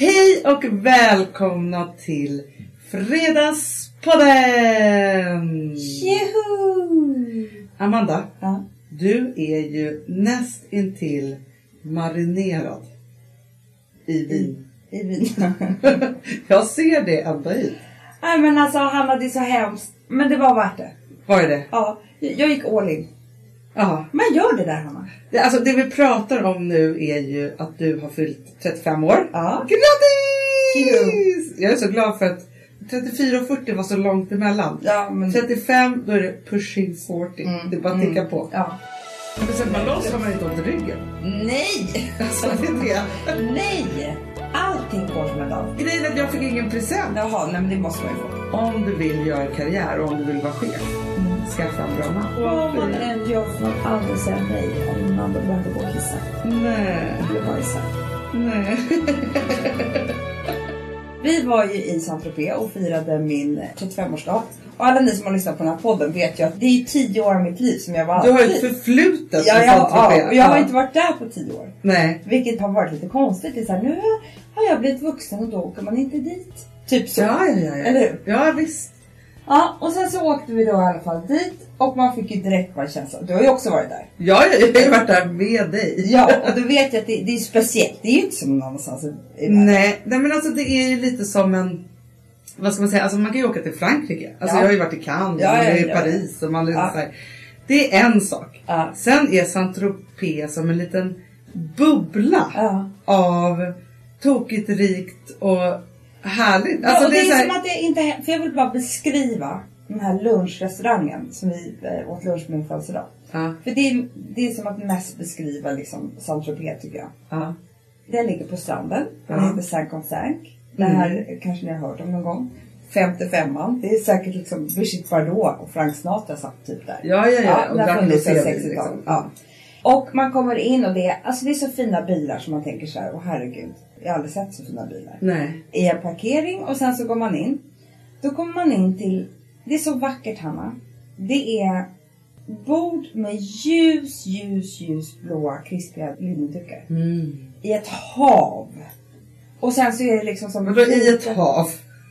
Hej 0.00 0.42
och 0.44 0.64
välkomna 0.86 1.92
till 2.04 2.42
Fredagspodden! 2.90 5.74
Juhu! 5.76 7.48
Amanda, 7.78 8.26
Ja. 8.40 8.64
du 8.90 9.34
är 9.36 9.58
ju 9.60 10.04
näst 10.08 10.64
intill 10.72 11.36
marinerad 11.82 12.82
i 14.06 14.26
vin. 14.26 14.68
I 14.90 15.02
vin. 15.02 15.28
Jag 16.48 16.66
ser 16.66 17.02
det 17.02 17.20
ända 17.22 17.50
hit. 17.50 17.74
Nej 18.22 18.38
men 18.38 18.58
alltså 18.58 18.78
Hanna 18.78 19.16
det 19.16 19.24
är 19.24 19.28
så 19.28 19.38
hemskt. 19.38 19.92
Men 20.08 20.30
det 20.30 20.36
var 20.36 20.54
värt 20.54 20.76
det. 20.76 20.90
Vad 21.26 21.44
är 21.44 21.48
det? 21.48 21.64
Ja, 21.70 22.00
jag 22.20 22.48
gick 22.48 22.64
all 22.64 22.88
in. 22.88 23.08
Ja. 23.78 24.04
Man 24.12 24.26
gör 24.34 24.56
det 24.56 24.64
där 24.64 24.76
Hanna. 24.82 25.08
Alltså, 25.44 25.60
det 25.60 25.72
vi 25.72 25.90
pratar 25.90 26.42
om 26.42 26.68
nu 26.68 27.04
är 27.04 27.18
ju 27.18 27.52
att 27.58 27.78
du 27.78 28.00
har 28.00 28.08
fyllt 28.08 28.38
35 28.62 29.04
år. 29.04 29.30
Ja. 29.32 29.66
Grattis! 29.68 31.54
Jag 31.58 31.72
är 31.72 31.76
så 31.76 31.88
glad 31.88 32.18
för 32.18 32.26
att 32.26 32.40
34 32.90 33.40
och 33.40 33.46
40 33.48 33.72
var 33.72 33.82
så 33.82 33.96
långt 33.96 34.32
emellan. 34.32 34.80
Ja 34.82 35.10
men... 35.10 35.32
35 35.32 36.04
då 36.06 36.12
är 36.12 36.20
det 36.20 36.50
pushing 36.50 36.96
40. 36.96 37.42
Mm, 37.42 37.70
Det 37.70 37.76
är 37.76 37.80
bara 37.80 37.92
att 37.94 38.00
ticka 38.00 38.24
på. 38.24 38.48
Ja. 38.52 38.78
Men 39.38 39.48
sen 39.56 39.72
man 39.72 39.84
loss 39.86 40.12
har 40.12 40.18
man 40.18 40.32
inte 40.32 40.44
ont 40.44 40.58
i 40.58 40.62
ryggen. 40.70 40.98
Nej! 41.44 42.12
Alltså 42.20 42.46
det 42.62 42.90
är 42.90 42.94
det. 42.94 43.52
Nej! 43.52 44.16
Allting 44.52 45.00
går 45.14 45.28
som 45.28 45.40
en 45.40 45.50
dag. 45.50 45.74
Grejen 45.78 46.04
är 46.04 46.10
att 46.10 46.18
jag 46.18 46.30
fick 46.30 46.42
ingen 46.42 46.70
present. 46.70 47.16
Jaha, 47.16 47.46
nej 47.52 47.60
men 47.60 47.70
det 47.70 47.76
måste 47.76 48.04
man 48.04 48.14
ju 48.14 48.20
få. 48.50 48.56
Om 48.56 48.84
du 48.86 48.94
vill 48.96 49.26
göra 49.26 49.46
karriär 49.46 49.98
och 50.00 50.08
om 50.12 50.18
du 50.18 50.24
vill 50.24 50.42
vara 50.42 50.52
chef. 50.52 51.07
Skaffa 51.56 51.82
en 51.82 51.96
bra 51.96 52.10
man. 52.12 52.42
Vad 52.42 52.74
man 52.74 52.94
än 52.94 53.30
gör 53.30 53.44
får 53.44 53.60
man 53.64 53.72
aldrig 53.86 54.18
säga 54.18 54.38
nej 54.50 54.68
om 54.90 55.16
man 55.16 55.32
behöver 55.32 55.70
gå 55.74 55.80
och 55.80 55.92
kissa. 55.92 56.16
Nej, 56.44 57.14
Eller 57.30 57.46
bajsa. 57.46 57.80
nej. 58.34 58.76
Vi 61.22 61.42
var 61.42 61.64
ju 61.64 61.74
i 61.84 62.00
Saint-Tropez 62.00 62.56
och 62.56 62.70
firade 62.72 63.18
min 63.18 63.60
35-årsdag. 63.78 64.42
Och 64.76 64.86
alla 64.86 65.00
ni 65.00 65.10
som 65.10 65.26
har 65.26 65.32
lyssnat 65.32 65.58
på 65.58 65.64
den 65.64 65.72
här 65.72 65.80
podden 65.80 66.12
vet 66.12 66.40
ju 66.40 66.44
att 66.44 66.60
det 66.60 66.66
är 66.66 66.84
10 66.84 67.20
år 67.20 67.34
av 67.34 67.42
mitt 67.42 67.60
liv 67.60 67.78
som 67.78 67.94
jag 67.94 68.06
var 68.06 68.24
Du 68.24 68.30
har 68.30 68.40
ett 68.40 68.60
förflutet 68.60 69.46
Ja, 69.46 69.64
ja, 69.64 69.90
ja, 69.92 70.26
och 70.28 70.34
jag 70.34 70.44
har 70.44 70.58
inte 70.58 70.72
varit 70.72 70.94
där 70.94 71.12
på 71.18 71.26
10 71.34 71.52
år. 71.52 71.72
Nej. 71.82 72.22
Vilket 72.24 72.60
har 72.60 72.68
varit 72.68 72.92
lite 72.92 73.06
konstigt. 73.06 73.54
Det 73.54 73.60
är 73.60 73.64
så 73.64 73.72
här, 73.72 73.82
nu 73.82 74.00
har 74.54 74.64
jag 74.70 74.80
blivit 74.80 75.02
vuxen 75.02 75.38
och 75.38 75.48
då 75.48 75.56
åker 75.56 75.82
man 75.82 75.96
inte 75.96 76.16
dit. 76.16 76.54
Typ 76.88 77.08
så. 77.08 77.20
Ja, 77.20 77.46
ja, 77.46 77.56
ja. 77.56 77.76
ja. 77.76 77.84
Eller 77.84 78.00
hur? 78.00 78.20
Ja, 78.24 78.52
visst. 78.56 78.92
Ja, 79.48 79.76
och 79.80 79.92
sen 79.92 80.10
så 80.10 80.20
åkte 80.34 80.52
vi 80.52 80.64
då 80.64 80.70
i 80.70 80.74
alla 80.74 81.00
fall 81.00 81.26
dit 81.26 81.54
och 81.78 81.96
man 81.96 82.14
fick 82.14 82.30
ju 82.30 82.42
direkt 82.42 82.74
bara 82.74 82.88
känslan. 82.88 83.26
Du 83.26 83.34
har 83.34 83.40
ju 83.42 83.48
också 83.48 83.70
varit 83.70 83.88
där. 83.88 84.06
Ja, 84.16 84.44
jag 84.46 84.60
har 84.74 84.80
ju 84.84 84.90
varit 84.90 85.06
där 85.06 85.24
med 85.26 85.70
dig. 85.70 86.04
Ja, 86.12 86.30
och 86.48 86.54
du 86.54 86.62
vet 86.68 86.94
ju 86.94 86.98
att 86.98 87.06
det, 87.06 87.22
det 87.26 87.34
är 87.34 87.38
speciellt. 87.38 87.98
Det 88.02 88.08
är 88.08 88.12
ju 88.12 88.20
inte 88.22 88.36
som 88.36 88.58
någon 88.58 88.68
annanstans 88.68 89.04
i. 89.04 89.48
Nej, 89.48 90.00
nej 90.04 90.18
men 90.18 90.32
alltså 90.32 90.50
det 90.50 90.62
är 90.62 90.88
ju 90.88 91.00
lite 91.00 91.24
som 91.24 91.54
en 91.54 91.84
vad 92.56 92.72
ska 92.72 92.82
man 92.82 92.90
säga, 92.90 93.02
alltså 93.02 93.18
man 93.18 93.32
kan 93.32 93.40
ju 93.40 93.46
åka 93.48 93.60
till 93.62 93.72
Frankrike. 93.74 94.30
Alltså 94.40 94.56
Ja. 94.56 94.60
jag 94.60 94.68
har 94.68 94.72
ju 94.72 94.78
varit 94.78 94.94
i 94.94 95.02
Cannes, 95.02 95.42
Ja, 95.42 95.64
ja, 95.64 95.76
i. 95.76 95.82
Paris 95.82 96.42
och 96.42 96.52
man 96.52 96.68
är 96.68 96.72
Ja. 96.72 96.90
så 96.92 96.98
här. 96.98 97.08
Det 97.66 97.94
är 97.94 98.04
en 98.04 98.20
sak. 98.20 98.62
Sen 98.94 99.32
är 99.32 99.44
Saint-Tropez 99.44 100.54
som 100.54 100.70
en 100.70 100.78
liten 100.78 101.14
bubbla 101.76 102.52
av 103.04 103.72
tokigt 104.22 104.68
rikt 104.68 105.30
och 105.38 105.58
härligt. 106.28 106.80
Ja, 106.82 106.88
Alltså 106.88 107.04
och 107.04 107.10
det 107.10 107.18
är, 107.20 107.24
så 107.24 107.32
här- 107.32 107.46
som 107.46 107.56
att 107.56 107.64
det 107.64 107.80
inte 107.80 108.00
är- 108.00 108.22
För 108.22 108.32
jag 108.32 108.38
vill 108.38 108.52
bara 108.54 108.70
beskriva 108.70 109.60
den 109.88 110.00
här 110.00 110.22
lunchrestaurangen 110.22 111.28
som 111.32 111.48
vi 111.48 111.74
eh, 111.82 112.10
åt 112.12 112.24
lunch 112.24 112.44
med 112.48 112.58
min 112.58 112.68
födelsedag. 112.68 113.04
Ja, 113.30 113.54
För 113.64 113.70
det 113.70 113.80
är, 113.90 114.08
det 114.14 114.46
är 114.48 114.54
som 114.54 114.66
att 114.66 114.84
mest 114.84 115.18
beskriva 115.18 115.70
liksom 115.70 116.10
Saint-Tropez 116.18 116.80
tycker 116.82 116.98
jag. 116.98 117.08
ja. 117.30 117.54
Den 118.10 118.26
ligger 118.26 118.46
på 118.46 118.56
stranden. 118.56 119.04
Den 119.26 119.36
Ja. 119.36 119.46
heter 119.48 119.62
Saint-Consanc. 119.62 120.36
Det 120.76 120.82
Mm. 120.82 120.96
här 120.96 121.38
kanske 121.42 121.66
ni 121.66 121.72
har 121.72 121.88
hört 121.88 122.00
om 122.00 122.12
någon 122.12 122.22
gång. 122.22 122.50
55an. 122.94 123.80
Det 123.82 123.88
är 123.88 123.98
säkert 124.04 124.34
liksom 124.34 124.66
Brigitte 124.66 125.08
Bardot 125.10 125.60
och 125.60 125.70
Frank 125.70 125.96
Sinatra 125.96 126.36
satt 126.36 126.66
typ 126.66 126.86
där. 126.86 127.00
Ja, 127.02 127.28
ja, 127.28 127.40
ja. 127.42 127.70
Och 127.70 127.76
det 127.76 127.82
har 127.82 128.02
drack 128.02 128.10
60-talet. 128.10 128.64
liksom. 128.64 129.02
Ja. 129.06 129.30
Och 129.82 130.14
man 130.14 130.32
kommer 130.32 130.54
in 130.54 130.84
och 130.84 130.94
det 130.94 131.16
alltså 131.24 131.44
det 131.44 131.50
är 131.50 131.54
så 131.54 131.68
fina 131.68 132.02
bilar 132.02 132.38
som 132.38 132.52
man 132.52 132.64
tänker 132.64 132.86
så 132.86 133.00
här, 133.00 133.10
åh 133.14 133.20
herregud. 133.24 133.74
Jag 134.02 134.08
har 134.08 134.14
aldrig 134.14 134.32
sett 134.32 134.54
så 134.54 134.64
fina 134.64 134.86
bilar. 134.86 135.18
Nej. 135.20 135.64
I 135.72 135.86
en 135.86 136.02
parkering 136.02 136.64
och 136.64 136.76
sen 136.76 136.96
så 136.96 137.04
går 137.04 137.14
man 137.16 137.34
in. 137.34 137.58
Då 138.20 138.30
kommer 138.30 138.54
man 138.54 138.72
in 138.72 138.98
till, 138.98 139.26
det 139.64 139.74
är 139.74 139.78
så 139.78 139.94
vackert 139.94 140.38
Hanna. 140.38 140.74
Det 141.16 141.60
är 141.60 141.84
bord 142.46 143.06
med 143.14 143.34
ljus, 143.34 144.26
ljus, 144.26 144.80
ljus 144.80 145.20
blåa 145.20 145.58
krispiga 145.58 146.14
linnedukar. 146.18 146.84
Mm. 146.90 147.52
I 147.62 147.72
ett 147.72 147.88
hav. 147.88 148.68
Och 149.60 149.72
sen 149.72 149.92
så 149.92 150.02
är 150.02 150.16
det 150.16 150.24
liksom 150.24 150.50
som... 150.50 150.64
Vadå 150.64 150.80
i 150.80 151.08
ett 151.14 151.36
hav? 151.36 151.70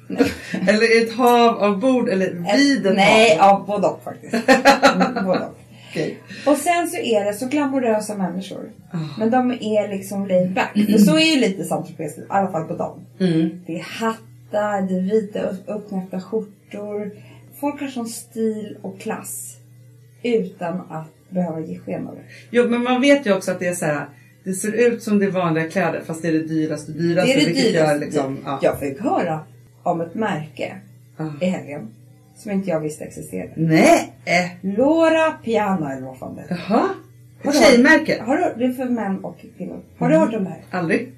eller 0.68 0.98
i 0.98 1.04
ett 1.04 1.14
hav 1.14 1.58
av 1.58 1.80
bord 1.80 2.10
eller 2.10 2.58
vid 2.58 2.86
ett 2.86 2.96
Nej, 2.96 3.38
hav? 3.38 3.50
ja 3.50 3.64
både 3.68 3.88
och 3.88 4.04
faktiskt. 4.04 4.34
Mm, 4.34 5.26
både 5.26 5.46
och. 5.46 5.56
Okej. 6.03 6.18
Och 6.46 6.58
sen 6.58 6.88
så 6.88 6.97
är 6.97 7.25
det 7.25 7.34
så 7.34 7.47
glamorösa 7.47 8.16
människor. 8.18 8.72
Ah. 8.91 8.97
Men 9.19 9.30
de 9.31 9.52
är 9.52 9.88
liksom 9.88 10.28
laid 10.28 10.53
back. 10.53 10.74
För 10.91 10.97
så 10.97 11.18
är 11.18 11.35
ju 11.35 11.40
lite 11.41 11.63
Saint-Tropez, 11.63 12.18
i 12.19 12.25
alla 12.30 12.52
fall 12.52 12.63
på 12.68 12.75
dem. 12.75 13.00
Mm. 13.19 13.50
Det 13.66 13.80
är 13.80 13.84
hattar, 13.84 14.81
det 14.81 14.96
är 14.96 15.02
vita 15.02 15.41
upp- 15.41 15.63
uppknäppta 15.68 16.22
skjortor. 16.22 17.12
Folk 17.59 17.81
har 17.81 17.88
sån 17.88 18.07
stil 18.09 18.78
och 18.81 19.00
klass. 19.00 19.56
Utan 20.24 20.81
att 20.90 21.07
behöva 21.30 21.59
ge 21.59 21.80
sken 21.80 22.07
av 22.07 22.16
det. 22.16 22.22
Jo 22.52 22.69
men 22.69 22.84
man 22.84 23.02
vet 23.02 23.25
ju 23.28 23.34
också 23.34 23.52
att 23.52 23.59
det 23.59 23.68
är 23.68 23.74
så 23.75 23.86
här. 23.86 24.06
Det 24.44 24.53
ser 24.53 24.72
ut 24.72 25.03
som 25.03 25.19
det 25.19 25.25
är 25.25 25.31
vanliga 25.31 25.69
kläder 25.69 26.02
fast 26.06 26.22
det 26.22 26.28
är 26.28 26.31
det 26.31 26.44
dyraste 26.44 26.91
dyraste. 26.91 27.34
det 27.34 27.41
är 27.41 27.46
det 27.46 27.53
dyraste. 27.53 27.78
Gör 27.94 28.00
liksom, 28.00 28.38
ja. 28.46 28.59
Jag 28.62 28.80
fick 28.80 29.00
höra 29.02 29.40
om 29.84 30.02
ett 30.02 30.16
märke 30.16 30.75
Ah. 31.18 31.25
i 31.41 31.46
helgen. 31.46 31.88
Som 32.38 32.52
inte 32.52 32.70
jag 32.70 32.80
visste 32.80 33.03
existerade. 33.03 33.52
Nej! 33.56 34.14
Eh. 34.25 34.72
Laura 34.78 35.31
Piana 35.31 35.94
eller 35.94 36.08
vad 36.08 36.18
fan 36.18 36.36
det 36.36 36.42
är. 36.42 36.48
Jaha. 36.50 36.80
Har 36.80 36.90
Ett 36.90 36.94
du 37.44 37.48
hört- 37.50 37.56
tjejmärke? 37.56 38.22
Har 38.24 38.38
du, 38.38 38.53
det 38.58 38.66
är 38.66 38.74
för 38.74 38.86
män 38.86 39.24
och 39.25 39.38
kvinnor. 39.58 39.80
Har 39.98 40.09
du 40.09 40.16
Mm. 40.16 40.28
hört 40.28 40.36
om 40.38 40.44
det 40.44 40.50
här? 40.50 40.80
Aldrig. 40.80 41.12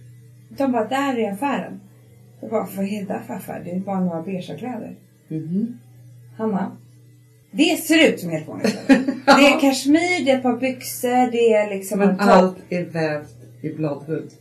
De 0.49 0.71
bara, 0.71 0.85
där 0.87 1.17
är 1.17 1.31
affären. 1.31 1.79
Jag 2.41 2.49
bara, 2.49 2.67
vad 2.77 2.85
är 2.85 2.99
det 2.99 3.05
där 3.13 3.21
för 3.27 3.33
affär? 3.33 3.61
Det 3.65 3.71
är 3.71 3.79
bara 3.79 3.99
några 3.99 4.21
beiga 4.21 4.57
kläder. 4.57 4.95
Mhm. 5.27 5.79
Hanna. 6.37 6.71
Det 7.51 7.79
ser 7.83 8.09
ut 8.13 8.19
som 8.19 8.29
helt 8.29 8.47
vanliga 8.47 8.69
kläder. 8.85 9.03
Det 9.25 9.31
är 9.47 9.59
kashmir, 9.59 10.25
det 10.25 10.31
är 10.31 10.37
ett 10.37 10.43
par 10.43 10.57
byxor, 10.57 11.31
det 11.31 11.53
är 11.53 11.69
liksom 11.75 12.01
en 12.01 12.07
Men 12.07 12.17
topp. 12.17 12.27
allt 12.29 12.55
är 12.69 12.83
vävt 12.85 13.35
i 13.61 13.69
bladhud. 13.73 14.31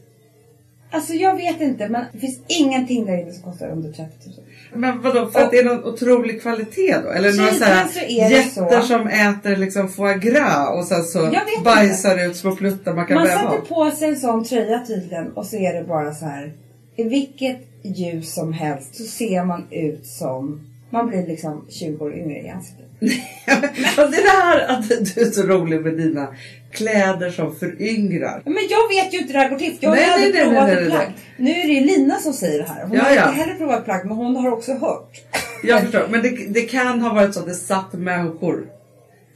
Alltså 0.91 1.13
jag 1.13 1.37
vet 1.37 1.61
inte 1.61 1.89
men 1.89 2.05
det 2.13 2.19
finns 2.19 2.41
ingenting 2.47 3.07
där 3.07 3.17
inne 3.17 3.33
som 3.33 3.43
kostar 3.43 3.69
under 3.69 3.93
30 3.93 4.03
000. 4.27 4.35
Men 4.73 5.03
vadå, 5.03 5.27
för 5.27 5.41
att 5.41 5.51
det 5.51 5.59
är 5.59 5.65
någon 5.65 5.85
otrolig 5.85 6.43
kvalitet 6.43 6.97
då? 7.05 7.11
Eller 7.11 7.33
några 7.33 7.51
Tydligen 7.51 7.89
så 7.89 7.99
här 7.99 8.07
jätter 8.09 8.81
så. 8.81 8.87
som 8.87 9.07
äter 9.07 9.57
liksom 9.57 9.89
foie 9.89 10.19
gras 10.19 10.69
och 10.79 10.85
sen 10.85 11.05
så 11.05 11.31
bajsar 11.65 12.27
ut 12.27 12.37
små 12.37 12.57
pluttar 12.57 12.95
man 12.95 13.07
kan 13.07 13.15
Man 13.15 13.27
sätter 13.27 13.61
på 13.69 13.91
sig 13.91 14.09
en 14.09 14.17
sån 14.17 14.45
tröja 14.45 14.85
tydligen 14.87 15.33
och 15.33 15.47
så 15.47 15.57
är 15.57 15.75
det 15.75 15.85
bara 15.85 16.15
så 16.15 16.25
här. 16.25 16.53
I 16.97 17.03
vilket 17.03 17.59
ljus 17.83 18.35
som 18.35 18.53
helst 18.53 18.95
så 18.95 19.03
ser 19.03 19.45
man 19.45 19.67
ut 19.71 20.07
som 20.07 20.61
man 20.91 21.09
blir 21.09 21.27
liksom 21.27 21.67
20 21.69 22.05
år 22.05 22.15
yngre 22.15 22.39
i 22.39 22.49
ansiktet. 22.49 22.85
och 23.99 24.11
det 24.11 24.17
är 24.17 24.23
det 24.23 24.43
här 24.43 24.69
att 24.69 24.89
du 24.89 25.21
är 25.21 25.31
så 25.31 25.43
rolig 25.43 25.81
med 25.81 25.97
dina 25.97 26.29
kläder 26.73 27.31
som 27.31 27.55
föryngrar. 27.57 28.43
Men 28.45 28.55
jag 28.71 28.89
vet 28.89 29.15
ju 29.15 29.19
inte 29.19 29.33
hur 29.33 29.39
det 29.39 29.39
här 29.39 29.51
går 29.51 29.59
till. 29.59 29.77
Jag 29.81 29.91
har 29.91 29.97
Nej, 29.97 30.11
aldrig 30.11 30.35
nej, 30.35 30.45
provat 30.45 30.65
nej, 30.65 30.73
ett 30.73 30.81
nej, 30.81 30.91
plagg. 30.91 31.09
Nu 31.37 31.51
är 31.51 31.67
det 31.69 31.81
Lina 31.87 32.19
som 32.19 32.33
säger 32.33 32.59
det 32.59 32.69
här. 32.69 32.83
Hon 32.87 32.97
Ja, 32.97 33.03
har 33.03 33.11
ja. 33.11 33.29
inte 33.29 33.41
heller 33.41 33.55
provat 33.55 33.85
plagg 33.85 34.05
men 34.07 34.17
hon 34.17 34.37
har 34.37 34.53
också 34.53 34.73
hört. 34.73 35.21
Jag 35.63 35.81
förstår, 35.83 36.07
men 36.11 36.23
det, 36.23 36.29
det 36.49 36.61
kan 36.61 37.01
ha 37.01 37.15
varit 37.15 37.35
så 37.35 37.41
att 37.41 37.47
det 37.47 37.55
satt 37.55 37.93
människor 37.93 38.67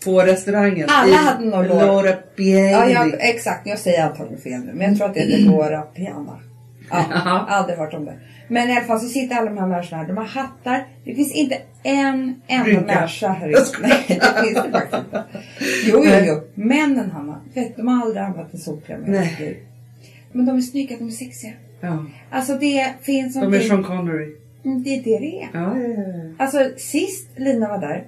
på 0.05 0.21
restaurangen 0.21 0.89
Alla 0.91 1.13
i 1.13 1.15
hade 1.15 1.45
nog. 1.45 1.67
Laura 1.67 2.13
Pieri. 2.13 2.73
Ja, 2.73 2.89
jag, 2.89 3.15
exakt. 3.19 3.67
Jag 3.67 3.79
säger 3.79 4.05
antagligen 4.07 4.41
fel 4.43 4.61
nu. 4.61 4.73
Men 4.75 4.89
jag 4.89 4.99
tror 4.99 5.09
att 5.09 5.15
det 5.15 5.21
är 5.21 5.39
Laura 5.39 5.81
Piana. 5.83 6.41
Ja, 6.91 7.05
aldrig 7.49 7.79
hört 7.79 7.95
om 7.95 8.05
det. 8.05 8.15
Men 8.53 8.69
i 8.71 8.73
alla 8.77 8.85
fall 8.85 9.01
så 9.01 9.09
sitter 9.09 9.37
alla 9.37 9.51
de 9.51 9.59
här 9.59 9.67
människorna 9.67 10.03
här. 10.03 10.09
De 10.09 10.17
har 10.17 10.25
hattar. 10.25 10.87
Det 11.05 11.15
finns 11.15 11.33
inte 11.35 11.59
en 11.83 12.41
enda 12.47 12.67
Rynka. 12.67 12.87
människa 12.87 13.29
här 13.29 13.49
inne. 13.49 13.59
Nej, 13.89 14.05
det 14.09 14.43
finns 14.43 14.63
det 14.65 14.71
faktiskt 14.73 14.95
inte. 15.05 15.25
Jo, 15.87 16.03
jo, 16.05 16.11
jo. 16.27 16.41
Männen 16.55 17.11
Hanna. 17.11 17.41
Vet, 17.55 17.77
de 17.77 17.89
har 17.89 18.03
aldrig 18.03 18.23
använt 18.23 18.53
en 18.55 18.59
solkräm. 18.61 19.01
Nej. 19.07 19.63
Men 20.33 20.47
de 20.47 20.57
är 20.57 20.61
snygga, 20.61 20.97
de 20.99 21.07
är 21.07 21.11
sexiga. 21.11 21.53
Ja, 21.81 22.05
Alltså 22.31 22.55
det 22.59 22.93
finns 23.03 23.35
de 23.35 23.39
är 23.39 23.43
någonting. 23.45 23.69
Sean 23.69 23.85
Connery. 23.85 24.35
Mm, 24.65 24.83
Det 24.83 24.91
är 24.91 25.03
det 25.03 25.19
det 25.19 25.43
är. 25.43 25.49
Ja, 25.53 25.79
ja, 25.79 25.89
ja. 25.89 26.45
Alltså 26.45 26.71
sist 26.77 27.29
Lina 27.37 27.69
var 27.69 27.79
där. 27.79 28.05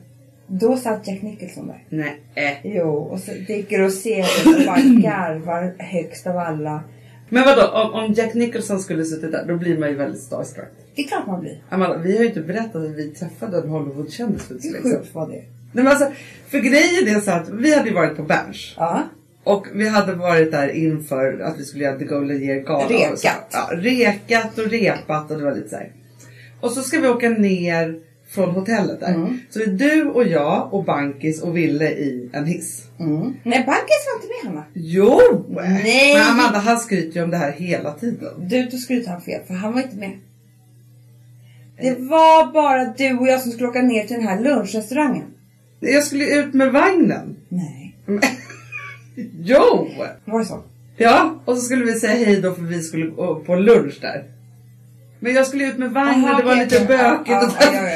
Då 0.47 0.77
satt 0.77 1.09
Jack 1.09 1.23
Nicholson 1.23 1.67
där. 1.67 1.83
Nej. 1.89 2.61
Jo, 2.65 2.89
och 2.91 3.19
så 3.21 3.33
dricker 3.47 3.83
och 3.83 3.93
ser 3.93 4.21
och 4.21 4.67
bara 4.67 4.77
garvar 5.03 5.75
högst 5.79 6.27
av 6.27 6.37
alla. 6.39 6.83
Men 7.29 7.45
vadå, 7.45 7.69
om, 7.69 7.93
om 7.93 8.13
Jack 8.13 8.35
Nicholson 8.35 8.81
skulle 8.81 9.05
suttit 9.05 9.33
där, 9.33 9.45
då 9.49 9.57
blir 9.57 9.79
man 9.79 9.89
ju 9.89 9.95
väldigt 9.95 10.23
starstruck. 10.23 10.69
Det 10.95 11.03
är 11.03 11.09
klart 11.09 11.27
man 11.27 11.41
blir. 11.41 11.63
Amanda, 11.69 11.97
vi 11.99 12.17
har 12.17 12.23
ju 12.23 12.29
inte 12.29 12.41
berättat 12.41 12.77
att 12.77 12.91
vi 12.91 13.09
träffade 13.09 13.59
en 13.59 13.69
Hollywoodkändis 13.69 14.49
för 14.49 14.55
Hur 14.63 14.83
sjukt 14.83 15.15
var 15.15 15.27
det? 15.29 15.33
Nej, 15.33 15.45
men 15.85 15.87
alltså, 15.87 16.13
för 16.49 16.59
grejen 16.59 17.17
är 17.17 17.21
så 17.21 17.31
att 17.31 17.49
vi 17.49 17.75
hade 17.75 17.89
ju 17.89 17.95
varit 17.95 18.17
på 18.17 18.23
Berns. 18.23 18.75
Ja. 18.77 19.03
Och 19.45 19.67
vi 19.75 19.89
hade 19.89 20.15
varit 20.15 20.51
där 20.51 20.69
inför 20.69 21.41
att 21.41 21.59
vi 21.59 21.65
skulle 21.65 21.85
göra 21.85 21.99
The 21.99 22.05
Golden 22.05 22.43
Year 22.43 22.61
Gala. 22.61 22.85
och 22.85 23.19
så. 23.19 23.29
Rekat. 23.29 23.49
Ja, 23.53 23.71
rekat 23.73 24.59
och 24.59 24.71
repat 24.71 25.31
och 25.31 25.39
det 25.39 25.45
var 25.45 25.55
lite 25.55 25.69
så 25.69 25.77
här. 25.77 25.93
Och 26.61 26.71
så 26.71 26.83
ska 26.83 27.01
vi 27.01 27.09
åka 27.09 27.29
ner 27.29 28.01
från 28.35 28.51
hotellet 28.51 29.01
där. 29.01 29.15
Mm. 29.15 29.39
Så 29.51 29.59
det 29.59 29.65
är 29.65 29.69
du 29.69 30.05
och 30.05 30.27
jag 30.27 30.75
och 30.75 30.85
Bankis 30.85 31.43
och 31.43 31.57
Ville 31.57 31.91
i 31.91 32.31
en 32.33 32.47
hiss. 32.47 32.83
Mm. 33.01 33.35
Nej, 33.43 33.65
Bankis 33.67 34.07
var 34.07 34.15
inte 34.17 34.29
med 34.29 34.53
Hanna. 34.53 34.65
Jo! 34.75 35.21
Nej. 35.49 36.15
Men 36.15 36.23
Amanda 36.23 36.59
han 36.59 36.79
skryter 36.79 37.17
ju 37.17 37.25
om 37.25 37.31
det 37.31 37.37
här 37.37 37.53
hela 37.53 37.93
tiden. 37.93 38.49
Du, 38.49 38.65
då 38.65 38.77
skryter 38.77 39.11
han 39.11 39.21
fel 39.21 39.41
för 39.47 39.55
han 39.55 39.73
var 39.73 39.83
inte 39.83 39.97
med. 39.97 40.13
Det 41.81 41.99
var 41.99 42.53
bara 42.53 42.85
du 42.85 43.19
och 43.19 43.29
jag 43.29 43.41
som 43.41 43.53
skulle 43.53 43.69
åka 43.69 43.83
ner 43.83 44.05
till 44.05 44.17
den 44.17 44.27
här 44.27 44.41
lunchrestaurangen. 44.41 45.27
Jag 45.81 46.05
skulle 46.05 46.39
ut 46.39 46.55
med 46.55 46.73
vagnen. 46.73 47.37
Nej. 47.49 47.97
Jo! 49.41 49.89
Var 50.25 50.39
det 50.39 50.45
så? 50.45 50.63
Ja, 50.97 51.43
och 51.45 51.57
så 51.57 51.61
skulle 51.61 51.85
vi 51.85 51.95
säga 51.95 52.27
hej 52.27 52.41
då 52.41 52.55
för 52.55 52.63
vi 52.63 52.83
skulle 52.83 53.07
gå 53.07 53.35
på 53.35 53.55
lunch 53.55 53.99
där. 54.01 54.25
Men 55.25 55.35
jag 55.35 55.47
skulle 55.47 55.65
ut 55.69 55.79
med 55.79 55.91
vagnen, 55.91 56.25
Aha, 56.25 56.39
det 56.39 56.45
var 56.45 56.57
lite 56.57 56.85
bökigt. 56.85 57.29
Ja, 57.29 57.51
ja, 57.61 57.89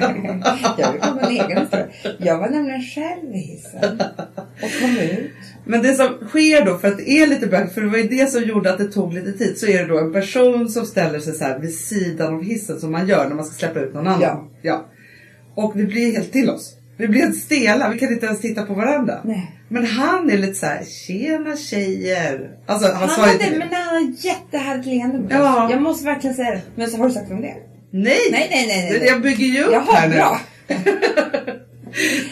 ja, 0.00 0.54
ja. 0.62 0.74
Jag 0.78 0.92
vill 0.92 1.00
komma 1.00 1.20
en 1.20 1.30
egen 1.30 1.58
historia. 1.58 1.86
Jag 2.18 2.38
var 2.38 2.48
nämligen 2.48 2.82
själv 2.82 3.34
i 3.34 3.38
hissen 3.38 4.02
och 4.62 4.80
kom 4.80 4.98
ut. 4.98 5.30
Men 5.64 5.82
det 5.82 5.94
som 5.94 6.28
sker 6.28 6.64
då, 6.64 6.78
för 6.78 6.88
att 6.88 6.96
det 6.96 7.10
är 7.10 7.26
lite 7.26 7.46
bökigt, 7.46 7.74
för 7.74 7.80
det 7.80 7.88
var 7.88 7.98
ju 7.98 8.08
det 8.08 8.30
som 8.30 8.42
gjorde 8.42 8.70
att 8.70 8.78
det 8.78 8.92
tog 8.92 9.12
lite 9.12 9.32
tid, 9.32 9.58
så 9.58 9.66
är 9.66 9.78
det 9.78 9.86
då 9.88 9.98
en 9.98 10.12
person 10.12 10.68
som 10.68 10.86
ställer 10.86 11.18
sig 11.18 11.34
så 11.34 11.44
här 11.44 11.58
vid 11.58 11.74
sidan 11.74 12.34
av 12.34 12.42
hissen 12.42 12.80
som 12.80 12.92
man 12.92 13.08
gör 13.08 13.28
när 13.28 13.34
man 13.34 13.44
ska 13.44 13.54
släppa 13.54 13.80
ut 13.80 13.94
någon 13.94 14.06
annan. 14.06 14.50
Ja. 14.62 14.86
Och 15.54 15.72
vi 15.76 15.84
blir 15.84 16.12
helt 16.12 16.32
till 16.32 16.50
oss. 16.50 16.76
Vi 16.96 17.08
blir 17.08 17.20
helt 17.20 17.36
stela, 17.38 17.88
vi 17.88 17.98
kan 17.98 18.12
inte 18.12 18.26
ens 18.26 18.40
titta 18.40 18.62
på 18.62 18.74
varandra. 18.74 19.18
Nej. 19.24 19.56
Men 19.68 19.86
han 19.86 20.30
är 20.30 20.38
lite 20.38 20.54
så 20.54 20.66
här, 20.66 20.84
tjena 21.06 21.56
tjejer. 21.56 22.50
Alltså 22.66 22.88
han, 22.88 22.96
Han 22.96 23.08
sa 23.08 23.26
ju 23.26 23.32
hade, 23.32 23.44
inte 23.44 23.58
men 23.58 23.68
han 23.72 23.86
hade 23.94 24.12
jättehärligt 24.18 24.86
leende 24.86 25.34
Ja. 25.34 25.68
Jag 25.70 25.82
måste 25.82 26.04
verkligen 26.06 26.36
säga 26.36 26.50
det. 26.50 26.62
Men 26.74 26.90
så 26.90 26.96
har 26.98 27.06
du 27.08 27.14
sagt 27.14 27.30
om 27.30 27.40
det? 27.40 27.54
Nej! 27.90 28.18
Nej, 28.30 28.48
nej, 28.50 28.66
nej, 28.68 28.98
nej. 28.98 29.08
Jag 29.08 29.22
bygger 29.22 29.46
ju 29.46 29.64
upp 29.64 29.72
Jaha, 29.72 29.94
här 29.94 30.08
nu. 30.08 30.14
bra. 30.14 30.40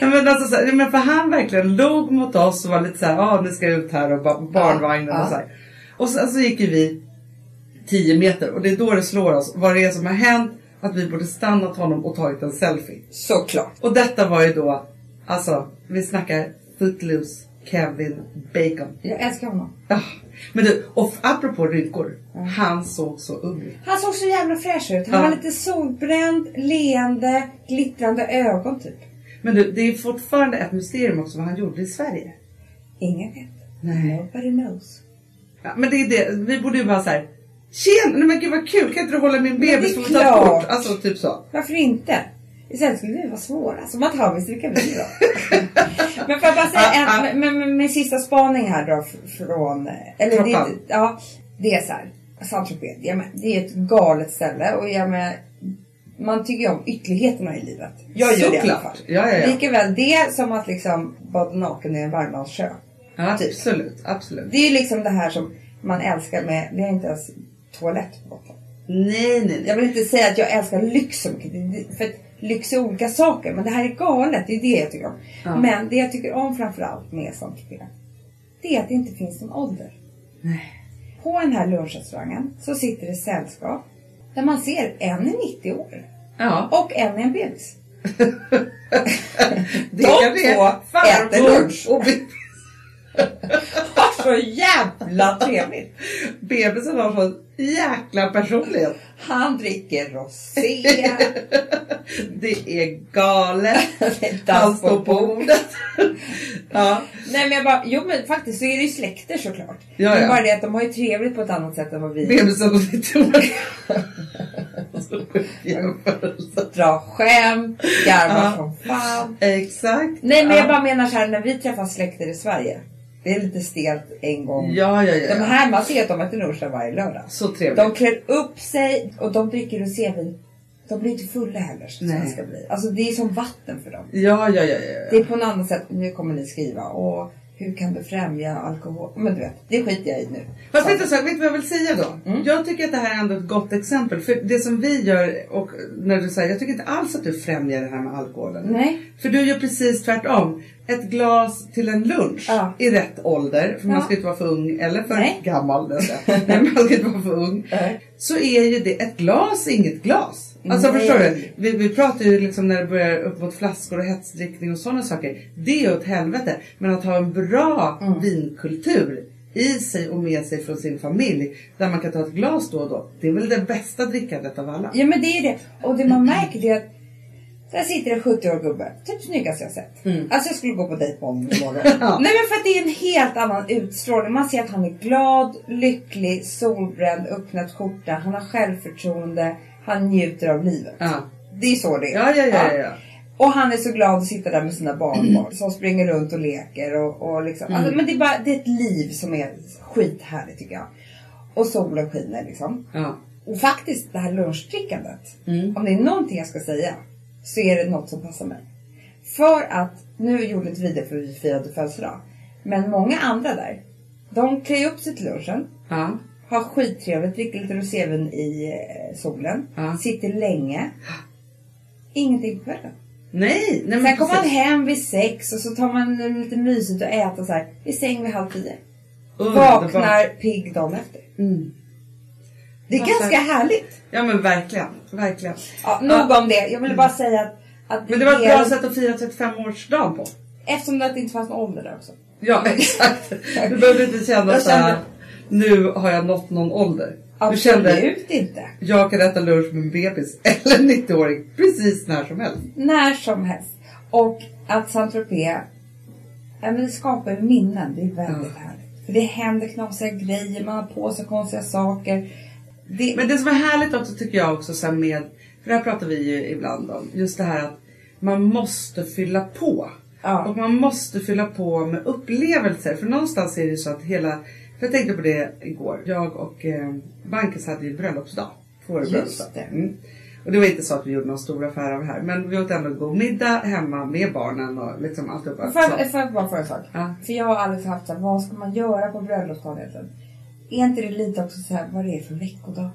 Ja, 0.01 0.07
men, 0.09 0.29
alltså, 0.29 0.49
så 0.49 0.57
här, 0.57 0.73
men 0.73 0.91
för 0.91 0.99
han 0.99 1.31
verkligen 1.31 1.77
log 1.77 2.11
mot 2.13 2.37
oss 2.37 2.65
och 2.65 2.71
var 2.71 2.81
lite 2.81 2.99
så 2.99 3.07
här, 3.07 3.19
ah, 3.19 3.41
nu 3.41 3.51
ska 3.51 3.67
jag 3.69 3.79
ut 3.79 3.93
här 3.93 4.13
och 4.13 4.23
ba- 4.23 4.41
barnvagnen 4.41 5.07
Ja, 5.09 5.15
ja. 5.15 5.23
och 5.23 5.29
så 5.29 5.35
här. 5.35 5.45
Och 5.97 6.09
sen 6.09 6.29
så 6.29 6.41
gick 6.41 6.61
ju 6.61 6.67
vi 6.67 7.03
10 7.89 8.19
meter 8.19 8.51
och 8.55 8.61
det 8.63 8.71
är 8.71 8.77
då 8.77 8.95
det 8.95 9.03
slår 9.03 9.33
oss 9.33 9.53
vad 9.57 9.75
det 9.75 9.85
är 9.85 9.91
som 9.91 10.07
har 10.07 10.13
hänt. 10.13 10.53
Att 10.81 10.97
vi 10.97 11.09
borde 11.09 11.25
stannat 11.25 11.77
honom 11.77 12.05
och 12.05 12.17
tagit 12.17 12.43
en 12.43 12.53
selfie. 12.53 12.99
Såklart. 13.11 13.73
Och 13.81 13.95
detta 13.95 14.29
var 14.29 14.43
ju 14.47 14.53
då, 14.53 14.87
alltså 15.27 15.69
vi 15.89 16.03
snackar 16.03 16.53
Footloose 16.79 17.47
Kevin 17.65 18.17
Bacon. 18.55 18.99
Jag 19.03 19.21
älskar 19.21 19.47
honom. 19.47 19.73
Ah, 19.89 20.01
men 20.53 20.65
du, 20.65 20.85
och 20.95 21.13
apropå 21.21 21.67
rynkor. 21.67 22.19
Han 22.57 22.85
såg 22.85 23.21
så 23.21 23.35
ung 23.35 23.63
ut. 23.63 23.77
Han 23.85 23.99
såg 23.99 24.15
så 24.15 24.27
jävla 24.29 24.57
fräsch 24.57 24.91
ut. 24.91 25.09
Han 25.09 25.21
Ja. 25.23 25.29
var 25.31 25.37
lite 25.37 25.51
solbränd, 25.51 26.49
leende, 26.57 27.49
glittrande 27.69 28.27
ögon 28.27 28.81
typ. 28.81 28.95
Men 29.43 29.55
du, 29.55 29.73
det 29.73 29.81
är 29.81 29.93
fortfarande 29.93 30.57
ett 30.59 30.73
mysterium 30.73 31.21
också 31.21 31.39
vad 31.39 31.47
han 31.47 31.57
gjorde 31.57 31.83
i 31.83 31.87
Sverige. 31.87 32.33
Ingen 32.99 33.33
vet. 33.35 33.49
Nej. 33.81 34.17
Nobody 34.17 34.51
knows. 34.51 35.01
Ja, 35.63 35.71
men 35.77 35.91
det 35.91 35.97
är 35.97 36.09
det, 36.09 36.37
vi 36.37 36.61
borde 36.61 36.79
ju 36.79 36.85
bara 36.85 37.03
såhär 37.03 37.29
Tjena, 37.73 38.19
nej 38.19 38.27
men 38.29 38.41
gud 38.41 38.51
vad 38.51 38.69
kul, 38.69 38.95
kan 38.95 39.03
inte 39.03 39.17
du 39.17 39.21
hålla 39.21 39.41
min 39.41 39.61
bebis 39.61 39.95
det 39.95 40.01
är 40.01 40.05
för 40.05 40.19
att 40.19 40.23
ta 40.23 40.37
klart. 40.37 40.63
kort? 40.63 40.71
Alltså 40.71 40.95
typ 40.97 41.19
så. 41.19 41.45
Varför 41.51 41.75
inte? 41.75 42.25
Istället 42.69 42.99
skulle 42.99 43.13
vi 43.23 43.29
vara 43.29 43.41
svåra. 43.41 43.87
Som 43.87 44.03
att 44.03 44.17
ha 44.17 44.35
vilka 44.35 44.69
vi 44.69 44.95
då. 44.95 45.27
Men 46.29 46.41
får 46.41 46.49
jag 46.49 46.57
bara 46.57 46.67
säga 46.67 46.93
Ja, 46.95 47.27
en, 47.27 47.41
med, 47.41 47.55
med, 47.55 47.69
med 47.69 47.91
sista 47.91 48.19
spaning 48.19 48.69
här 48.69 48.87
då 48.87 49.05
från... 49.39 49.89
Eller 50.19 50.45
det, 50.45 50.67
ja, 50.89 51.21
det 51.59 51.75
är 51.75 51.81
så 51.81 51.93
här. 51.93 52.11
Saint-Tropez, 52.43 53.15
men 53.15 53.27
det 53.35 53.57
är 53.57 53.67
ett 53.67 53.75
galet 53.75 54.31
ställe 54.31 54.75
och 54.75 54.89
jag 54.89 55.11
med, 55.11 55.39
man 56.19 56.45
tycker 56.45 56.63
ju 56.63 56.69
om 56.69 56.83
ytterligheterna 56.87 57.57
i 57.57 57.63
livet. 57.63 57.93
Jag 58.15 58.39
gör 58.39 58.51
det 58.51 58.57
i 58.57 58.61
alla 58.61 58.81
fall. 58.81 58.97
Ja, 59.07 59.31
ja, 59.31 59.39
ja. 59.39 59.47
Likaväl 59.47 59.95
det 59.95 60.35
som 60.35 60.53
att 60.53 60.67
liksom 60.67 61.17
bada 61.33 61.55
naken 61.55 61.97
i 61.97 62.01
en 62.01 62.11
Värmlandssjö. 62.11 62.69
Ja, 63.17 63.39
Typ. 63.39 63.51
absolut, 63.51 64.03
absolut. 64.05 64.51
Det 64.51 64.57
är 64.57 64.69
ju 64.69 64.75
liksom 64.75 65.03
det 65.03 65.11
här 65.11 65.31
som 65.31 65.55
man 65.83 66.01
älskar 66.01 66.43
med, 66.43 66.71
vi 66.73 66.83
har 66.83 66.89
inte 66.89 67.07
ens 67.07 67.31
toalett 67.79 68.23
på 68.29 68.29
Gotland. 68.29 68.61
Nej, 68.87 69.45
nej. 69.47 69.63
Jag 69.67 69.77
vill 69.77 69.85
inte 69.85 70.05
säga 70.05 70.29
att 70.31 70.39
jag 70.39 70.51
älskar 70.51 70.83
lyx 70.83 71.23
så 71.23 71.31
mycket. 71.31 71.97
För 71.97 72.05
att 72.05 72.11
lyx 72.39 72.73
är 72.73 72.79
olika 72.79 73.09
saker. 73.09 73.53
Men 73.53 73.65
det 73.65 73.71
här 73.71 73.85
är 73.85 73.89
galet. 73.89 74.47
Det 74.47 74.57
är 74.57 74.61
det 74.61 74.81
jag 74.81 74.91
tycker 74.91 75.07
om. 75.07 75.19
Ja. 75.45 75.57
Men 75.57 75.89
det 75.89 75.97
jag 75.97 76.13
tycker 76.13 76.33
om 76.33 76.57
framförallt 76.57 77.13
med 77.13 77.35
saint 77.35 77.59
Det 78.63 78.77
är 78.77 78.81
att 78.81 78.89
det 78.89 78.95
inte 78.95 79.15
finns 79.15 79.41
någon 79.41 79.53
ålder. 79.53 79.93
Nej. 80.41 80.73
På 81.23 81.41
den 81.41 81.53
här 81.53 81.67
lunchrestaurangen 81.67 82.55
så 82.61 82.75
sitter 82.75 83.07
det 83.07 83.15
sällskap. 83.15 83.87
Där 84.35 84.43
man 84.43 84.61
ser 84.61 84.97
en 84.99 85.27
är 85.27 85.57
90 85.57 85.73
år. 85.73 86.05
Ja, 86.39 86.69
Och 86.73 86.93
en 86.97 87.19
är 87.19 87.23
en 87.23 87.33
bebis. 87.33 87.77
De 89.91 90.03
två 90.03 90.69
äter 90.99 91.61
lunch. 91.61 91.87
Och 91.89 92.05
så 94.23 94.35
jävla 94.35 95.37
trevligt. 95.37 95.97
bebisen 96.41 96.99
har 96.99 97.13
så 97.13 97.35
jäkla 97.57 98.27
personlighet. 98.27 98.97
Han 99.19 99.59
dricker 99.59 100.11
rosé. 100.11 100.83
Det 102.35 102.83
är 102.83 103.13
galet. 103.13 103.89
Det 103.99 104.53
Han 104.53 104.77
står 104.77 104.89
på 104.89 104.99
bordet. 104.99 105.67
ja. 106.71 107.03
Nej 107.33 107.49
men 107.49 107.53
jag 107.53 107.65
bara, 107.65 107.83
jo 107.87 108.03
men 108.07 108.27
faktiskt 108.27 108.59
så 108.59 108.65
är 108.65 108.77
det 108.77 108.83
ju 108.83 108.89
släkter 108.89 109.39
såklart. 109.39 109.81
Ja, 109.97 110.11
men 110.11 110.23
ja. 110.23 110.29
bara 110.29 110.43
det 110.43 110.53
att 110.53 110.61
de 110.61 110.75
har 110.75 110.83
ju 110.83 110.93
trevligt 110.93 111.35
på 111.35 111.43
ett 111.43 111.51
annat 111.51 111.75
sätt 111.75 111.93
än 111.93 112.03
vad 112.03 112.15
vi 112.15 112.27
Bebisen 112.27 112.75
och 112.75 112.81
sitt 112.81 113.15
dra 116.75 116.99
skämt, 117.17 117.83
garvar 118.07 118.45
Ja. 118.45 118.55
som 118.57 118.77
fan. 118.77 119.37
Exakt. 119.41 120.23
Nej 120.23 120.47
men 120.47 120.51
ja. 120.51 120.57
jag 120.57 120.69
bara 120.69 120.83
menar 120.83 121.07
så 121.07 121.17
här 121.17 121.29
när 121.29 121.41
vi 121.41 121.55
träffar 121.55 121.87
släkter 121.87 122.31
i 122.31 122.35
Sverige. 122.35 122.81
Det 123.23 123.31
är 123.31 123.41
lite 123.41 123.61
stelt 123.61 124.03
en 124.21 124.47
gång. 124.47 124.73
Ja, 124.75 125.05
ja, 125.05 125.15
ja. 125.15 125.35
De 125.35 125.41
här, 125.41 125.71
man 125.71 125.85
ser 125.85 126.03
att 126.03 126.09
de 126.09 126.21
äter 126.21 126.39
lunch 126.39 126.63
varje 126.63 126.93
lördag. 126.93 127.23
Så 127.29 127.49
trevligt. 127.49 127.77
De 127.77 127.93
klär 127.95 128.23
upp 128.27 128.61
sig 128.61 129.15
och 129.19 129.33
de 129.33 129.51
dricker 129.51 129.81
rosévin. 129.81 130.39
De 130.89 131.01
blir 131.01 131.11
inte 131.11 131.25
fulla 131.25 131.59
heller 131.59 131.89
som 131.89 132.07
Nej. 132.07 132.17
svenskar 132.21 132.47
blir. 132.47 132.73
Alltså 132.73 132.91
det 132.91 133.03
är 133.03 133.13
som 133.13 133.29
vatten 133.29 133.81
för 133.85 133.91
dem. 133.91 134.05
Ja, 134.13 134.49
ja, 134.49 134.63
ja, 134.65 134.79
Det 134.79 135.09
ja. 135.17 135.19
är 135.21 135.25
på 135.25 135.37
något 135.37 135.45
annat 135.45 135.69
sätt. 135.69 135.83
Nu 135.89 136.11
kommer 136.11 136.35
ni 136.35 136.47
skriva. 136.47 136.83
Och 136.83 137.33
hur 137.65 137.77
kan 137.77 137.95
du 137.95 138.03
främja 138.05 138.57
alkohol? 138.57 139.11
Men 139.17 139.35
du 139.35 139.41
vet, 139.41 139.53
det 139.69 139.83
skiter 139.85 140.11
jag 140.11 140.21
i 140.21 140.29
nu. 140.33 140.39
Fast 140.73 140.89
vet 140.89 141.01
du, 141.01 141.07
så, 141.07 141.15
vet 141.17 141.25
du 141.27 141.37
vad 141.37 141.47
jag 141.47 141.53
vill 141.53 141.69
säga 141.69 141.97
då? 141.97 142.31
Mm. 142.31 142.43
Jag 142.45 142.67
tycker 142.67 142.85
att 142.85 142.91
det 142.93 142.97
här 142.99 143.17
är 143.17 143.21
ändå 143.21 143.35
ett 143.35 143.49
gott 143.49 143.73
exempel. 143.73 144.21
För 144.21 144.35
det 144.45 144.59
som 144.59 144.81
vi 144.81 145.01
gör, 145.03 145.35
och 145.51 145.71
när 146.03 146.21
du 146.21 146.29
säger, 146.29 146.51
jag 146.51 146.59
tycker 146.59 146.73
inte 146.73 146.85
alls 146.85 147.15
att 147.15 147.25
du 147.25 147.33
främjar 147.33 147.81
det 147.81 147.89
här 147.89 148.01
med 148.03 148.15
alkoholen. 148.15 148.67
Nej. 148.71 148.99
För 149.23 149.29
du 149.29 149.41
gör 149.43 149.59
precis 149.59 150.03
tvärtom. 150.05 150.63
Ett 150.87 151.03
glas 151.11 151.73
till 151.73 151.89
en 151.89 152.03
lunch 152.03 152.45
Ja. 152.49 152.73
i 152.79 152.91
rätt 152.91 153.21
ålder. 153.25 153.77
För 153.81 153.87
man 153.89 153.97
Ja. 153.97 154.03
ska 154.05 154.15
inte 154.15 154.27
vara 154.27 154.37
för 154.37 154.47
ung 154.49 154.79
eller 154.81 155.03
för 155.03 155.15
Nej. 155.15 155.41
gammal. 155.45 155.89
Nej, 156.47 156.63
man 156.75 156.85
ska 156.85 156.95
inte 156.95 157.09
vara 157.09 157.23
för 157.23 157.35
ung. 157.35 157.67
Nej. 157.71 158.01
Så 158.19 158.37
är 158.37 158.63
ju 158.65 158.79
det, 158.79 159.03
ett 159.03 159.17
glas 159.17 159.67
är 159.67 159.71
inget 159.73 160.03
glas. 160.03 160.50
Alltså 160.69 160.93
Nej. 160.93 161.01
förstår 161.01 161.19
du? 161.19 161.49
Vi, 161.57 161.71
vi 161.71 161.89
pratar 161.89 162.25
ju 162.25 162.41
liksom 162.41 162.69
när 162.69 162.81
det 162.81 162.87
börjar 162.87 163.19
upp 163.19 163.41
mot 163.41 163.55
flaskor 163.55 163.99
och 163.99 164.05
hetsdrickning 164.05 164.73
och 164.73 164.79
sådana 164.79 165.03
saker. 165.03 165.37
Det 165.55 165.85
är 165.85 165.97
åt 165.97 166.05
helvete. 166.05 166.57
Men 166.79 166.91
att 166.95 167.05
ha 167.05 167.17
en 167.17 167.33
bra 167.33 167.99
Mm. 168.03 168.21
vinkultur 168.21 169.25
i 169.55 169.65
sig 169.65 170.09
och 170.09 170.23
med 170.23 170.47
sig 170.47 170.65
från 170.65 170.77
sin 170.77 170.99
familj. 170.99 171.53
Där 171.79 171.89
man 171.89 172.01
kan 172.01 172.13
ta 172.13 172.21
ett 172.21 172.33
glas 172.33 172.71
då 172.71 172.79
och 172.79 172.89
då. 172.91 173.11
Det 173.21 173.29
är 173.29 173.33
väl 173.33 173.49
det 173.49 173.61
bästa 173.69 174.07
drickandet 174.07 174.59
av 174.59 174.69
alla. 174.71 174.91
Ja 174.95 175.07
men 175.07 175.21
det 175.21 175.27
är 175.27 175.43
det. 175.43 175.59
Och 175.83 175.97
det 175.97 176.05
man 176.05 176.25
märker 176.25 176.61
det 176.61 176.69
är 176.69 176.77
att 176.77 176.89
där 177.73 177.83
sitter 177.83 178.11
en 178.11 178.21
70-årig 178.21 178.63
gubbe. 178.63 178.93
Typ 179.07 179.23
snyggast 179.23 179.61
jag 179.61 179.71
sett. 179.71 180.05
Mm. 180.05 180.29
Alltså 180.31 180.49
jag 180.49 180.57
skulle 180.57 180.73
gå 180.73 180.87
på 180.89 180.97
dejt 180.97 181.13
med 181.21 181.29
honom 181.29 181.43
imorgon. 181.53 181.83
Ja. 182.01 182.19
Nej 182.21 182.33
men 182.35 182.49
för 182.49 182.55
att 182.57 182.65
det 182.65 182.79
är 182.79 182.83
en 182.83 182.89
helt 182.89 183.37
annan 183.37 183.65
utstrålning. 183.69 184.33
Man 184.33 184.49
ser 184.49 184.61
att 184.61 184.71
han 184.71 184.85
är 184.85 184.91
glad, 184.91 185.57
lycklig, 185.69 186.45
solbränd, 186.45 187.27
öppnat 187.27 187.75
skjorta. 187.75 188.13
Han 188.13 188.35
har 188.35 188.41
självförtroende. 188.41 189.57
Han 189.91 190.09
njuter 190.09 190.49
av 190.49 190.65
livet. 190.65 190.95
Ja. 190.99 191.23
Det 191.55 191.67
är 191.67 191.77
så 191.77 191.99
det 191.99 192.13
är. 192.13 192.19
Ja, 192.19 192.35
ja, 192.37 192.47
ja, 192.47 192.73
ja. 192.75 192.93
Och 193.37 193.53
han 193.53 193.73
är 193.73 193.77
så 193.77 193.93
glad 193.93 194.19
att 194.19 194.27
sitta 194.27 194.51
där 194.51 194.63
med 194.63 194.75
sina 194.75 194.97
barnbarn 194.97 195.55
som 195.55 195.71
springer 195.71 196.07
runt 196.07 196.33
och 196.33 196.39
leker. 196.39 196.97
Och, 196.97 197.23
och 197.23 197.45
liksom. 197.45 197.67
Mm. 197.67 197.79
alltså, 197.79 197.97
men 197.97 198.07
det 198.07 198.13
är, 198.13 198.19
bara, 198.19 198.39
det 198.45 198.55
är 198.55 198.61
ett 198.61 198.69
liv 198.69 199.11
som 199.13 199.35
är 199.35 199.53
skithärligt 199.81 200.59
tycker 200.59 200.75
jag. 200.75 200.87
Och 201.55 201.67
solen 201.67 202.11
skiner 202.11 202.45
liksom. 202.45 202.87
ja. 202.93 203.17
Och 203.45 203.59
faktiskt 203.59 204.13
det 204.13 204.19
här 204.19 204.33
lunchdrickandet. 204.33 205.47
Mm. 205.47 205.77
Om 205.77 205.85
det 205.85 205.91
är 205.91 206.01
någonting 206.01 206.39
jag 206.39 206.47
ska 206.47 206.61
säga 206.61 206.95
så 207.45 207.61
är 207.61 207.85
det 207.85 207.91
något 207.91 208.09
som 208.09 208.23
passar 208.23 208.47
mig. 208.47 208.59
För 209.37 209.63
att, 209.71 210.05
nu 210.17 210.45
gjorde 210.45 210.69
inte 210.69 210.81
vi 210.81 210.93
det 210.93 211.07
för 211.09 211.17
vi 211.17 211.35
firade 211.35 211.73
födelsedag. 211.73 212.21
Men 212.63 212.91
många 212.91 213.19
andra 213.19 213.55
där. 213.55 213.83
De 214.31 214.61
klär 214.61 214.87
upp 214.87 215.01
sig 215.01 215.17
till 215.17 215.25
lunchen. 215.25 215.67
ja. 215.89 216.19
Har 216.51 216.61
skittrevligt, 216.65 217.35
dricker 217.35 217.61
lite 217.61 217.75
rosévin 217.75 218.33
i 218.33 218.73
eh, 218.73 219.17
solen. 219.19 219.67
Ja. 219.75 219.97
Sitter 219.97 220.29
länge. 220.33 220.91
Ingenting 222.13 222.59
på 222.59 222.65
kvällen. 222.65 222.93
Nej, 223.31 223.83
nej 223.87 224.03
Sen 224.03 224.17
kommer 224.17 224.35
man 224.35 224.45
hem 224.49 224.85
vid 224.87 225.05
sex 225.05 225.53
och 225.53 225.59
så 225.61 225.71
tar 225.71 225.93
man 225.93 226.17
lite 226.43 226.57
mysigt 226.57 227.03
och 227.03 227.09
äter 227.09 227.45
så 227.45 227.53
här. 227.53 227.67
I 227.85 227.93
säng 227.93 228.23
vid 228.23 228.33
halv 228.33 228.51
tio. 228.53 228.73
Vaknar 229.39 230.25
pigg 230.41 230.75
dagen 230.75 230.95
efter. 230.95 231.21
Mm. 231.39 231.73
Det 232.89 232.97
är 232.97 233.01
Varför? 233.01 233.21
ganska 233.21 233.39
härligt. 233.39 234.01
Ja 234.11 234.23
men 234.23 234.43
verkligen, 234.43 234.87
verkligen. 235.11 235.55
Ja, 235.85 236.01
nog 236.03 236.39
om 236.43 236.49
det. 236.49 236.69
Jag 236.69 236.81
ville 236.81 236.95
bara 236.95 237.09
säga 237.09 237.41
att, 237.41 237.55
att 237.89 238.09
Men 238.09 238.19
det 238.19 238.25
var 238.25 238.33
ett 238.33 238.41
är- 238.43 238.57
bra 238.57 238.65
sätt 238.65 238.85
att 238.85 238.95
fira 238.95 239.13
35-årsdagen 239.13 240.17
på. 240.17 240.27
Eftersom 240.67 240.99
det 240.99 241.13
inte 241.17 241.33
fanns 241.33 241.49
någon 241.49 241.59
ålder 241.59 241.83
där 241.83 241.95
också. 241.97 242.13
Ja 242.41 242.63
exakt. 242.67 243.31
Du 243.69 243.77
behövde 243.77 244.05
inte 244.05 244.25
känna 244.27 244.53
Jag 244.53 244.63
såhär, 244.63 244.79
kände- 244.91 245.05
nu 245.51 245.85
har 245.85 246.11
jag 246.11 246.27
nått 246.27 246.51
någon 246.51 246.73
ålder. 246.73 247.17
Du 247.51 247.57
kände, 247.57 247.93
Absolut 247.93 248.31
inte. 248.31 248.69
jag 248.81 249.11
kan 249.11 249.21
äta 249.21 249.41
lunch 249.41 249.75
med 249.75 249.83
en 249.83 249.91
bebis 249.91 250.39
eller 250.43 250.79
en 250.79 250.91
90-åring 250.91 251.45
precis 251.57 252.09
när 252.09 252.25
som 252.25 252.41
helst. 252.41 252.59
När 252.75 253.15
som 253.15 253.45
helst. 253.45 253.71
Och 254.11 254.43
att 254.67 254.91
Saint-Tropez, 254.91 255.61
ja, 256.61 256.73
men 256.73 256.81
det 256.81 256.89
skapar 256.89 257.41
minnen. 257.41 257.95
Det 257.97 258.01
är 258.03 258.05
väldigt 258.27 258.53
Ja. 258.55 258.61
härligt. 258.61 259.07
För 259.07 259.13
det 259.13 259.21
händer 259.21 259.69
knasiga 259.69 260.11
grejer, 260.11 260.65
man 260.65 260.77
har 260.77 260.83
på 260.83 261.13
sig 261.13 261.25
konstiga 261.25 261.63
saker. 261.63 262.29
Det, 262.89 263.15
Men 263.17 263.29
det 263.29 263.39
som 263.39 263.49
är 263.49 263.53
härligt 263.53 263.95
också 263.95 264.15
tycker 264.15 264.39
jag 264.39 264.55
också 264.55 264.73
så 264.75 264.87
här 264.87 264.93
med, 264.95 265.23
för 265.63 265.71
det 265.71 265.77
här 265.77 265.83
pratar 265.85 266.07
vi 266.07 266.23
ju 266.31 266.47
ibland 266.51 266.91
om, 266.91 267.09
just 267.15 267.39
det 267.39 267.45
här 267.45 267.65
att 267.65 267.79
man 268.21 268.43
måste 268.43 269.05
fylla 269.05 269.41
på. 269.41 269.91
Ja. 270.23 270.45
Och 270.45 270.57
man 270.57 270.75
måste 270.75 271.21
fylla 271.21 271.47
på 271.47 271.87
med 271.87 272.07
upplevelser. 272.07 272.95
För 272.97 273.07
någonstans 273.07 273.59
är 273.59 273.63
det 273.63 273.71
ju 273.71 273.77
så 273.77 273.91
att 273.91 274.03
hela, 274.03 274.39
jag 274.81 274.93
tänkte 274.93 275.15
på 275.15 275.23
det 275.23 275.53
igår. 275.61 276.03
Jag 276.05 276.37
och 276.37 276.65
eh, 276.65 276.95
Bankis 277.23 277.67
hade 277.67 277.87
ju 277.87 277.97
bröllopsdag. 277.97 278.51
Vår 278.87 279.01
bröllopsdag. 279.01 279.47
det. 279.55 279.61
Mm. 279.61 279.97
Och 280.45 280.53
det 280.53 280.59
var 280.59 280.67
inte 280.67 280.83
så 280.83 280.95
att 280.95 281.07
vi 281.07 281.11
gjorde 281.13 281.27
någon 281.27 281.39
stor 281.39 281.65
affär 281.65 281.93
av 281.93 282.01
det 282.01 282.07
här. 282.07 282.23
Men 282.23 282.51
vi 282.51 282.59
åt 282.59 282.71
ändå 282.71 282.91
god 282.91 283.17
middag 283.17 283.59
hemma 283.59 284.05
med 284.05 284.33
barnen 284.33 284.79
och 284.79 285.03
liksom 285.03 285.31
alltihopa. 285.31 285.71
Får 285.71 285.83
jag, 286.21 286.33
bara 286.33 286.49
fråga 286.49 286.63
en 286.63 286.69
sak? 286.69 286.87
Ja. 286.93 287.15
För 287.27 287.33
jag 287.33 287.45
har 287.45 287.57
aldrig 287.57 287.87
haft 287.87 288.07
så 288.07 288.13
här, 288.13 288.21
vad 288.21 288.43
ska 288.43 288.57
man 288.57 288.73
göra 288.73 289.13
på 289.13 289.21
bröllopsdagen 289.21 289.79
egentligen? 289.79 290.11
Är 290.71 290.85
inte 290.85 291.03
det 291.03 291.11
lite 291.11 291.45
också 291.45 291.59
så 291.59 291.75
här, 291.75 291.89
vad 291.93 292.05
det 292.05 292.19
är 292.19 292.23
för 292.23 292.35
veckodag? 292.35 292.91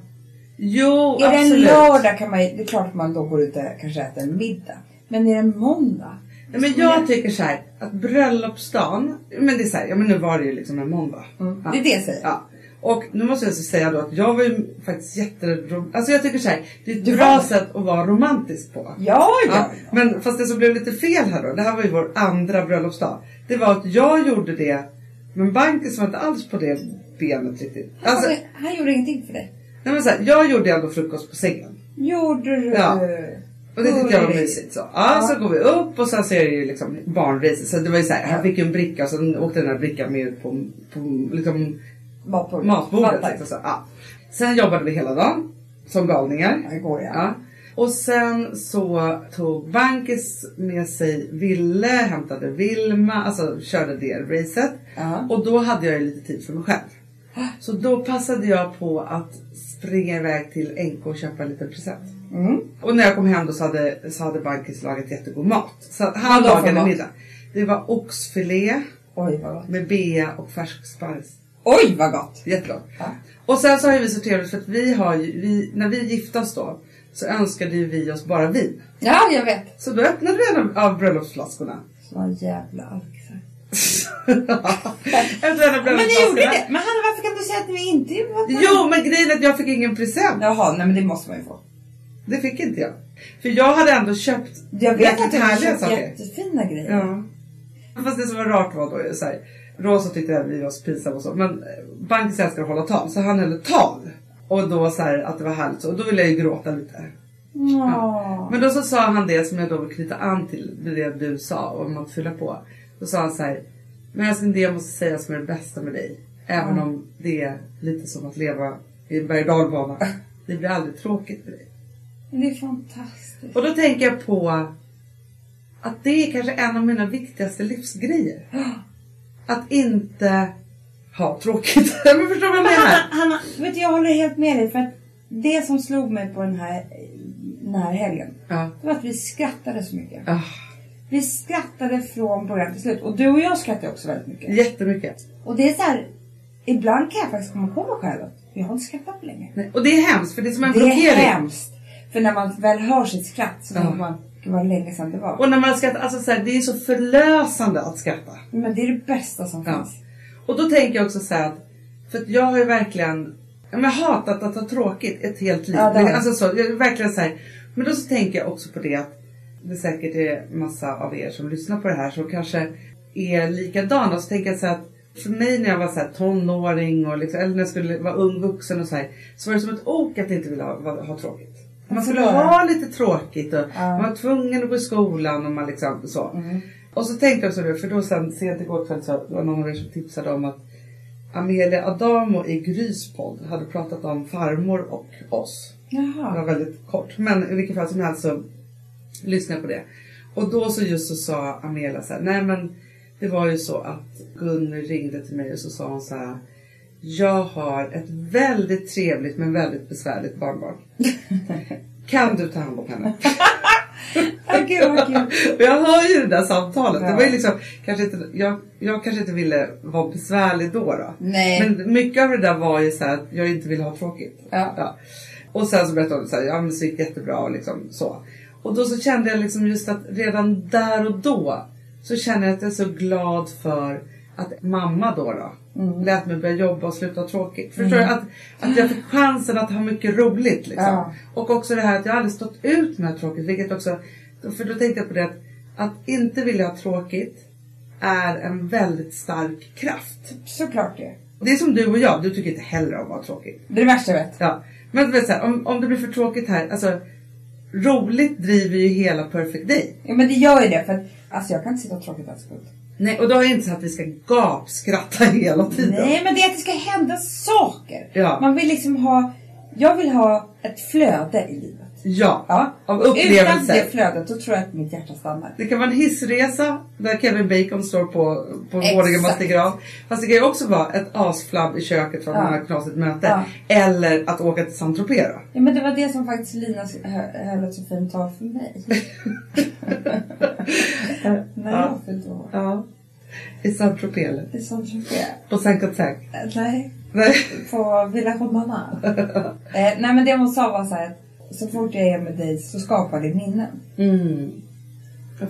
Jo, 0.58 1.16
är 1.16 1.30
det 1.30 1.36
en 1.36 1.42
absolut. 1.42 1.66
lördag 1.66 2.18
kan 2.18 2.30
man 2.30 2.40
det 2.40 2.62
är 2.62 2.66
klart 2.66 2.88
att 2.88 2.94
man 2.94 3.14
då 3.14 3.24
går 3.24 3.42
ut 3.42 3.56
och 3.56 3.64
kanske 3.82 4.02
äter 4.02 4.24
en 4.24 4.38
middag. 4.38 4.78
Men 5.08 5.28
är 5.28 5.34
det 5.34 5.40
en 5.40 5.60
måndag? 5.60 6.18
Men 6.62 6.74
jag 6.78 7.08
tycker 7.08 7.30
så 7.30 7.44
här 7.44 7.62
att 7.80 7.92
bröllopsdagen, 7.94 9.18
men 9.40 9.58
det 9.58 9.64
är 9.64 9.68
så 9.68 9.78
här, 9.78 9.88
ja 9.88 9.96
men 9.96 10.08
nu 10.08 10.18
var 10.18 10.40
det 10.40 10.46
ju 10.46 10.52
liksom 10.54 10.80
en 10.80 10.90
måndag. 10.90 11.26
Mm, 11.40 11.62
Ja. 11.66 11.72
det 11.72 11.80
är 11.80 11.84
det 11.84 11.90
jag 11.90 12.04
säger. 12.04 12.20
Ja. 12.24 12.48
Och 12.82 13.04
nu 13.12 13.24
måste 13.24 13.46
jag 13.46 13.56
säga 13.56 13.92
då 13.92 14.00
att 14.00 14.14
jag 14.14 14.34
var 14.34 14.44
ju 14.44 14.58
faktiskt 14.86 15.18
jätterom... 15.18 15.92
Alltså 15.94 16.12
jag 16.12 16.22
tycker 16.22 16.40
så 16.40 16.50
här, 16.50 16.62
det 16.86 16.92
är 16.92 16.96
ett 16.98 17.06
Du 17.06 17.16
bra 17.16 17.44
sätt 17.48 17.76
att 17.76 17.84
vara 17.86 18.06
romantisk 18.06 18.74
på. 18.74 18.96
Ja, 19.00 19.30
ja. 19.48 19.54
Ja, 19.56 19.70
men 19.92 20.22
fast 20.22 20.38
det 20.40 20.46
som 20.46 20.58
blev 20.58 20.74
lite 20.74 20.92
fel 20.92 21.26
här 21.26 21.44
då, 21.44 21.54
det 21.54 21.62
här 21.62 21.76
var 21.76 21.84
ju 21.84 21.90
vår 21.90 22.12
andra 22.16 22.66
bröllopsdag. 22.66 23.20
Det 23.48 23.58
var 23.58 23.72
att 23.72 23.86
jag 23.86 24.28
gjorde 24.28 24.56
det, 24.56 24.84
men 25.34 25.54
Bankis 25.54 25.98
var 25.98 26.06
inte 26.06 26.18
alls 26.18 26.48
på 26.50 26.58
det 26.58 26.80
benet 27.20 27.62
riktigt. 27.62 27.94
Alltså, 28.04 28.30
han, 28.30 28.38
han 28.54 28.76
gjorde 28.76 28.92
ingenting 28.92 29.24
för 29.28 29.34
dig. 29.34 29.52
nej 29.84 29.94
men 29.94 30.04
så 30.04 30.10
här, 30.10 30.20
jag 30.24 30.52
gjorde 30.52 30.72
ändå 30.72 30.90
frukost 30.90 31.30
på 31.30 31.36
sängen. 31.36 31.72
Gjorde 31.98 32.56
du? 32.56 32.68
Ja. 32.68 33.00
Och 33.78 33.84
det 33.84 33.92
tyckte 33.94 34.14
jag 34.14 34.22
var 34.28 34.34
mysigt. 34.34 34.74
Så. 34.74 34.80
Ja, 34.80 34.90
Ja. 34.94 35.22
så 35.28 35.40
går 35.40 35.50
vi 35.50 35.60
upp 35.60 36.00
och 36.00 36.10
sen 36.10 36.24
så 36.24 36.34
är 36.34 36.46
det 36.46 36.56
ju 36.56 36.66
liksom 36.66 36.98
barnrace. 37.06 37.66
Så 37.66 37.78
det 37.78 37.90
var 37.90 37.98
ju 37.98 38.04
så 38.04 38.14
här, 38.14 38.22
Ja. 38.28 38.34
han 38.34 38.44
fick 38.44 38.58
ju 38.58 38.66
en 38.66 38.72
bricka 38.72 39.04
och 39.04 39.10
sen 39.10 39.38
åkte 39.38 39.60
den 39.62 39.70
här 39.70 39.78
brickan 39.78 40.12
med 40.12 40.28
ut 40.28 40.44
på, 40.44 40.64
på 40.94 41.00
liksom 41.32 41.80
Matbordet. 42.26 42.68
matbordet. 42.68 43.22
Liksom, 43.30 43.48
så. 43.48 43.56
Ja. 43.64 43.86
Sen 44.32 44.56
jobbade 44.56 44.84
vi 44.84 44.92
hela 44.92 45.16
dagen 45.16 45.52
som 45.88 46.08
galningar. 46.08 46.62
Ja, 46.64 46.70
det 46.70 46.80
går 46.80 47.02
ja. 47.02 47.12
Ja. 47.14 47.34
Och 47.76 47.90
sen 47.92 48.56
så 48.56 49.20
tog 49.36 49.70
Bankis 49.70 50.46
med 50.58 50.90
sig 50.90 51.30
Ville, 51.32 51.88
hämtade 51.88 52.48
Vilma, 52.52 53.14
alltså 53.14 53.60
körde 53.62 53.98
det 53.98 54.14
racet. 54.20 54.72
Ja. 54.96 55.28
Och 55.30 55.46
då 55.46 55.58
hade 55.58 55.86
jag 55.86 56.00
ju 56.02 56.06
lite 56.06 56.28
tid 56.28 56.46
för 56.46 56.54
mig 56.54 56.64
själv. 56.64 56.80
Så 57.60 57.72
då 57.72 58.04
passade 58.06 58.48
jag 58.48 58.80
på 58.80 59.00
att 59.02 59.34
springa 59.78 60.18
iväg 60.18 60.54
till 60.54 60.72
NK 60.94 61.06
och 61.08 61.18
köpa 61.18 61.44
en 61.44 61.50
liten 61.50 61.70
present. 61.70 62.00
Mm. 62.32 62.62
Och 62.82 62.96
när 62.96 63.04
jag 63.04 63.16
kom 63.16 63.26
hem 63.26 63.46
då 63.46 63.54
så 63.54 63.64
hade, 63.64 64.12
så 64.12 64.24
hade 64.24 64.40
Bankis 64.40 64.84
lagat 64.84 65.12
jättegod 65.12 65.46
mat. 65.46 65.76
Så 65.80 66.12
han 66.16 66.44
lagade 66.44 66.74
mat? 66.74 66.88
middag. 66.88 67.08
Det 67.54 67.66
var 67.66 67.92
oxfilé 67.92 68.82
Oj 69.16 69.40
vad 69.44 69.54
gott. 69.54 69.70
med 69.70 69.88
bea 69.88 70.36
och 70.38 70.52
färsk 70.52 70.86
sparris. 70.86 71.32
Oj 71.64 71.96
vad 71.98 72.12
gott. 72.12 72.42
Jättegott. 72.46 72.88
Ja. 73.00 73.06
Och 73.46 73.58
sen 73.58 73.80
så 73.80 73.88
har 73.88 73.94
ju 73.94 74.00
vi 74.00 74.10
så 74.10 74.20
trevligt 74.20 74.50
för 74.50 74.58
att 74.58 74.68
vi 74.68 74.94
har 74.94 75.16
ju, 75.16 75.42
vi, 75.42 75.72
när 75.74 75.90
vi 75.90 76.06
gifte 76.06 76.40
oss 76.40 76.54
då 76.54 76.80
så 77.14 77.26
önskade 77.26 77.76
ju 77.76 77.86
vi 77.86 78.12
oss 78.12 78.26
bara 78.26 78.52
vin. 78.52 78.82
Ja, 79.00 79.30
jag 79.32 79.46
vet. 79.46 79.82
Så 79.82 79.92
då 79.92 80.02
öppnade 80.02 80.38
vi 80.38 80.56
en 80.56 80.70
av, 80.70 80.78
av 80.78 80.98
bröllopsflaskorna. 80.98 81.80
Såna 82.10 82.32
jävla 82.32 82.84
alkisar. 82.84 83.40
Efter 85.42 85.68
en 85.70 85.80
av 85.80 85.86
Men 85.86 85.96
ni 85.96 86.26
gjorde 86.28 86.42
det. 86.42 86.66
Men 86.68 86.76
Hanna 86.76 87.02
varför 87.04 87.24
kan 87.24 87.38
du 87.38 87.44
säga 87.44 87.60
att 87.60 87.70
vi 87.70 87.90
inte 87.90 88.14
gjorde? 88.14 88.46
Jo 88.50 88.90
men 88.90 89.04
grejen 89.04 89.32
är 89.32 89.36
att 89.36 89.44
jag 89.44 89.58
fick 89.58 89.68
ingen 89.68 89.96
present. 89.96 90.38
Jaha, 90.42 90.72
nej 90.78 90.88
men 90.88 90.96
det 90.96 91.02
måste 91.02 91.30
man 91.30 91.40
ju 91.40 91.46
få. 91.46 91.60
Det 92.26 92.38
fick 92.38 92.60
inte 92.60 92.82
jag. 92.82 92.94
För 93.42 93.50
jag 93.50 93.76
hade 93.76 93.92
ändå 93.92 94.16
köpt 94.16 94.52
Jag 94.80 94.98
vet 94.98 95.22
att 95.22 95.32
du 95.32 95.38
har 95.38 95.46
härliga 95.46 95.70
köpt 95.70 95.80
saker. 95.82 95.98
jättefina 95.98 96.66
grejer. 96.66 96.92
Ja. 96.92 97.24
Fast 98.04 98.18
det 98.18 98.28
som 98.28 98.38
var 98.38 98.46
rart 98.46 98.76
var 98.76 99.04
då 99.08 99.14
så 99.14 99.26
här, 99.26 99.40
Rosa 99.78 100.10
tyckte 100.10 100.40
att 100.40 100.48
vi 100.48 100.62
var 100.62 100.70
så 100.70 100.84
pinsamma 100.84 101.16
och 101.16 101.22
så. 101.22 101.34
Men 101.34 101.50
eh, 101.50 101.68
Bankis 102.00 102.40
älskar 102.40 102.62
att 102.62 102.68
hålla 102.68 102.82
tal. 102.82 103.10
Så 103.10 103.22
han 103.22 103.40
höll 103.40 103.54
ett 103.54 103.66
tal. 103.66 104.10
Och 104.48 104.70
då 104.70 104.90
så 104.92 105.02
här, 105.02 105.20
att 105.20 105.38
det 105.38 105.44
var 105.44 105.54
härligt 105.54 105.82
så. 105.82 105.92
Och 105.92 105.98
då 105.98 106.04
ville 106.04 106.22
jag 106.22 106.32
ju 106.32 106.38
gråta 106.38 106.72
lite. 106.72 107.04
Ja. 107.54 108.48
Men 108.52 108.62
då 108.62 108.70
så 108.70 108.82
sa 108.82 109.02
han 109.02 109.28
det 109.28 109.48
som 109.48 109.60
jag 109.60 109.70
då 109.70 109.78
vill 109.78 109.96
knyta 109.96 110.16
an 110.16 110.48
till 110.48 110.72
med 110.84 110.96
det 110.96 111.20
du 111.20 111.38
sa 111.38 111.70
om 111.70 111.98
att 111.98 112.12
fylla 112.12 112.32
på. 112.32 112.58
Då 113.00 113.06
sa 113.06 113.20
han 113.20 113.32
så 113.32 113.44
här. 113.44 113.62
Men 114.14 114.30
älskling 114.30 114.52
det 114.54 114.60
jag 114.60 114.74
måste 114.74 114.92
säga 114.92 115.18
som 115.20 115.36
är 115.36 115.40
det 115.40 115.46
bästa 115.46 115.82
med 115.82 115.94
dig. 115.94 116.20
Även 116.48 116.80
om 116.80 117.04
det 117.18 117.42
är 117.42 117.58
lite 117.82 118.08
som 118.08 118.26
att 118.26 118.38
leva 118.38 118.78
i 119.08 119.20
en 119.20 119.28
berg 119.28 119.42
och 119.42 119.48
dalbana. 119.48 119.98
Det 120.46 120.58
blir 120.58 120.70
aldrig 120.70 120.98
tråkigt 120.98 121.46
med 121.46 121.54
dig. 121.54 121.66
Det 122.42 122.50
är 122.50 122.56
fantastiskt. 122.56 123.56
Och 123.56 123.64
då 123.64 123.74
tänker 123.74 124.06
jag 124.06 124.26
på 124.26 124.50
att 125.82 126.04
det 126.04 126.10
är 126.10 126.32
kanske 126.32 126.52
en 126.52 126.78
av 126.78 126.86
mina 126.86 127.06
viktigaste 127.06 127.64
livsgrejer. 127.64 128.40
Att 129.48 129.72
inte 129.72 130.48
ha 131.18 131.40
tråkigt. 131.40 131.76
Men 132.06 132.28
förstår 132.28 132.40
du 132.40 132.48
vad 132.48 132.58
jag 132.58 132.64
Men 132.64 132.64
menar? 132.64 133.08
Hanna, 133.12 133.40
vet 133.60 133.74
du, 133.76 133.82
jag 133.82 133.92
håller 133.92 134.14
helt 134.14 134.38
med 134.38 134.58
dig. 134.58 134.72
För 134.72 134.80
att 134.80 134.94
det 135.30 135.66
som 135.66 135.80
slog 135.80 136.12
mig 136.12 136.34
på 136.34 136.42
den 136.42 136.56
här, 136.56 136.86
den 137.62 137.76
här 137.76 137.94
helgen. 137.94 138.34
Ja. 138.48 138.70
Det 138.82 138.88
var 138.88 138.94
att 138.96 139.04
vi 139.04 139.14
skrattade 139.14 139.84
så 139.84 139.96
mycket. 139.96 140.30
Ah, 140.30 140.42
Vi 141.10 141.22
skrattade 141.22 142.02
från 142.02 142.48
början 142.48 142.74
till 142.74 142.82
slut. 142.82 143.02
Och 143.02 143.18
du 143.18 143.28
och 143.28 143.40
jag 143.40 143.58
skrattade 143.58 143.90
också 143.94 144.08
väldigt 144.08 144.28
mycket. 144.28 144.56
jättemycket. 144.56 145.16
Och 145.44 145.56
det 145.56 145.70
är 145.70 145.74
så 145.74 145.82
här. 145.82 146.08
Ibland 146.66 147.12
kan 147.12 147.20
jag 147.22 147.32
faktiskt 147.32 147.54
komma 147.54 147.68
på 147.68 147.84
mig 147.84 147.96
själv 148.02 148.24
att 148.24 148.40
jag 148.54 148.66
har 148.66 148.74
inte 148.74 148.86
skrattat 148.86 149.20
på 149.20 149.26
länge. 149.26 149.50
Nej, 149.54 149.70
Och 149.74 149.84
det 149.84 149.90
är 149.90 150.14
hemskt 150.14 150.36
för 150.36 150.42
det 150.42 150.50
är 150.50 150.54
som 150.54 150.64
en 150.64 150.72
Det 150.72 150.80
är 150.80 150.84
blockering. 150.86 151.26
hemskt. 151.26 151.72
För 152.16 152.22
när 152.22 152.34
man 152.34 152.56
väl 152.60 152.80
hör 152.80 153.06
sitt 153.06 153.26
skratt 153.26 153.58
så 153.62 153.74
tänker 153.74 153.96
man, 153.96 154.18
gud 154.44 154.54
vad 154.54 154.68
länge 154.68 154.94
sedan 154.94 155.12
det 155.12 155.18
var. 155.18 155.40
Och 155.40 155.50
när 155.50 155.60
man 155.60 155.78
skrattar, 155.78 156.00
alltså 156.00 156.20
så 156.20 156.32
här, 156.32 156.44
det 156.44 156.58
är 156.58 156.62
så 156.62 156.74
förlösande 156.74 157.82
att 157.82 157.98
skratta. 157.98 158.32
Men 158.52 158.76
det 158.76 158.82
är 158.82 158.88
det 158.88 159.06
bästa 159.06 159.46
som 159.46 159.66
finns. 159.66 159.96
Och 160.46 160.58
då 160.58 160.70
tänker 160.70 160.96
jag 160.96 161.06
också 161.06 161.20
så 161.20 161.34
här 161.34 161.52
för 162.12 162.18
att 162.18 162.30
jag 162.30 162.42
har 162.42 162.58
ju 162.58 162.66
verkligen 162.66 163.36
ja, 163.72 163.78
men 163.78 163.92
hatat 163.92 164.44
att 164.44 164.56
ha 164.56 164.68
tråkigt 164.68 165.24
ett 165.24 165.40
helt 165.40 165.68
liv. 165.68 165.78
Ja, 165.78 165.84
har 165.84 166.02
jag. 166.02 166.12
alltså 166.12 166.34
så, 166.34 166.46
jag 166.46 166.60
är 166.60 166.76
verkligen 166.76 167.12
så 167.12 167.22
här, 167.22 167.36
men 167.74 167.86
då 167.86 167.92
så 167.92 168.08
tänker 168.08 168.40
jag 168.40 168.52
också 168.52 168.70
på 168.70 168.80
det 168.80 168.96
att 168.96 169.22
det 169.64 169.76
säkert 169.76 170.16
är 170.16 170.56
massa 170.56 170.96
av 170.96 171.16
er 171.16 171.30
som 171.30 171.50
lyssnar 171.50 171.78
på 171.78 171.88
det 171.88 171.96
här 171.96 172.12
som 172.12 172.30
kanske 172.30 172.68
är 173.14 173.50
likadana. 173.50 174.20
Så 174.20 174.30
tänker 174.30 174.50
jag 174.50 174.60
så 174.60 174.66
här 174.66 174.74
att 174.74 174.90
för 175.24 175.30
mig 175.30 175.60
när 175.60 175.70
jag 175.70 175.78
var 175.78 175.88
så 175.88 176.00
här 176.00 176.10
tonåring 176.18 177.08
och 177.08 177.18
liksom, 177.18 177.40
eller 177.40 177.52
när 177.52 177.60
jag 177.60 177.68
skulle 177.68 177.98
vara 177.98 178.14
ung 178.14 178.42
vuxen 178.42 178.82
och 178.82 178.88
så 178.88 178.96
här, 178.96 179.10
så 179.38 179.50
var 179.50 179.56
det 179.56 179.62
som 179.62 179.74
ett 179.74 179.82
ok 179.88 180.18
att 180.18 180.32
inte 180.32 180.50
vilja 180.50 180.66
ha, 180.66 181.06
ha 181.06 181.18
tråkigt. 181.18 181.65
Man 181.88 182.04
skulle 182.04 182.22
ha 182.22 182.64
lite 182.64 182.86
tråkigt 182.86 183.54
och 183.54 183.68
man 183.76 184.04
var 184.04 184.16
tvungen 184.16 184.64
att 184.64 184.70
gå 184.70 184.76
i 184.76 184.80
skolan 184.80 185.46
och 185.46 185.52
man 185.52 185.68
liksom 185.68 186.08
så. 186.08 186.30
Mm. 186.30 186.62
Och 186.94 187.06
så 187.06 187.14
tänkte 187.14 187.46
jag 187.46 187.50
också 187.50 187.62
det, 187.62 187.76
för 187.76 187.88
då 187.88 188.02
sen 188.02 188.32
sent 188.32 188.62
igår 188.62 188.86
kväll 188.86 189.04
så 189.04 189.26
var 189.30 189.44
någon 189.44 189.64
av 189.64 189.70
er 189.70 189.74
som 189.74 189.92
tipsade 189.92 190.32
om 190.32 190.46
att 190.46 190.58
Amelia 191.34 191.88
Adamo 191.88 192.46
i 192.46 192.60
Grys 192.60 193.14
podd 193.14 193.40
hade 193.50 193.66
pratat 193.66 194.06
om 194.06 194.26
farmor 194.26 194.80
och 194.80 195.08
oss. 195.30 195.74
Det 195.90 196.14
var 196.18 196.36
Jaha. 196.36 196.46
väldigt 196.46 196.88
kort. 196.88 197.18
Men 197.18 197.52
i 197.52 197.56
vilket 197.56 197.76
fall 197.76 197.88
som 197.88 198.02
helst 198.02 198.22
så 198.22 198.44
lyssnade 199.24 199.62
jag 199.62 199.62
på 199.62 199.68
det. 199.68 199.84
Och 200.34 200.52
då 200.52 200.70
så 200.70 200.82
just 200.82 201.08
så 201.08 201.16
sa 201.16 201.60
Amelia 201.64 202.02
så 202.02 202.14
här, 202.14 202.22
nej 202.22 202.44
men 202.44 202.76
det 203.20 203.28
var 203.28 203.48
ju 203.48 203.58
så 203.58 203.78
att 203.78 204.22
Gun 204.40 204.74
ringde 204.74 205.26
till 205.26 205.36
mig 205.36 205.54
och 205.54 205.60
så 205.60 205.70
sa 205.70 205.88
hon 205.88 206.02
så 206.02 206.16
här. 206.16 206.38
Jag 207.08 207.44
har 207.44 207.90
ett 207.94 208.10
väldigt 208.10 208.94
trevligt 208.94 209.38
men 209.38 209.54
väldigt 209.54 209.90
besvärligt 209.90 210.36
barnbarn. 210.36 210.76
Kan 212.08 212.36
du 212.36 212.48
ta 212.48 212.60
hand 212.60 212.80
om 212.80 212.88
henne? 212.90 213.14
Jag 215.60 215.82
hör 215.86 216.10
ju 216.16 216.22
det 216.22 216.28
där 216.28 216.44
samtalet. 216.44 217.02
Det 217.02 217.08
Ja. 217.10 217.16
var 217.16 217.24
ju 217.24 217.32
liksom, 217.32 217.52
kanske 217.86 218.04
inte, 218.04 218.18
jag, 218.34 218.60
jag 218.80 219.04
kanske 219.04 219.20
inte 219.22 219.34
ville 219.34 219.70
vara 219.82 220.12
besvärlig 220.12 220.72
då. 220.72 220.86
då. 220.86 221.14
Nej. 221.18 221.60
Men 221.60 221.94
mycket 221.94 222.24
av 222.24 222.30
det 222.30 222.38
där 222.38 222.54
var 222.58 222.80
ju 222.80 222.92
så 222.92 223.06
att 223.06 223.20
jag 223.32 223.50
inte 223.50 223.70
ville 223.70 223.84
ha 223.84 223.96
tråkigt. 223.96 224.40
Ja. 224.50 224.98
Och 225.52 225.68
sen 225.68 225.88
så 225.88 225.94
berättade 225.94 226.20
hon 226.22 226.28
så 226.30 226.36
här, 226.36 226.44
ja 226.44 226.62
men 226.62 226.70
det 226.70 226.86
gick 226.86 227.00
jättebra 227.00 227.38
och 227.38 227.52
liksom 227.52 227.88
så. 227.92 228.26
Och 228.62 228.76
då 228.76 228.86
så 228.86 228.98
kände 229.02 229.30
jag 229.30 229.40
liksom 229.40 229.68
just 229.68 229.90
att 229.90 230.02
redan 230.10 230.68
där 230.70 231.06
och 231.08 231.20
då 231.20 231.66
så 232.04 232.16
känner 232.16 232.48
jag 232.48 232.56
att 232.56 232.62
jag 232.62 232.72
är 232.72 232.76
så 232.76 232.86
glad 232.86 233.50
för 233.64 234.02
att 234.36 234.64
mamma 234.64 235.16
då, 235.16 235.34
då 235.34 235.52
Mm. 235.82 236.04
lät 236.04 236.26
mig 236.26 236.38
börja 236.38 236.56
jobba 236.56 236.88
och 236.88 236.94
sluta 236.94 237.28
tråkigt. 237.28 237.76
Förstår 237.76 237.98
du? 237.98 238.04
Att, 238.04 238.24
att 238.60 238.78
jag 238.78 238.90
fick 238.90 239.04
chansen 239.06 239.58
att 239.58 239.72
ha 239.72 239.80
mycket 239.80 240.18
roligt. 240.18 240.68
Liksom. 240.68 240.86
Ja. 240.86 241.14
Och 241.34 241.50
också 241.50 241.76
det 241.76 241.82
här 241.82 242.00
att 242.00 242.06
jag 242.06 242.16
aldrig 242.16 242.34
stått 242.34 242.58
ut 242.62 242.98
med 242.98 243.20
tråkigt. 243.20 243.46
Vilket 243.46 243.72
också, 243.72 244.00
för 244.58 244.66
då 244.66 244.74
tänkte 244.74 245.00
jag 245.00 245.08
på 245.08 245.14
det 245.14 245.24
att, 245.24 245.38
att 245.76 245.92
inte 246.06 246.42
vilja 246.46 246.68
ha 246.68 246.76
tråkigt 246.78 247.38
är 248.00 248.36
en 248.38 248.68
väldigt 248.68 249.14
stark 249.14 249.72
kraft. 249.76 250.34
Såklart 250.46 250.98
det. 250.98 251.16
Det 251.40 251.52
är 251.52 251.56
som 251.56 251.76
du 251.76 251.86
och 251.86 251.98
jag, 251.98 252.24
du 252.24 252.30
tycker 252.30 252.50
inte 252.50 252.62
heller 252.62 252.96
om 252.96 253.02
att 253.04 253.10
vara 253.10 253.24
tråkig. 253.24 253.60
Det 253.68 253.82
är 253.82 253.86
det 253.86 253.92
värsta 253.94 254.12
jag 254.12 254.20
vet. 254.20 254.34
Ja. 254.38 254.64
Men 254.92 255.12
vet, 255.12 255.26
så 255.26 255.32
här, 255.32 255.42
om, 255.44 255.68
om 255.68 255.82
det 255.82 255.88
blir 255.88 255.98
för 255.98 256.12
tråkigt 256.14 256.50
här, 256.50 256.70
alltså 256.70 257.00
roligt 257.74 258.38
driver 258.38 258.78
ju 258.78 258.88
hela 258.88 259.24
Perfect 259.24 259.68
Day. 259.68 259.94
Ja 260.04 260.14
men 260.14 260.28
det 260.28 260.34
gör 260.34 260.62
ju 260.62 260.68
det 260.70 260.84
för 260.86 260.94
att 260.94 261.06
alltså 261.30 261.54
jag 261.54 261.64
kan 261.64 261.72
inte 261.72 261.84
sitta 261.84 261.96
och 261.96 262.04
tråkigt 262.04 262.28
en 262.28 262.40
sekund. 262.40 262.62
Nej, 262.98 263.20
och 263.20 263.30
då 263.30 263.36
har 263.36 263.44
jag 263.44 263.52
inte 263.52 263.66
sagt 263.66 263.78
att 263.78 263.84
vi 263.84 263.90
ska 263.90 264.04
gapskratta 264.28 265.24
hela 265.34 265.66
tiden. 265.66 266.06
Nej 266.06 266.22
men 266.24 266.36
det 266.36 266.42
är 266.42 266.46
att 266.50 266.56
det 266.56 266.62
ska 266.62 266.72
hända 266.72 267.18
saker. 267.18 268.08
Ja. 268.14 268.38
Man 268.42 268.56
vill 268.56 268.68
liksom 268.68 268.96
ha, 268.98 269.34
jag 269.78 269.96
vill 269.96 270.10
ha 270.10 270.50
ett 270.62 270.80
flöde 270.80 271.46
i 271.50 271.54
livet. 271.56 271.82
Ja, 272.08 272.46
Ja. 272.48 272.74
av 272.86 273.00
Utan 273.02 273.12
upplevelser. 273.12 273.74
det 273.74 273.92
flödet 273.92 274.28
då 274.28 274.38
tror 274.40 274.56
jag 274.56 274.64
att 274.66 274.74
mitt 274.74 274.94
hjärta 274.94 275.14
stannar. 275.14 275.54
Det 275.58 275.66
kan 275.66 275.80
vara 275.80 275.90
en 275.90 275.96
hissresa 275.96 276.78
där 276.98 277.18
Kevin 277.18 277.48
Bacon 277.48 277.84
står 277.84 278.06
på, 278.06 278.46
på 278.72 278.78
våningen 278.96 279.22
Mastigran. 279.22 279.72
Fast 280.10 280.22
det 280.22 280.28
kan 280.28 280.36
ju 280.36 280.42
också 280.44 280.68
vara 280.68 280.94
ett 280.94 281.08
asflabb 281.14 281.78
i 281.78 281.82
köket 281.82 282.24
för 282.24 282.32
att 282.32 282.38
Ja. 282.38 282.44
man 282.44 282.54
har 282.54 282.60
ett 282.62 282.68
knasigt 282.68 282.96
möte. 282.96 283.28
Ja. 283.28 283.44
Eller 283.76 284.24
att 284.30 284.42
åka 284.42 284.64
till 284.66 284.78
Saint 284.78 284.98
Tropez. 284.98 285.28
Ja 285.54 285.62
men 285.62 285.76
det 285.76 285.82
var 285.82 285.92
det 285.92 286.10
som 286.12 286.26
faktiskt 286.26 286.54
Lina 286.54 286.82
hö- 287.04 287.44
höll 287.56 287.64
ett 287.64 287.74
så 287.74 287.84
fint 287.86 288.12
tal 288.12 288.30
för 288.38 288.46
mig. 288.46 288.84
När 292.16 292.60
Ja. 292.60 292.84
I 293.64 293.72
Saint 293.72 294.00
Tropez 294.00 294.28
eller? 294.28 294.46
I 294.56 294.62
Saint 294.62 294.92
Tropez. 294.92 295.26
På 295.50 295.58
Saint 295.58 295.82
Cotec. 295.82 296.00
Eh, 296.00 296.16
Nej, 296.56 296.92
Nej. 297.14 297.36
på 297.72 298.10
Villa 298.14 298.34
Romana. 298.34 299.00
eh, 299.04 299.94
nej 300.00 300.14
men 300.14 300.26
det 300.26 300.38
hon 300.38 300.50
sa 300.50 300.72
var 300.72 300.86
så 300.86 300.96
här 300.96 301.06
att 301.50 301.56
så 301.56 301.68
fort 301.68 301.94
jag 301.94 302.08
är 302.08 302.20
med 302.20 302.38
dig 302.38 302.58
så 302.58 302.80
skapar 302.80 303.22
det 303.22 303.34
minnen. 303.34 303.68
Mm. 303.98 304.52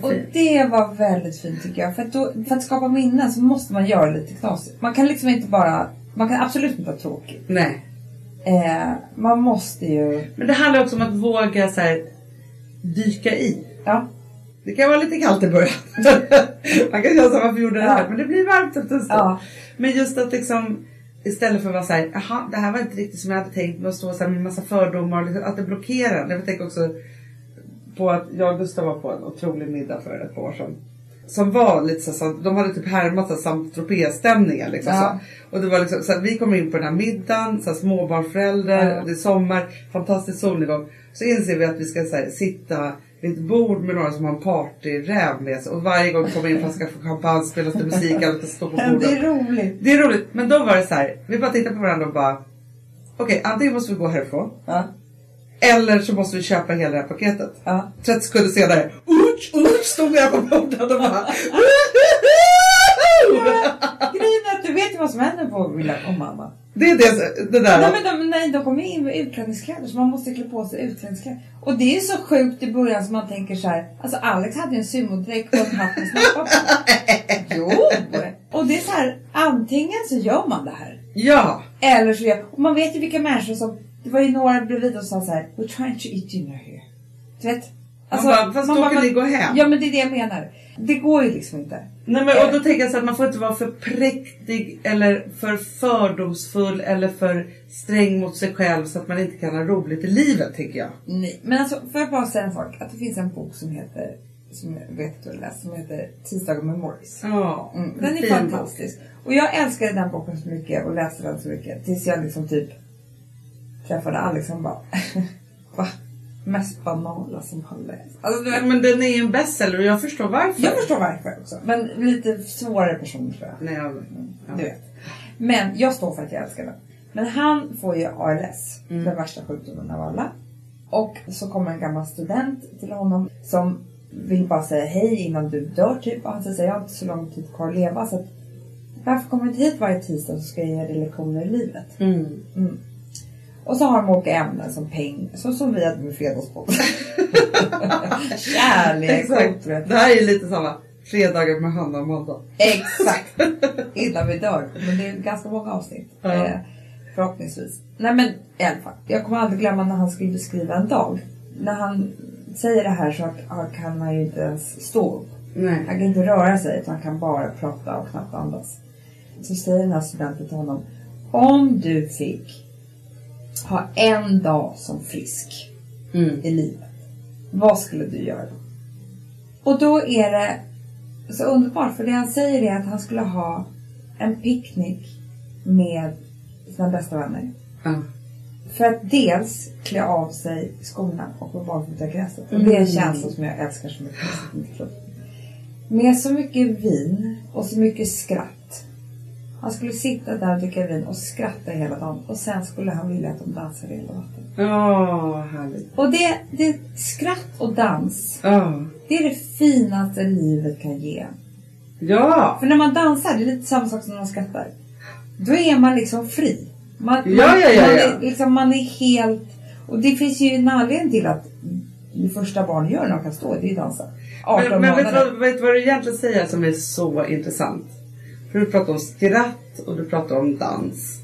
Och 0.02 0.12
det 0.32 0.64
var 0.70 0.94
väldigt 0.94 1.40
fint 1.40 1.62
tycker 1.62 1.82
jag. 1.82 1.96
För 1.96 2.02
att, 2.02 2.12
då, 2.12 2.32
för 2.48 2.56
att 2.56 2.62
skapa 2.62 2.88
minnen 2.88 3.32
så 3.32 3.40
måste 3.42 3.72
man 3.72 3.86
göra 3.86 4.10
lite 4.10 4.34
knasigt. 4.34 4.82
Man 4.82 4.94
kan 4.94 5.06
liksom 5.06 5.28
inte 5.28 5.48
bara, 5.48 5.90
man 6.14 6.28
kan 6.28 6.40
absolut 6.42 6.78
inte 6.78 6.90
ha 6.90 6.98
tråkigt. 6.98 7.44
Nej. 7.46 7.82
Eh, 8.44 8.92
man 9.14 9.40
måste 9.40 9.86
ju, 9.86 10.24
Men 10.36 10.46
det 10.46 10.52
handlar 10.52 10.82
också 10.82 10.96
om 10.96 11.02
att 11.02 11.14
våga 11.14 11.68
så 11.68 11.80
här, 11.80 12.04
dyka 12.82 13.34
i. 13.36 13.66
ja. 13.84 14.06
Det 14.66 14.72
kan 14.72 14.88
vara 14.90 15.00
lite 15.02 15.20
kallt 15.20 15.42
i 15.42 15.48
början. 15.48 15.74
Man 16.92 17.02
kan 17.02 17.14
känna 17.14 17.22
här, 17.22 17.44
varför 17.44 17.60
gjorde 17.60 17.78
det 17.80 17.88
här? 17.88 18.08
Men 18.08 18.18
det 18.18 18.24
blir 18.24 18.46
varmt 18.46 18.76
efter 18.76 18.94
en 18.94 19.00
stund. 19.00 19.20
Ja. 19.20 19.40
Men 19.76 19.90
just 19.90 20.18
att 20.18 20.32
liksom 20.32 20.86
istället 21.24 21.62
för 21.62 21.68
att 21.68 21.74
vara 21.74 21.84
såhär, 21.84 22.10
jaha 22.14 22.48
det 22.50 22.56
här 22.56 22.72
var 22.72 22.78
inte 22.78 22.96
riktigt 22.96 23.20
som 23.20 23.30
jag 23.30 23.38
hade 23.38 23.54
tänkt 23.54 23.80
mig 23.80 23.88
och 23.88 23.94
stå 23.94 24.12
så 24.12 24.24
här 24.24 24.30
med 24.30 24.42
massa 24.42 24.62
fördomar 24.62 25.24
liksom, 25.24 25.44
att 25.44 25.56
det 25.56 25.62
blockerar. 25.62 26.30
Jag 26.30 26.46
tänker 26.46 26.64
också 26.64 26.88
på 27.96 28.10
att 28.10 28.26
jag 28.36 28.52
och 28.52 28.58
Gustav 28.58 28.84
var 28.84 29.00
på 29.00 29.12
en 29.12 29.24
otrolig 29.24 29.68
middag 29.68 30.00
för 30.00 30.20
ett 30.20 30.34
par 30.34 30.42
år 30.42 30.52
sedan. 30.52 30.76
Som 31.26 31.50
var 31.50 31.82
lite 31.82 32.00
så, 32.00 32.12
så 32.12 32.32
de 32.32 32.56
hade 32.56 32.74
typ 32.74 32.86
härmat 32.88 33.28
här 33.28 33.36
Saint 33.36 33.74
Tropez-stämningen. 33.74 34.70
Liksom, 34.70 34.92
Ja. 34.92 35.18
Och 35.50 35.60
det 35.60 35.66
var 35.66 35.80
liksom, 35.80 36.02
så 36.02 36.12
här, 36.12 36.20
vi 36.20 36.38
kommer 36.38 36.56
in 36.56 36.70
på 36.70 36.76
den 36.76 36.86
här 36.86 36.92
middagen, 36.92 37.62
så 37.62 37.70
här, 37.70 37.76
småbarnsförälder, 37.76 38.96
Ja. 38.96 39.02
det 39.04 39.10
är 39.10 39.14
sommar, 39.14 39.66
fantastisk 39.92 40.38
solnedgång. 40.38 40.88
Så 41.12 41.24
inser 41.24 41.58
vi 41.58 41.64
att 41.64 41.80
vi 41.80 41.84
ska 41.84 42.04
så 42.04 42.16
här, 42.16 42.30
sitta 42.30 42.92
vid 43.20 43.32
ett 43.32 43.38
bord 43.38 43.84
med 43.84 43.94
några 43.94 44.12
som 44.12 44.24
har 44.24 44.32
en 44.32 44.40
partyräv 44.40 45.42
med 45.42 45.62
sig 45.62 45.72
och 45.72 45.82
varje 45.82 46.12
gång 46.12 46.30
kommer 46.30 46.48
in 46.48 46.56
en 46.56 46.62
flaska 46.62 46.86
champagne 47.02 47.44
spelas 47.44 47.74
det 47.74 47.84
musik, 47.84 48.22
alla 48.22 48.38
ska 48.38 48.46
stå 48.46 48.70
på 48.70 48.76
bordet. 48.76 49.00
Det 49.00 49.06
är 49.06 49.22
roligt. 49.22 49.76
Det 49.80 49.92
är 49.92 49.98
roligt, 50.02 50.28
men 50.32 50.48
då 50.48 50.58
var 50.58 50.76
det 50.76 50.86
så 50.86 50.94
här. 50.94 51.16
Vi 51.26 51.38
bara 51.38 51.50
tittade 51.50 51.76
på 51.76 51.82
varandra 51.82 52.06
och 52.06 52.12
bara. 52.12 52.44
Okej, 53.16 53.40
antingen 53.44 53.74
måste 53.74 53.92
vi 53.92 53.98
gå 53.98 54.08
härifrån. 54.08 54.50
Ja. 54.66 54.84
Eller 55.60 55.98
så 55.98 56.14
måste 56.14 56.36
vi 56.36 56.42
köpa 56.42 56.72
hela 56.72 56.90
det 56.90 56.96
här 56.96 57.08
paketet. 57.08 57.52
Ja. 57.64 57.92
30 58.04 58.20
sekunder 58.20 58.50
senare. 58.50 58.90
Usch, 59.06 59.54
usch, 59.54 59.84
stod 59.84 60.14
jag 60.14 60.32
på 60.32 60.40
bordet 60.40 60.80
och 60.80 60.88
bara. 60.88 61.26
Grejen 64.12 64.42
är 64.52 64.58
att 64.58 64.66
du 64.66 64.72
vet 64.72 64.94
ju 64.94 64.98
vad 64.98 65.10
som 65.10 65.20
händer 65.20 65.46
på 65.46 65.68
Villa 65.68 65.94
Romana. 66.08 66.52
Det 66.78 66.90
är 66.90 66.98
det, 66.98 67.50
det 67.52 67.60
där. 67.60 67.80
Nej 67.80 67.90
men 67.92 68.18
de, 68.20 68.30
nej, 68.30 68.48
de 68.50 68.64
kommer 68.64 68.82
in 68.82 69.04
med 69.04 69.16
utklädningskläder 69.16 69.86
så 69.86 69.96
man 69.96 70.08
måste 70.08 70.34
klä 70.34 70.44
på 70.44 70.64
sig 70.64 70.80
utklädningskläder. 70.84 71.40
Och 71.60 71.78
det 71.78 71.96
är 71.96 72.00
så 72.00 72.16
sjukt 72.18 72.62
i 72.62 72.72
början 72.72 73.04
som 73.04 73.12
man 73.12 73.28
tänker 73.28 73.54
så 73.54 73.68
här. 73.68 73.84
Alltså 74.02 74.18
Alex 74.22 74.56
hade 74.56 74.72
ju 74.72 74.78
en 74.78 74.84
sumodräkt 74.84 75.54
och 75.54 75.60
en 75.60 75.76
hatt 75.76 75.96
med 75.96 76.08
snappar 76.08 76.42
på. 76.42 76.48
Jo! 77.56 77.70
Och 78.52 78.66
det 78.66 78.76
är 78.76 78.80
så 78.80 78.92
här, 78.92 79.18
antingen 79.32 79.98
så 80.08 80.16
gör 80.16 80.46
man 80.48 80.64
det 80.64 80.70
här. 80.70 81.00
Ja, 81.14 81.62
Eller 81.80 82.14
så 82.14 82.24
gör, 82.24 82.44
och 82.52 82.58
man 82.58 82.74
vet 82.74 82.96
ju 82.96 83.00
vilka 83.00 83.18
människor 83.18 83.54
som, 83.54 83.78
det 84.04 84.10
var 84.10 84.20
ju 84.20 84.30
några 84.30 84.60
bredvid 84.60 84.96
och 84.96 85.04
sa 85.04 85.20
så 85.20 85.32
här. 85.32 85.48
We're 85.56 85.68
trying 85.68 85.98
to 85.98 86.08
eat 86.08 86.30
dinner 86.30 86.54
here. 86.56 86.82
Du 87.40 87.48
vet? 87.48 87.64
Alltså, 88.08 88.26
bara, 88.26 88.52
fast 88.52 88.68
då 88.68 88.88
kan 88.88 89.02
ni 89.02 89.10
gå 89.10 89.20
hem. 89.20 89.56
Ja 89.56 89.68
men 89.68 89.80
det 89.80 89.86
är 89.86 89.90
det 89.90 89.98
jag 89.98 90.10
menar. 90.10 90.50
Det 90.78 90.94
går 90.94 91.24
ju 91.24 91.30
liksom 91.30 91.58
inte. 91.58 91.84
Nej, 92.08 92.24
men, 92.24 92.46
och 92.46 92.52
då 92.52 92.60
tänker 92.60 92.80
jag 92.82 92.90
så 92.90 92.98
att 92.98 93.04
man 93.04 93.16
får 93.16 93.26
inte 93.26 93.38
vara 93.38 93.54
för 93.54 93.70
präktig 93.70 94.80
eller 94.82 95.28
för 95.36 95.56
fördomsfull 95.56 96.80
eller 96.80 97.08
för 97.08 97.46
sträng 97.70 98.20
mot 98.20 98.36
sig 98.36 98.54
själv 98.54 98.86
så 98.86 98.98
att 98.98 99.08
man 99.08 99.18
inte 99.18 99.36
kan 99.36 99.56
ha 99.56 99.64
roligt 99.64 100.04
i 100.04 100.06
livet 100.06 100.54
tänker 100.54 100.78
jag. 100.78 100.90
Nej, 101.04 101.40
men 101.42 101.58
alltså 101.58 101.80
får 101.92 102.00
jag 102.00 102.10
bara 102.10 102.26
säga 102.26 102.44
en 102.44 102.52
sak? 102.52 102.76
Att 102.80 102.92
det 102.92 102.98
finns 102.98 103.18
en 103.18 103.28
bok 103.28 103.54
som 103.54 103.70
heter, 103.70 104.16
som 104.52 104.74
jag 104.74 104.96
vet 104.96 105.18
att 105.18 105.24
du 105.24 105.30
har 105.30 105.36
läst, 105.36 105.60
som 105.62 105.72
heter 105.76 106.10
Tisdagar 106.24 106.62
med 106.62 106.78
Morris. 106.78 107.20
Ja, 107.22 107.72
Mm, 107.74 107.90
en 107.90 107.98
den 108.00 108.16
är 108.24 108.28
fantastisk. 108.28 108.98
Och 109.24 109.34
jag 109.34 109.54
älskade 109.54 109.92
den 109.92 110.10
boken 110.10 110.36
så 110.36 110.48
mycket 110.48 110.86
och 110.86 110.94
läste 110.94 111.22
den 111.22 111.40
så 111.40 111.48
mycket. 111.48 111.84
Tills 111.84 112.06
jag 112.06 112.24
liksom 112.24 112.48
typ 112.48 112.70
träffade 113.88 114.18
Alex 114.18 114.50
och 114.50 114.60
bara 114.62 114.78
Va? 115.76 115.86
Mest 116.48 116.84
banala 116.84 117.42
som 117.42 117.64
har 117.64 117.78
läst. 117.78 118.18
Alltså, 118.20 118.42
Men 118.66 118.82
den 118.82 119.02
är 119.02 119.08
ju 119.16 119.20
en 119.24 119.30
bestseller 119.30 119.78
och 119.78 119.84
jag 119.84 120.00
förstår 120.00 120.28
varför. 120.28 120.62
jag 120.62 120.76
förstår 120.76 120.98
varför 121.00 121.36
också. 121.40 121.56
Men 121.64 121.86
lite 121.86 122.38
svårare 122.38 122.94
person 122.98 123.32
tror 123.38 123.48
jag. 123.48 123.66
Nej, 123.66 123.74
jag, 123.74 123.92
ja. 124.48 124.54
Du 124.56 124.62
vet. 124.62 124.82
Men 125.38 125.78
jag 125.78 125.92
står 125.94 126.14
för 126.14 126.22
att 126.22 126.32
jag 126.32 126.42
älskar 126.42 126.64
den. 126.64 126.74
Men 127.12 127.26
han 127.26 127.76
får 127.80 127.96
ju 127.96 128.06
ALS, 128.06 128.80
Mm. 128.90 129.04
den 129.04 129.16
värsta 129.16 129.40
sjukdomen 129.48 129.90
av 129.90 130.00
alla. 130.02 130.32
Och 130.90 131.16
så 131.28 131.48
kommer 131.48 131.70
en 131.70 131.80
gammal 131.80 132.06
student 132.06 132.80
till 132.80 132.92
honom 132.92 133.28
som 133.42 133.78
vill 134.10 134.46
bara 134.46 134.62
säga 134.62 134.84
hej 134.84 135.14
innan 135.14 135.48
du 135.50 135.60
dör 135.66 135.98
typ. 136.02 136.24
Och 136.26 136.32
han 136.32 136.42
säger 136.42 136.64
jag 136.64 136.74
har 136.74 136.80
inte 136.80 136.94
så 136.94 137.04
lång 137.04 137.30
tid 137.30 137.44
kvar 137.56 137.68
att 137.68 137.74
leva 137.74 138.06
så 138.06 138.16
att 138.16 138.26
varför 139.04 139.28
kommer 139.30 139.44
du 139.44 139.50
inte 139.50 139.62
hit 139.62 139.80
varje 139.80 140.02
tisdag 140.02 140.36
så 140.36 140.42
ska 140.42 140.60
jag 140.60 140.70
ge 140.70 140.76
dig 140.92 141.04
lektioner 141.04 141.42
i 141.42 141.48
livet. 141.48 142.00
Mm. 142.00 142.26
Mm. 142.56 142.78
Och 143.66 143.76
så 143.76 143.84
har 143.84 144.02
de 144.02 144.10
olika 144.10 144.30
ämnen 144.30 144.72
som 144.72 144.90
pengar, 144.90 145.36
så 145.36 145.52
som 145.52 145.74
vi 145.74 145.84
hade 145.84 146.02
med 146.02 146.14
Fredagspodden. 146.14 146.74
Kärlek. 148.38 149.28
Det 149.64 149.94
här 149.94 150.16
är 150.16 150.26
lite 150.26 150.48
samma. 150.48 150.74
Fredagar 151.04 151.60
med 151.60 151.72
Hanna 151.72 151.98
och 151.98 152.04
Amanda. 152.04 152.40
Exakt! 152.58 153.40
Innan 153.94 154.26
vi 154.26 154.38
dör. 154.38 154.68
Men 154.86 154.98
det 154.98 155.06
är 155.06 155.16
ganska 155.16 155.48
många 155.48 155.72
avsnitt. 155.72 156.08
Ja. 156.22 156.34
Eh, 156.34 156.56
förhoppningsvis. 157.14 157.80
Nej 157.98 158.14
men 158.14 158.26
i 158.58 158.64
alla 158.64 158.80
fall. 158.84 158.92
Jag 159.06 159.24
kommer 159.24 159.38
aldrig 159.38 159.60
glömma 159.60 159.84
när 159.84 159.94
han 159.94 160.10
skulle 160.10 160.32
beskriva 160.32 160.74
en 160.74 160.88
dag. 160.88 161.20
När 161.60 161.74
han 161.74 162.12
säger 162.56 162.84
det 162.84 162.90
här 162.90 163.12
så 163.12 163.28
kan 163.76 164.00
han 164.00 164.14
ju 164.14 164.22
inte 164.22 164.40
ens 164.40 164.86
stå 164.86 165.16
upp. 165.16 165.28
Nej. 165.54 165.84
Han 165.86 165.98
kan 165.98 166.02
inte 166.02 166.26
röra 166.26 166.58
sig 166.58 166.80
utan 166.80 166.94
han 166.94 167.02
kan 167.02 167.18
bara 167.18 167.50
prata 167.60 167.96
och 167.96 168.08
knappt 168.10 168.34
andas. 168.34 168.76
Så 169.42 169.54
säger 169.54 169.78
den 169.78 169.92
här 169.92 170.00
studenten 170.00 170.48
till 170.48 170.56
honom. 170.56 170.82
Om 171.30 171.80
du 171.80 172.08
fick 172.08 172.65
ha 173.68 173.88
en 173.94 174.42
dag 174.42 174.74
som 174.76 175.00
frisk 175.04 175.70
Mm. 176.14 176.40
i 176.44 176.50
livet. 176.50 176.88
Vad 177.50 177.78
skulle 177.78 178.04
du 178.06 178.18
göra 178.18 178.42
då? 178.42 178.56
Och 179.70 179.78
då 179.78 180.06
är 180.06 180.30
det 180.32 180.60
så 181.34 181.44
underbart 181.44 181.96
för 181.96 182.04
det 182.04 182.10
han 182.12 182.28
säger 182.28 182.62
är 182.72 182.76
att 182.80 182.86
han 182.86 182.98
skulle 182.98 183.20
ha 183.20 183.64
en 184.18 184.36
picknick 184.40 185.06
med 185.64 186.12
sina 186.76 186.88
bästa 186.90 187.18
vänner. 187.18 187.50
Ja. 187.84 188.02
För 188.76 188.84
att 188.84 189.10
dels 189.10 189.68
klä 189.84 190.04
av 190.04 190.30
sig 190.30 190.72
skorna 190.82 191.26
och 191.38 191.52
gå 191.52 191.64
barfota 191.64 192.06
gräset. 192.06 192.52
Och 192.52 192.58
det 192.60 192.76
är 192.76 192.80
en 192.80 192.82
Mm. 192.82 192.86
känsla 192.86 193.30
som 193.30 193.44
jag 193.44 193.58
älskar 193.58 193.88
så 193.88 194.02
mycket. 194.02 194.88
Med 195.88 196.18
så 196.18 196.32
mycket 196.32 196.78
vin 196.80 197.36
och 197.52 197.64
så 197.66 197.78
mycket 197.78 198.08
skratt. 198.08 198.48
Han 199.66 199.74
skulle 199.74 199.92
sitta 199.92 200.36
där 200.36 200.54
och 200.54 200.60
dricka 200.60 200.86
vin 200.86 201.04
och 201.04 201.16
skratta 201.16 201.70
hela 201.70 201.98
dagen. 201.98 202.22
Och 202.26 202.36
sen 202.36 202.64
skulle 202.64 202.90
han 202.90 203.08
vilja 203.08 203.30
att 203.30 203.38
de 203.38 203.52
dansade 203.52 203.94
hela 203.94 204.12
natten. 204.12 204.44
Ja, 204.56 205.48
härligt. 205.52 205.92
Och 205.96 206.10
det, 206.10 206.38
det 206.50 206.76
skratt 206.96 207.46
och 207.58 207.74
dans. 207.74 208.40
Ja. 208.42 208.84
Det 209.08 209.14
är 209.14 209.28
det 209.28 209.34
finaste 209.34 210.22
livet 210.22 210.82
kan 210.82 210.96
ge. 210.96 211.26
Ja. 211.98 212.56
För 212.60 212.66
när 212.66 212.76
man 212.76 212.94
dansar, 212.94 213.38
det 213.38 213.44
är 213.44 213.46
lite 213.46 213.66
samma 213.66 213.88
sak 213.88 214.02
som 214.02 214.10
när 214.10 214.18
man 214.18 214.26
skrattar. 214.26 214.66
Då 215.38 215.54
är 215.54 215.78
man 215.78 215.96
liksom 215.96 216.28
fri. 216.28 216.68
Man, 216.98 217.22
Ja, 217.26 217.58
ja, 217.58 217.70
ja, 217.70 217.82
man. 217.82 217.90
Är, 217.90 218.20
liksom, 218.20 218.52
man 218.52 218.72
är 218.72 218.82
helt... 218.82 219.42
Och 219.88 219.98
det 219.98 220.10
finns 220.10 220.40
ju 220.40 220.48
en 220.48 220.68
anledning 220.68 221.10
till 221.10 221.26
att 221.26 221.44
det 222.14 222.28
första 222.28 222.66
barn 222.66 222.90
gör 222.90 223.02
när 223.02 223.16
de 223.16 223.22
kan 223.22 223.32
stå, 223.32 223.54
det 223.54 223.66
är 223.66 223.68
ju 223.68 223.76
dansa. 223.76 224.04
18 224.44 224.70
Men, 224.70 224.80
men 224.80 224.96
vet, 224.96 225.06
du 225.06 225.12
vad, 225.12 225.60
vad 225.60 225.74
du 225.74 225.82
egentligen 225.82 226.18
säger 226.18 226.46
som 226.46 226.64
är 226.64 226.72
så 226.72 227.24
intressant? 227.26 227.86
För 228.52 228.58
du 228.58 228.66
pratar 228.66 228.92
om 228.92 228.98
skratt 228.98 229.78
och 229.86 229.96
du 229.96 230.04
pratar 230.04 230.36
om 230.36 230.58
dans. 230.58 231.20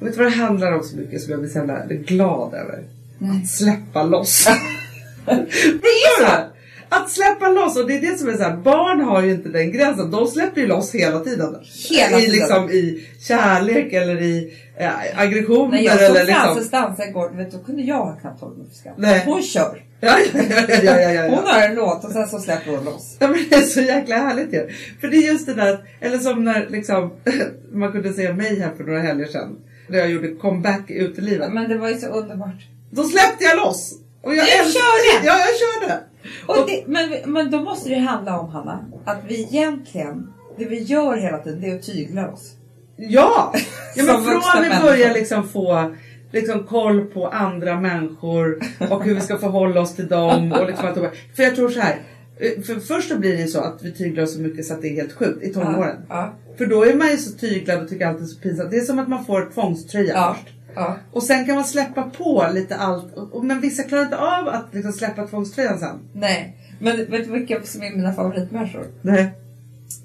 Och 0.00 0.06
vet 0.06 0.14
du 0.14 0.22
vad 0.22 0.32
det 0.32 0.36
handlar 0.36 0.72
om 0.72 0.82
så 0.82 0.96
mycket 0.96 1.22
som 1.22 1.30
jag 1.30 1.40
blir 1.40 1.50
så 1.50 2.14
glad 2.14 2.54
över? 2.54 2.84
Att 3.20 3.48
släppa 3.48 4.02
loss. 4.02 4.46
det 5.26 5.88
är 5.88 6.26
så! 6.26 6.53
Att 6.96 7.10
släppa 7.10 7.48
loss 7.48 7.76
och 7.76 7.86
det 7.86 7.96
är 7.96 8.00
det 8.00 8.18
som 8.18 8.28
är 8.28 8.36
så 8.36 8.42
här, 8.42 8.56
barn 8.56 9.00
har 9.00 9.22
ju 9.22 9.30
inte 9.30 9.48
den 9.48 9.72
gränsen. 9.72 10.10
De 10.10 10.26
släpper 10.26 10.60
ju 10.60 10.66
loss 10.66 10.94
hela 10.94 11.20
tiden. 11.20 11.56
Hela 11.90 12.18
I, 12.18 12.20
tiden. 12.20 12.36
liksom, 12.36 12.70
I 12.70 13.08
kärlek 13.28 13.92
eller 13.92 14.22
i 14.22 14.54
eh, 14.76 15.20
aggressioner. 15.20 15.70
När 15.70 15.82
jag 15.82 15.98
såg 15.98 16.16
liksom. 16.16 16.34
Frances 16.34 16.70
dansa 16.70 17.06
igår, 17.06 17.30
vet 17.36 17.50
du, 17.50 17.56
då 17.56 17.64
kunde 17.64 17.82
jag 17.82 18.18
knappt 18.20 18.40
hålla 18.40 18.56
mig 18.56 18.66
för 18.68 18.76
skratt. 18.76 19.24
Hon 19.24 19.42
kör. 19.42 19.82
Ja, 20.00 20.18
ja, 20.82 21.10
ja. 21.10 21.28
Hon 21.28 21.44
har 21.44 21.62
en 21.62 21.74
låt 21.74 22.04
och 22.04 22.10
sen 22.10 22.28
så 22.28 22.38
släpper 22.38 22.70
hon 22.70 22.84
loss. 22.84 23.16
Ja 23.18 23.28
men 23.28 23.38
det 23.50 23.56
är 23.56 23.60
så 23.60 23.80
jäkla 23.80 24.16
härligt 24.16 24.54
ju. 24.54 24.68
För 25.00 25.08
det 25.08 25.16
är 25.16 25.32
just 25.32 25.46
det 25.46 25.54
där, 25.54 25.78
eller 26.00 26.18
som 26.18 26.44
när 26.44 26.66
liksom, 26.70 27.12
man 27.72 27.92
kunde 27.92 28.12
se 28.12 28.32
mig 28.32 28.60
här 28.60 28.70
för 28.76 28.84
några 28.84 29.00
helger 29.00 29.26
sedan. 29.26 29.56
När 29.88 29.98
jag 29.98 30.10
gjorde 30.10 30.28
comeback 30.28 30.90
i 30.90 30.94
utelivet. 30.94 31.52
Men 31.52 31.68
det 31.68 31.78
var 31.78 31.88
ju 31.88 31.98
så 31.98 32.06
underbart. 32.06 32.66
Då 32.90 33.04
släppte 33.04 33.44
jag 33.44 33.56
loss. 33.56 33.94
Och 34.22 34.34
jag 34.34 34.44
Du 34.46 34.72
körde! 34.72 35.26
Ja 35.26 35.38
jag 35.38 35.48
körde. 35.58 36.00
Och 36.46 36.56
det, 36.66 36.84
men, 36.86 37.32
men 37.32 37.50
då 37.50 37.60
måste 37.60 37.88
det 37.88 37.98
handla 37.98 38.38
om 38.38 38.48
Hanna, 38.48 38.84
att 39.04 39.18
vi 39.28 39.42
egentligen, 39.42 40.32
det 40.58 40.64
vi 40.64 40.82
gör 40.82 41.16
hela 41.16 41.38
tiden 41.38 41.60
det 41.60 41.70
är 41.70 41.76
att 41.76 41.82
tygla 41.82 42.30
oss. 42.32 42.52
Ja! 42.96 43.52
ja 43.96 44.04
men 44.04 44.14
från 44.24 44.40
vi 44.54 44.60
människor. 44.60 44.82
börjar 44.88 45.14
liksom 45.14 45.48
få 45.48 45.94
liksom 46.32 46.64
koll 46.64 47.04
på 47.04 47.28
andra 47.28 47.80
människor 47.80 48.58
och 48.90 49.04
hur 49.04 49.14
vi 49.14 49.20
ska 49.20 49.38
förhålla 49.38 49.80
oss 49.80 49.96
till 49.96 50.08
dem. 50.08 50.52
Och 50.52 50.66
liksom 50.66 50.88
att, 50.88 50.94
för 51.36 51.42
jag 51.42 51.56
tror 51.56 51.68
så 51.68 51.80
här. 51.80 51.96
eh, 52.38 52.62
För 52.62 52.80
först 52.80 53.08
så 53.08 53.18
blir 53.18 53.36
det 53.36 53.46
så 53.46 53.60
att 53.60 53.82
vi 53.82 53.92
tyglar 53.92 54.22
oss 54.22 54.34
så 54.34 54.40
mycket 54.40 54.66
så 54.66 54.74
att 54.74 54.82
det 54.82 54.88
är 54.88 54.94
helt 54.94 55.12
sjukt 55.12 55.42
i 55.42 55.52
tonåren. 55.52 55.96
Ja, 56.08 56.34
För 56.58 56.66
då 56.66 56.84
är 56.84 56.94
man 56.94 57.10
ju 57.10 57.16
så 57.16 57.38
tyglad 57.38 57.82
och 57.82 57.88
tycker 57.88 58.06
allt 58.06 58.20
är 58.20 58.24
så 58.24 58.40
pinsamt. 58.40 58.70
Det 58.70 58.76
är 58.76 58.80
som 58.80 58.98
att 58.98 59.08
man 59.08 59.24
får 59.24 59.50
tvångströja 59.54 60.14
ja, 60.14 60.36
först. 60.44 60.53
Ja. 60.74 60.96
Och 61.12 61.22
sen 61.22 61.46
kan 61.46 61.54
man 61.54 61.64
släppa 61.64 62.02
på 62.02 62.46
lite 62.54 62.76
allt. 62.76 63.14
Och- 63.16 63.32
och- 63.32 63.44
Men 63.44 63.60
vissa 63.60 63.82
klarar 63.82 64.02
inte 64.02 64.16
av 64.18 64.48
att 64.48 64.66
liksom 64.74 64.92
släppa 64.92 65.26
tvångströjan 65.26 65.78
sen. 65.78 65.98
Nej, 66.12 66.56
men 66.80 66.96
vet 66.96 67.24
du 67.24 67.32
vilka 67.32 67.62
som 67.64 67.82
är 67.82 67.90
mina 67.90 68.12
favoritmänniskor? 68.12 68.86
Nej. 69.02 69.30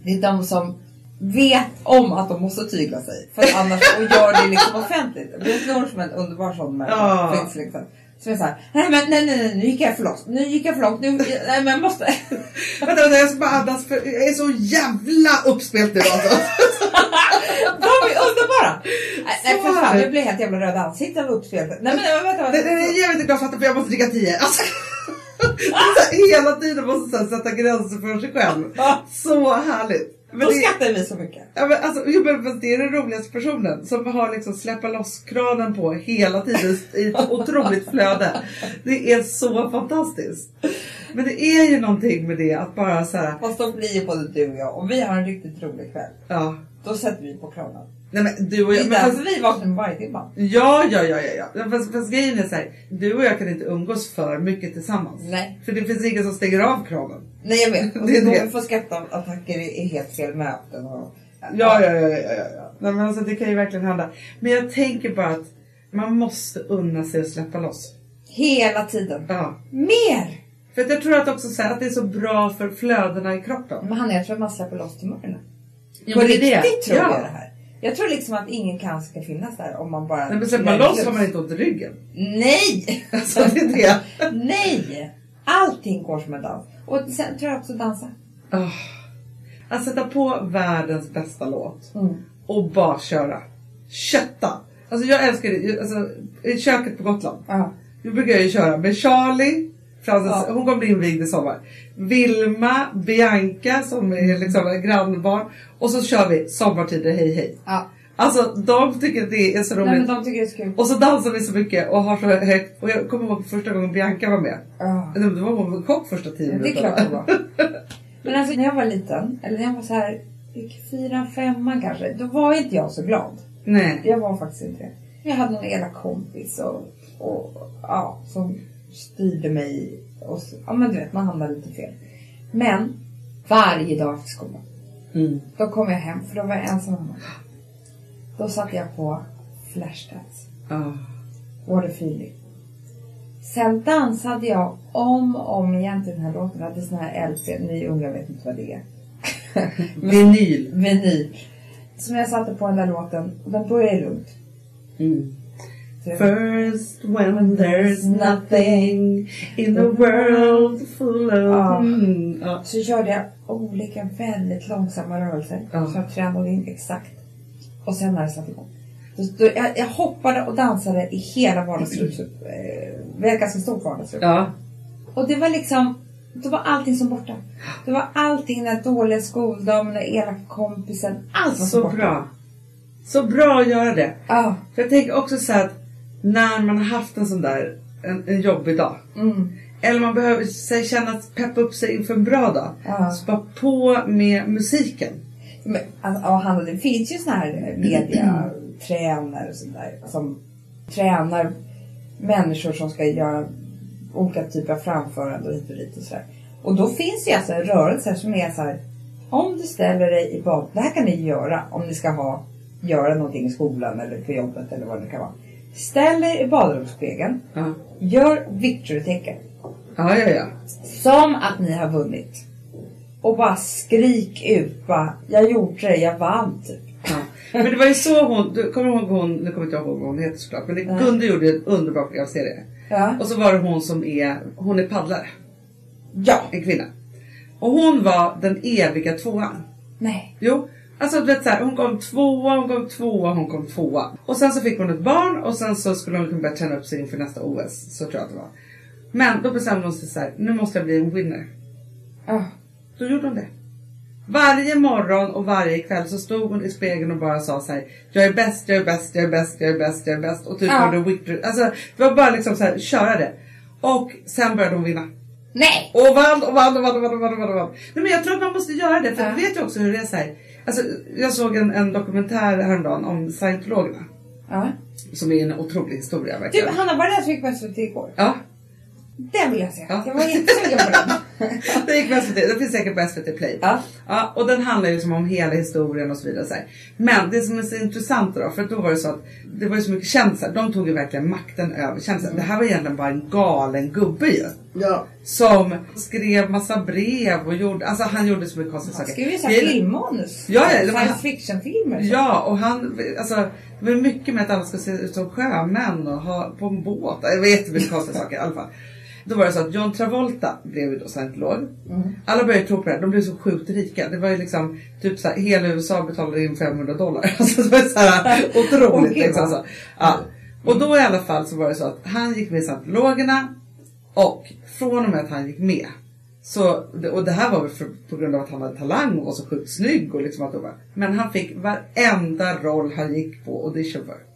Det 0.03 0.11
är 0.11 0.21
de 0.21 0.43
som 0.43 0.77
vet 1.21 1.65
om 1.83 2.11
att 2.13 2.29
de 2.29 2.41
måste 2.41 2.65
tygla 2.65 3.01
sig. 3.01 3.29
För 3.35 3.45
annars, 3.59 3.81
och 3.97 4.03
gör 4.03 4.43
det 4.43 4.49
liksom 4.49 4.75
offentligt. 4.79 5.35
Vet 5.39 5.67
Nord 5.67 5.89
som 5.89 5.99
är 5.99 6.03
en 6.03 6.11
underbar 6.11 6.53
sån 6.53 6.77
människa. 6.77 6.97
Ja. 6.97 7.35
Finns 7.41 7.55
liksom. 7.55 7.81
Som 8.19 8.31
är 8.33 8.37
såhär, 8.37 8.69
nej 8.73 8.89
men 8.91 9.09
nej, 9.09 9.25
nej 9.25 9.37
nej 9.37 9.55
nu 9.55 9.65
gick 9.65 9.81
jag 9.81 9.95
för 9.97 10.03
långt. 10.03 10.23
Nu 10.27 10.41
gick 10.47 10.65
jag 10.65 10.75
för 10.75 10.81
långt. 10.81 11.01
Nu, 11.01 11.11
nej 11.11 11.63
men 11.63 11.67
jag 11.67 11.81
måste. 11.81 12.13
Vänta, 12.79 12.95
vänta, 12.95 13.17
jag 13.17 13.29
ska 13.29 13.39
bara 13.39 13.49
andas 13.49 13.85
för 13.85 13.95
jag 13.95 14.27
är 14.29 14.33
så 14.33 14.51
jävla 14.57 15.29
uppspelt 15.45 15.95
alltså. 15.95 16.37
De 17.79 18.09
är 18.11 18.17
underbara! 18.29 18.81
Nej, 19.25 19.41
nej 19.43 19.61
för 19.61 19.73
fan, 19.81 19.99
jag 19.99 20.11
blir 20.11 20.21
helt 20.21 20.39
jävla 20.39 20.59
röd 20.59 20.75
i 20.75 20.77
ansiktet 20.77 21.23
av 21.25 21.29
uppspelet. 21.31 21.77
Nej 21.81 21.95
men 21.95 22.23
vänta, 22.23 22.43
vänta. 22.43 22.51
det, 22.51 22.91
jag 22.91 23.07
vet 23.07 23.19
inte, 23.19 23.33
jag 23.33 23.39
fattar 23.39 23.57
för 23.57 23.65
jag 23.65 23.75
måste 23.75 23.89
dricka 23.89 24.07
tio. 24.07 24.39
Alltså. 24.39 24.63
Här, 25.73 26.27
Hela 26.37 26.51
tiden 26.55 26.85
måste 26.87 27.17
man 27.17 27.29
sätta 27.29 27.51
gränser 27.51 27.97
för 27.97 28.19
sig 28.19 28.31
själv. 28.33 28.63
Så 29.11 29.53
härligt. 29.53 30.15
Men 30.31 30.39
Då 30.39 30.51
skrattar 30.53 30.93
vi 30.93 31.05
så 31.05 31.15
mycket. 31.15 31.43
ja, 31.53 31.65
men 31.67 31.83
alltså, 31.83 32.03
jo, 32.07 32.23
men 32.23 32.59
det 32.59 32.73
är 32.73 32.77
den 32.77 32.89
roligaste 32.91 33.31
personen 33.31 33.85
som 33.85 34.05
har 34.05 34.31
liksom 34.31 34.53
släppa 34.53 34.87
loss-kranen 34.87 35.75
på 35.75 35.93
hela 35.93 36.41
tiden 36.41 36.77
i 36.93 37.07
ett 37.07 37.15
otroligt 37.29 37.89
flöde. 37.89 38.41
Det 38.83 39.11
är 39.13 39.23
så 39.23 39.69
fantastiskt. 39.69 40.49
Men 41.13 41.25
det 41.25 41.41
är 41.41 41.69
ju 41.69 41.79
någonting 41.79 42.27
med 42.27 42.37
det 42.37 42.53
att 42.53 42.75
bara 42.75 43.05
så 43.05 43.17
här, 43.17 43.33
Fast 43.41 43.57
då 43.57 43.71
blir 43.71 43.93
ju 43.93 44.05
både 44.05 44.27
du 44.27 44.51
och 44.51 44.57
jag, 44.57 44.77
och 44.77 44.91
vi 44.91 45.01
har 45.01 45.17
en 45.17 45.25
riktigt 45.25 45.63
rolig 45.63 45.91
kväll. 45.91 46.11
ja. 46.27 46.55
Då 46.83 46.93
sätter 46.93 47.23
vi 47.23 47.33
på 47.37 47.51
kranen. 47.51 47.87
Nej 48.11 48.23
men 48.23 48.49
du 48.49 48.65
och 48.65 48.75
jag, 48.75 48.85
fast, 48.85 49.17
därför 49.17 49.35
vi 49.35 49.41
vaknar 49.41 49.65
med 49.65 49.75
varje 49.75 49.95
timme. 49.95 50.19
ja, 50.35 50.83
ja, 50.91 51.03
ja, 51.03 51.21
ja, 51.21 51.45
ja. 51.55 51.69
Fast, 51.69 51.91
fast 51.91 52.11
grejen 52.11 52.39
är 52.39 52.47
så 52.47 52.55
här, 52.55 52.71
du 52.89 53.13
och 53.13 53.23
jag 53.23 53.37
kan 53.37 53.49
inte 53.49 53.65
umgås 53.65 54.13
för 54.13 54.37
mycket 54.37 54.73
tillsammans. 54.73 55.21
Nej. 55.23 55.59
För 55.65 55.71
det 55.71 55.83
finns 55.83 56.05
ingen 56.05 56.23
som 56.23 56.33
stänger 56.33 56.59
av 56.59 56.85
kranen. 56.85 57.21
Nej 57.43 57.57
jag 57.61 57.71
vet. 57.71 57.95
Och 58.01 58.07
Det 58.07 58.17
är 58.17 58.25
då 58.25 58.31
vi 58.45 58.51
får 58.51 58.61
skrattattacker 58.61 59.59
är 59.59 59.87
helt 59.87 60.15
fel 60.15 60.35
möten. 60.35 60.85
Och, 60.85 61.15
Ja, 61.41 61.81
ja, 61.81 61.91
ja, 61.91 62.07
ja, 62.07 62.17
ja, 62.17 62.45
ja. 62.55 62.71
Nej, 62.79 62.91
men 62.91 63.07
alltså, 63.07 63.23
det 63.23 63.35
kan 63.35 63.49
ju 63.49 63.55
verkligen 63.55 63.85
hända. 63.85 64.09
Men 64.39 64.51
jag 64.51 64.71
tänker 64.71 65.15
bara 65.15 65.27
att 65.27 65.45
man 65.91 66.17
måste 66.17 66.59
unna 66.59 67.03
sig 67.03 67.21
att 67.21 67.29
släppa 67.29 67.59
loss. 67.59 67.95
Hela 68.27 68.85
tiden. 68.85 69.25
Ja. 69.29 69.61
Mer! 69.71 70.41
För 70.75 70.89
jag 70.89 71.01
tror 71.01 71.15
att 71.15 71.27
också 71.27 71.47
så 71.47 71.61
här, 71.61 71.73
att 71.73 71.79
det 71.79 71.85
är 71.85 71.89
så 71.89 72.03
bra 72.03 72.49
för 72.49 72.69
flödena 72.69 73.35
i 73.35 73.41
kroppen. 73.41 73.85
Men 73.87 73.97
Hanna, 73.97 74.13
jag 74.13 74.25
tror 74.25 74.33
att 74.33 74.39
man 74.39 74.51
släpper 74.51 74.77
loss 74.77 74.99
tumörerna. 74.99 75.37
Ja, 76.05 76.13
På 76.13 76.19
men 76.19 76.27
det 76.27 76.33
riktigt 76.35 76.81
tror 76.85 76.97
Ja. 76.97 77.11
jag 77.11 77.21
det 77.23 77.27
här. 77.37 77.53
Jag 77.81 77.95
tror 77.95 78.09
liksom 78.09 78.33
att 78.35 78.49
ingen 78.49 78.79
cancer 78.79 79.09
ska 79.11 79.21
finnas 79.21 79.57
där 79.57 79.75
om 79.79 79.91
man 79.91 80.07
bara... 80.07 80.29
Nej, 80.29 80.37
men 80.37 80.47
släpper 80.47 80.65
man 80.65 80.77
loss 80.77 81.05
har 81.05 81.13
man 81.13 81.25
inte 81.25 81.37
ont 81.37 81.51
i 81.51 81.55
ryggen. 81.55 81.93
Nej! 82.13 83.05
Alltså 83.11 83.39
det 83.53 83.59
är 83.59 83.67
det. 84.19 84.31
Nej! 84.31 85.11
Allting 85.45 86.03
går 86.03 86.19
som 86.19 86.33
en 86.33 86.41
dans. 86.41 86.65
Och 86.85 86.99
sen 87.09 87.37
tror 87.39 87.51
jag 87.51 87.59
också 87.59 87.73
dansa. 87.73 88.07
Oh. 88.51 88.69
Att 89.69 89.83
sätta 89.85 90.03
på 90.03 90.39
världens 90.43 91.09
bästa 91.09 91.45
låt 91.45 91.95
Mm. 91.95 92.15
och 92.45 92.69
bara 92.71 92.99
köra. 92.99 93.41
Kötta! 93.89 94.61
Alltså 94.89 95.07
jag 95.07 95.27
älskar 95.27 95.49
det. 95.49 95.79
Alltså, 95.79 96.09
I 96.43 96.57
köket 96.59 96.97
på 96.97 97.03
Gotland. 97.03 97.43
Ja. 97.47 97.73
Nu 98.03 98.11
brukar 98.11 98.31
jag 98.31 98.41
ju 98.43 98.49
köra 98.49 98.77
med 98.77 98.97
Charlie, 98.97 99.69
Frances, 100.01 100.31
Ja. 100.47 100.53
hon 100.53 100.65
kommer 100.65 100.77
bli 100.77 100.87
invigd 100.87 101.21
i 101.21 101.25
sommar. 101.25 101.59
Vilma, 101.95 102.85
Bianca 102.95 103.81
som 103.83 104.11
är 104.13 104.37
liksom 104.39 104.67
en 104.67 104.81
grannbarn. 104.81 105.45
Och 105.79 105.89
så 105.89 106.01
kör 106.01 106.29
vi 106.29 106.49
Sommartider 106.49 107.11
hej 107.11 107.33
hej. 107.35 107.55
ja. 107.65 107.89
Alltså 108.15 108.41
de 108.55 108.99
tycker 108.99 109.23
att 109.23 109.29
det 109.29 109.55
är 109.55 109.63
så 109.63 109.75
Nej 109.75 109.83
roligt. 109.83 110.07
men 110.07 110.15
de 110.15 110.23
tycker 110.25 110.39
det 110.41 110.45
är 110.47 110.49
så 110.51 110.57
kul. 110.57 110.71
Och 110.77 110.87
så 110.87 110.97
dansar 110.97 111.31
vi 111.31 111.39
så 111.39 111.53
mycket 111.57 111.89
och 111.89 112.03
har 112.03 112.17
så 112.17 112.25
högt. 112.25 112.83
Och 112.83 112.89
jag 112.89 113.09
kommer 113.09 113.25
ihåg 113.25 113.45
första 113.45 113.73
gången 113.73 113.91
Bianca 113.91 114.29
var 114.29 114.41
med. 114.41 114.57
Ja. 114.79 115.11
Det 115.15 115.29
var 115.41 115.51
hon 115.51 115.83
chock 115.83 116.07
första 116.09 116.29
tio 116.29 116.47
Det 116.47 116.53
är 116.53 116.59
minuterna. 116.59 116.95
klart 116.95 117.09
det 117.09 117.15
var. 117.15 117.25
Men 118.23 118.35
alltså 118.35 118.55
när 118.55 118.63
jag 118.63 118.75
var 118.75 118.85
liten, 118.85 119.39
eller 119.43 119.57
när 119.57 119.65
jag 119.65 119.73
var 119.73 119.81
så 119.81 119.93
här 119.93 120.21
fyra, 120.91 121.27
femman 121.35 121.81
kanske, 121.81 122.13
då 122.13 122.25
var 122.25 122.53
inte 122.53 122.75
jag 122.75 122.91
så 122.91 123.01
glad. 123.01 123.31
Nej. 123.63 124.01
Jag 124.03 124.17
var 124.19 124.37
faktiskt 124.37 124.61
inte 124.63 124.83
det. 124.83 124.91
Jag 125.29 125.35
hade 125.35 125.51
någon 125.53 125.63
elak 125.65 125.93
kompis 125.93 126.59
och, 126.59 126.87
och 127.19 127.69
ja, 127.81 128.19
som 128.27 128.57
styrde 128.91 129.49
mig. 129.49 129.99
Och, 130.21 130.41
så- 130.41 130.55
ja 130.65 130.73
men 130.73 130.91
du 130.91 130.97
vet, 130.99 131.13
man 131.13 131.25
hamnade 131.25 131.55
lite 131.55 131.69
fel. 131.69 131.93
Men 132.51 132.93
varje 133.47 133.99
dag 133.99 134.13
efter 134.15 134.27
skolan, 134.29 134.61
Mm. 135.13 135.39
då 135.57 135.67
kom 135.67 135.89
jag 135.91 135.99
hem, 135.99 136.19
för 136.25 136.35
då 136.35 136.43
var 136.43 136.55
jag 136.55 136.69
ensam 136.69 136.93
hemma. 136.93 137.15
Då 138.37 138.47
satte 138.49 138.75
jag 138.75 138.95
på 138.95 139.19
Flashdance, 139.73 140.47
Ah. 140.69 140.91
Waterfeeling. 141.67 142.33
Sen 143.53 143.81
dansade 143.83 144.47
jag 144.47 144.77
om 144.91 145.35
och 145.35 145.57
om 145.57 145.73
igen 145.73 146.03
till 146.03 146.13
den 146.13 146.21
här 146.21 146.33
låten. 146.33 146.59
Jag 146.61 146.69
hade 146.69 146.81
sån 146.81 146.97
här 146.97 147.29
LP, 147.29 147.59
ni 147.59 147.87
unga 147.87 148.11
vet 148.11 148.29
inte 148.29 148.45
vad 148.45 148.55
det 148.55 148.73
är. 148.73 148.81
Vinyl. 150.01 150.71
Vinyl. 150.73 151.37
Som 151.97 152.15
jag 152.15 152.29
satte 152.29 152.53
på 152.55 152.67
den 152.67 152.75
där 152.75 152.87
låten 152.87 153.31
och 153.45 153.51
den 153.51 153.67
började 153.69 154.01
lugnt. 154.01 154.27
Mm. 154.97 155.35
First 156.17 157.03
when 157.03 157.57
there's 157.57 158.05
nothing 158.05 159.29
in 159.55 159.75
the 159.75 159.81
world 159.87 160.87
full 160.97 161.29
of... 161.29 161.79
Mm. 161.81 162.41
Ja. 162.41 162.61
Så 162.63 162.83
körde 162.83 163.09
jag 163.09 163.21
olika 163.47 164.09
väldigt 164.17 164.67
långsamma 164.67 165.19
rörelser. 165.19 165.61
Ja. 165.71 165.85
Så 165.87 165.97
jag 165.97 166.13
tränade 166.13 166.49
in 166.49 166.67
exakt. 166.67 167.11
Och 167.85 167.95
sen 167.95 168.13
när 168.13 168.21
det 168.21 168.29
satte 168.29 168.51
igång. 168.51 168.67
Jag, 169.55 169.77
jag 169.77 169.85
hoppade 169.87 170.41
och 170.45 170.55
dansade 170.55 171.15
i 171.15 171.17
hela 171.17 171.65
vardagsrummet. 171.65 172.19
Vi 173.17 173.27
har 173.29 173.35
ett 173.35 173.41
ganska 173.41 173.59
stort 173.59 173.83
vardagsrum. 173.83 174.21
ja. 174.23 174.51
Och 175.13 175.27
det 175.27 175.35
var 175.35 175.49
liksom, 175.49 175.93
då 176.33 176.49
var 176.49 176.59
allting 176.59 176.95
som 176.95 177.09
borta. 177.09 177.33
Det 177.85 177.91
var 177.91 178.05
allting, 178.13 178.63
den 178.63 178.75
där 178.75 178.83
dåliga 178.83 179.21
skoldagen, 179.21 179.93
den 179.93 180.03
elaka 180.03 180.39
kompisen. 180.47 181.15
Allt 181.33 181.59
var 181.59 181.65
så 181.65 181.71
Så 181.71 181.83
borta. 181.83 181.95
bra. 181.97 182.27
Så 183.05 183.23
bra 183.23 183.61
att 183.61 183.67
göra 183.67 183.95
det. 183.95 184.13
Ja. 184.27 184.55
För 184.75 184.81
jag 184.81 184.89
tänker 184.89 185.13
också 185.17 185.37
så 185.37 185.53
att 185.53 185.78
när 186.21 186.61
man 186.61 186.77
har 186.77 186.85
haft 186.85 187.17
en 187.17 187.25
sån 187.25 187.41
där 187.41 187.77
en, 188.03 188.23
en 188.27 188.41
jobbig 188.41 188.77
dag. 188.77 188.95
Mm. 189.15 189.49
Eller 189.81 189.99
man 189.99 190.13
behöver 190.13 190.45
sig 190.45 190.83
känna 190.83 191.11
att 191.11 191.35
peppa 191.35 191.61
upp 191.61 191.73
sig 191.73 191.95
inför 191.95 192.13
en 192.13 192.23
bra 192.23 192.51
dag. 192.51 192.71
Ja. 192.85 193.11
Så 193.11 193.25
bara 193.25 193.45
på 193.59 194.07
med 194.07 194.49
musiken. 194.49 195.13
Men, 195.63 195.81
alltså, 196.01 196.65
det 196.65 196.77
finns 196.77 197.11
ju 197.11 197.17
såna 197.17 197.35
här 197.35 197.75
mediatränare 197.77 199.49
och 199.49 199.55
sånt 199.55 199.73
där 199.73 200.07
som 200.07 200.39
tränar 200.89 201.51
människor 202.19 202.71
som 202.71 202.89
ska 202.89 203.05
göra 203.05 203.45
olika 204.13 204.43
typer 204.43 204.73
av 204.73 204.77
framförande 204.77 205.49
och 205.49 205.55
hit 205.55 205.69
och 205.69 205.75
dit 205.75 205.97
och 205.97 206.03
sådär. 206.03 206.23
Och 206.63 206.75
då 206.75 206.87
finns 206.87 207.25
det 207.25 207.31
ju 207.31 207.37
alltså 207.37 207.53
rörelser 207.53 208.13
som 208.13 208.33
är 208.33 208.51
så 208.51 208.61
här. 208.61 208.79
Om 209.29 209.57
du 209.57 209.63
ställer 209.63 210.11
dig 210.11 210.37
i 210.37 210.41
bad, 210.41 210.67
det 210.73 210.79
här 210.79 210.93
kan 210.93 211.05
ni 211.05 211.21
göra 211.21 211.63
om 211.71 211.81
ni 211.87 211.93
ska 211.93 212.11
ha, 212.11 212.43
göra 212.81 213.15
någonting 213.15 213.45
i 213.45 213.49
skolan 213.49 213.99
eller 213.99 214.21
på 214.21 214.31
jobbet 214.31 214.71
eller 214.71 214.85
vad 214.85 215.01
det 215.01 215.07
kan 215.07 215.19
vara. 215.19 215.31
Ställ 215.73 216.23
er 216.23 216.43
i 216.43 216.47
badrumsspegeln, 216.47 217.41
Ja. 217.53 217.73
gör 217.99 218.47
victory-tecken. 218.51 219.35
Ja, 219.95 220.17
ja, 220.17 220.29
ja. 220.29 220.45
Som 221.03 221.35
att 221.35 221.59
ni 221.59 221.71
har 221.71 221.89
vunnit. 221.89 222.45
Och 223.21 223.37
bara 223.37 223.55
skrik 223.55 224.45
ut 224.49 224.87
bara, 224.87 225.13
jag 225.27 225.51
gjorde 225.51 225.81
det, 225.81 225.95
jag 225.95 226.17
vann 226.17 226.61
typ. 226.67 226.79
ja. 227.09 227.15
Men 227.53 227.65
det 227.65 227.75
var 227.77 227.85
ju 227.85 227.93
så 227.93 228.25
hon, 228.25 228.53
du 228.53 228.71
kommer 228.71 228.89
ihåg 228.89 229.09
hon, 229.09 229.35
nu 229.35 229.51
kommer 229.51 229.65
inte 229.65 229.75
jag 229.77 229.85
ihåg 229.85 229.99
vad 229.99 230.07
hon 230.09 230.19
heter 230.19 230.37
såklart, 230.37 230.63
men 230.67 230.75
det, 230.75 230.83
Nej. 230.85 231.03
Gunde 231.03 231.25
gjorde 231.25 231.49
en 231.49 231.63
underbar 231.65 232.03
programserie. 232.03 232.63
Ja. 232.89 233.15
Och 233.19 233.25
så 233.27 233.39
var 233.39 233.53
det 233.53 233.59
hon 233.59 233.81
som 233.81 234.03
är, 234.03 234.37
hon 234.55 234.79
är 234.79 234.87
paddlare, 234.87 235.27
Ja. 236.25 236.41
en 236.51 236.63
kvinna. 236.63 236.83
Och 237.59 237.71
hon 237.71 238.03
var 238.03 238.37
den 238.41 238.59
eviga 238.63 239.17
tvåan. 239.17 239.63
Nej. 239.97 240.35
Jo, 240.39 240.67
alltså 240.99 241.19
du 241.19 241.25
vet 241.25 241.43
så 241.43 241.49
här, 241.49 241.61
hon 241.63 241.75
kom 241.75 241.99
tvåa, 241.99 242.55
hon 242.59 242.67
kom 242.69 242.89
tvåa, 242.89 243.33
hon 243.33 243.47
kom 243.47 243.67
tvåa. 243.67 244.11
Och 244.25 244.37
sen 244.37 244.51
så 244.51 244.61
fick 244.61 244.77
hon 244.79 244.89
ett 244.89 244.99
barn 244.99 245.37
och 245.43 245.55
sen 245.55 245.75
så 245.75 245.95
skulle 245.95 246.17
hon 246.17 246.25
liksom 246.25 246.41
börja 246.41 246.55
träna 246.55 246.75
upp 246.75 246.85
sig 246.85 246.99
inför 246.99 247.17
nästa 247.17 247.41
OS. 247.41 247.97
Så 247.97 248.03
tror 248.05 248.15
jag 248.15 248.23
att 248.23 248.29
det 248.29 248.35
var. 248.35 248.47
Men 249.11 249.43
då 249.43 249.51
bestämde 249.51 249.83
hon 249.87 249.93
sig 249.93 250.09
så 250.09 250.19
här, 250.19 250.33
nu 250.37 250.53
måste 250.53 250.77
jag 250.79 250.85
bli 250.85 250.97
en 250.97 251.09
winner. 251.09 251.47
Ja. 252.25 252.45
Då 252.97 253.05
gjorde 253.05 253.27
hon 253.27 253.35
det. 253.35 253.45
Varje 254.27 254.75
morgon 254.75 255.31
och 255.31 255.45
varje 255.45 255.79
kväll 255.79 256.09
så 256.09 256.17
stod 256.17 256.49
hon 256.49 256.65
i 256.65 256.69
spegeln 256.69 257.11
och 257.11 257.17
bara 257.17 257.39
sa 257.39 257.61
så 257.61 257.71
här, 257.71 257.83
jag 258.11 258.23
är 258.25 258.33
bäst, 258.33 258.69
jag 258.69 258.77
är 258.77 258.85
bäst, 258.85 259.15
jag 259.15 259.23
är 259.23 259.29
bäst, 259.29 259.55
jag 259.59 259.69
är 259.69 259.79
bäst, 259.79 260.07
jag 260.07 260.15
är 260.15 260.21
bäst. 260.21 260.47
Och 260.47 260.59
typ 260.59 260.69
Ja. 260.71 260.95
gjorde 260.95 261.09
victory. 261.09 261.41
Alltså 261.41 261.63
det 261.97 262.03
var 262.03 262.15
bara 262.15 262.29
liksom 262.29 262.55
så 262.55 262.63
här, 262.63 262.77
köra 262.79 263.17
det. 263.17 263.31
Och 263.81 264.11
sen 264.25 264.57
började 264.57 264.75
hon 264.75 264.83
vinna. 264.85 265.07
Nej! 265.53 265.91
Och 265.93 266.15
vann 266.15 266.43
och 266.43 266.53
vann 266.53 266.77
och 266.77 266.83
vann 266.83 266.95
och 266.95 267.01
vann. 267.01 267.13
Och 267.13 267.19
vann, 267.19 267.49
och 267.49 267.55
vann. 267.55 267.69
Nej, 267.93 268.03
men 268.03 268.11
jag 268.11 268.23
tror 268.23 268.33
att 268.33 268.41
man 268.41 268.53
måste 268.53 268.73
göra 268.73 268.99
det 268.99 269.15
för 269.15 269.23
Ja. 269.23 269.29
du 269.35 269.41
vet 269.41 269.57
ju 269.57 269.61
också 269.63 269.79
hur 269.79 269.93
det 269.93 269.99
är 269.99 270.05
så 270.05 270.15
här. 270.15 270.33
Alltså, 270.65 270.83
jag 271.15 271.33
såg 271.33 271.55
en, 271.55 271.71
en 271.71 271.93
dokumentär 271.93 272.57
häromdagen 272.57 273.05
om 273.05 273.31
scientologerna. 273.31 274.05
Ja. 274.49 274.67
Som 275.13 275.31
är 275.31 275.43
en 275.43 275.59
otrolig 275.59 275.95
historia 275.95 276.33
Du, 276.35 276.41
verkligen. 276.41 276.75
Hanna, 276.75 276.95
var 276.95 277.05
det 277.05 277.15
där 277.15 277.21
som 277.21 277.31
gick 277.31 277.41
på 277.41 277.51
SVT 277.51 277.77
igår? 277.77 278.11
Ja, 278.15 278.33
Den 279.17 279.51
vill 279.51 279.59
jag 279.59 279.73
se. 279.73 279.85
Ja. 279.89 280.03
Jag 280.07 280.13
var 280.13 280.21
jättesugen 280.21 280.77
på 280.85 280.91
den. 280.91 281.17
det 281.85 281.95
gick 281.97 282.09
på 282.15 282.21
SVT. 282.21 282.35
Det 282.35 282.55
finns 282.59 282.71
säkert 282.71 282.95
på 282.95 283.07
SVT 283.07 283.37
Play. 283.37 283.59
Ja. 283.61 283.79
Ja, 284.07 284.33
och 284.35 284.47
den 284.47 284.61
handlar 284.61 284.89
ju 284.89 284.95
liksom 284.95 285.11
om 285.13 285.25
hela 285.25 285.53
historien 285.53 286.11
och 286.11 286.17
så 286.17 286.27
vidare. 286.27 286.45
Så 286.45 286.53
här. 286.53 286.67
Men 286.97 287.29
det 287.31 287.41
som 287.41 287.59
är 287.59 287.63
så 287.63 287.75
intressant 287.75 288.35
då, 288.35 288.49
för 288.55 288.63
då 288.63 288.81
var 288.81 288.89
det 288.89 288.97
så 288.97 289.09
att 289.09 289.25
det 289.53 289.65
var 289.65 289.75
ju 289.75 289.81
så 289.81 289.91
mycket 289.91 290.07
kändisar. 290.07 290.51
De 290.51 290.73
tog 290.73 290.87
ju 290.87 290.93
verkligen 290.93 291.29
makten 291.29 291.71
över 291.73 291.99
kändisar. 291.99 292.31
Det 292.35 292.41
här 292.41 292.57
var 292.57 292.63
egentligen 292.63 292.95
bara 292.95 293.09
en 293.09 293.29
galen 293.29 293.91
gubbe 293.91 294.27
ju. 294.27 294.45
Ja. 294.73 295.07
Som 295.23 295.75
skrev 295.95 296.49
massa 296.49 296.77
brev 296.77 297.47
och 297.47 297.55
gjorde, 297.55 297.87
alltså 297.87 298.03
han 298.03 298.27
gjorde 298.27 298.45
så 298.45 298.59
mycket 298.59 298.73
konstiga 298.73 298.97
Han 298.97 299.05
saker. 299.05 299.13
skriver 299.13 299.31
ju 299.31 299.37
såhär 299.37 299.53
filmmanus. 299.53 300.45
Ja, 300.47 300.71
ja, 300.73 300.91
Science 300.91 301.21
fiction-filmer. 301.21 301.99
Ja, 302.01 302.39
och 302.41 302.57
han, 302.57 302.99
alltså 303.19 303.35
det 303.79 303.93
var 303.93 304.01
mycket 304.01 304.33
med 304.33 304.43
att 304.43 304.49
alla 304.49 304.65
ska 304.65 304.77
se 304.77 304.91
ut 304.91 305.13
som 305.13 305.29
sjömän 305.29 306.07
och 306.07 306.21
ha 306.21 306.55
på 306.59 306.65
en 306.67 306.83
båt. 306.83 307.21
Det 307.21 307.39
var 307.39 307.47
jättemycket 307.47 307.89
konstiga 307.91 308.19
saker 308.19 308.35
i 308.35 308.39
alla 308.39 308.55
fall. 308.55 308.67
Då 309.29 309.35
var 309.35 309.45
det 309.45 309.51
så 309.51 309.59
att 309.59 309.73
John 309.73 309.93
Travolta 309.93 310.57
blev 310.63 310.91
ju 310.91 310.99
då 310.99 311.07
scientolog. 311.07 311.57
Mm. 311.89 312.01
Alla 312.25 312.43
började 312.43 312.67
tro 312.67 312.77
på 312.77 312.83
det 312.83 312.91
här. 312.91 313.01
De 313.01 313.09
blev 313.09 313.21
så 313.21 313.35
sjukt 313.35 313.69
rika. 313.69 314.09
Det 314.09 314.17
var 314.17 314.29
ju 314.29 314.37
liksom 314.37 314.79
typ 315.01 315.19
så 315.19 315.27
här, 315.27 315.37
hela 315.37 315.67
USA 315.67 316.03
betalade 316.03 316.43
in 316.43 316.55
500 316.55 316.93
dollar. 316.93 317.35
Alltså 317.39 317.61
det 317.61 317.69
var 317.69 317.79
så 317.79 317.99
här 317.99 318.45
otroligt 318.49 319.13
gud, 319.13 319.17
liksom. 319.17 319.47
Så. 319.47 319.65
Ja. 319.99 320.19
Och 320.65 320.79
då 320.79 320.97
i 320.97 320.99
alla 320.99 321.19
fall 321.19 321.45
så 321.45 321.55
var 321.55 321.69
det 321.69 321.75
så 321.75 321.85
att 321.85 321.99
han 322.03 322.33
gick 322.33 322.51
med 322.51 322.63
scientologerna 322.63 323.55
och 324.13 324.45
från 324.79 325.05
och 325.05 325.11
med 325.11 325.19
att 325.19 325.29
han 325.29 325.47
gick 325.47 325.59
med 325.59 325.87
så, 326.41 326.83
och 327.11 327.25
det 327.25 327.31
här 327.31 327.51
var 327.51 327.61
väl 327.61 327.69
för, 327.69 327.87
på 328.09 328.17
grund 328.17 328.35
av 328.35 328.41
att 328.41 328.49
han 328.49 328.61
hade 328.61 328.77
talang 328.77 329.17
och 329.17 329.25
var 329.25 329.33
så 329.33 329.45
sjukt 329.45 329.69
snygg 329.69 330.15
och 330.15 330.21
liksom 330.21 330.51
det 330.51 330.57
var. 330.57 330.73
Men 330.93 331.19
han 331.19 331.31
fick 331.31 331.57
varenda 331.57 332.57
roll 332.63 332.93
han 332.95 333.15
gick 333.15 333.45
på 333.45 333.65
audition 333.65 334.05
för. 334.05 334.28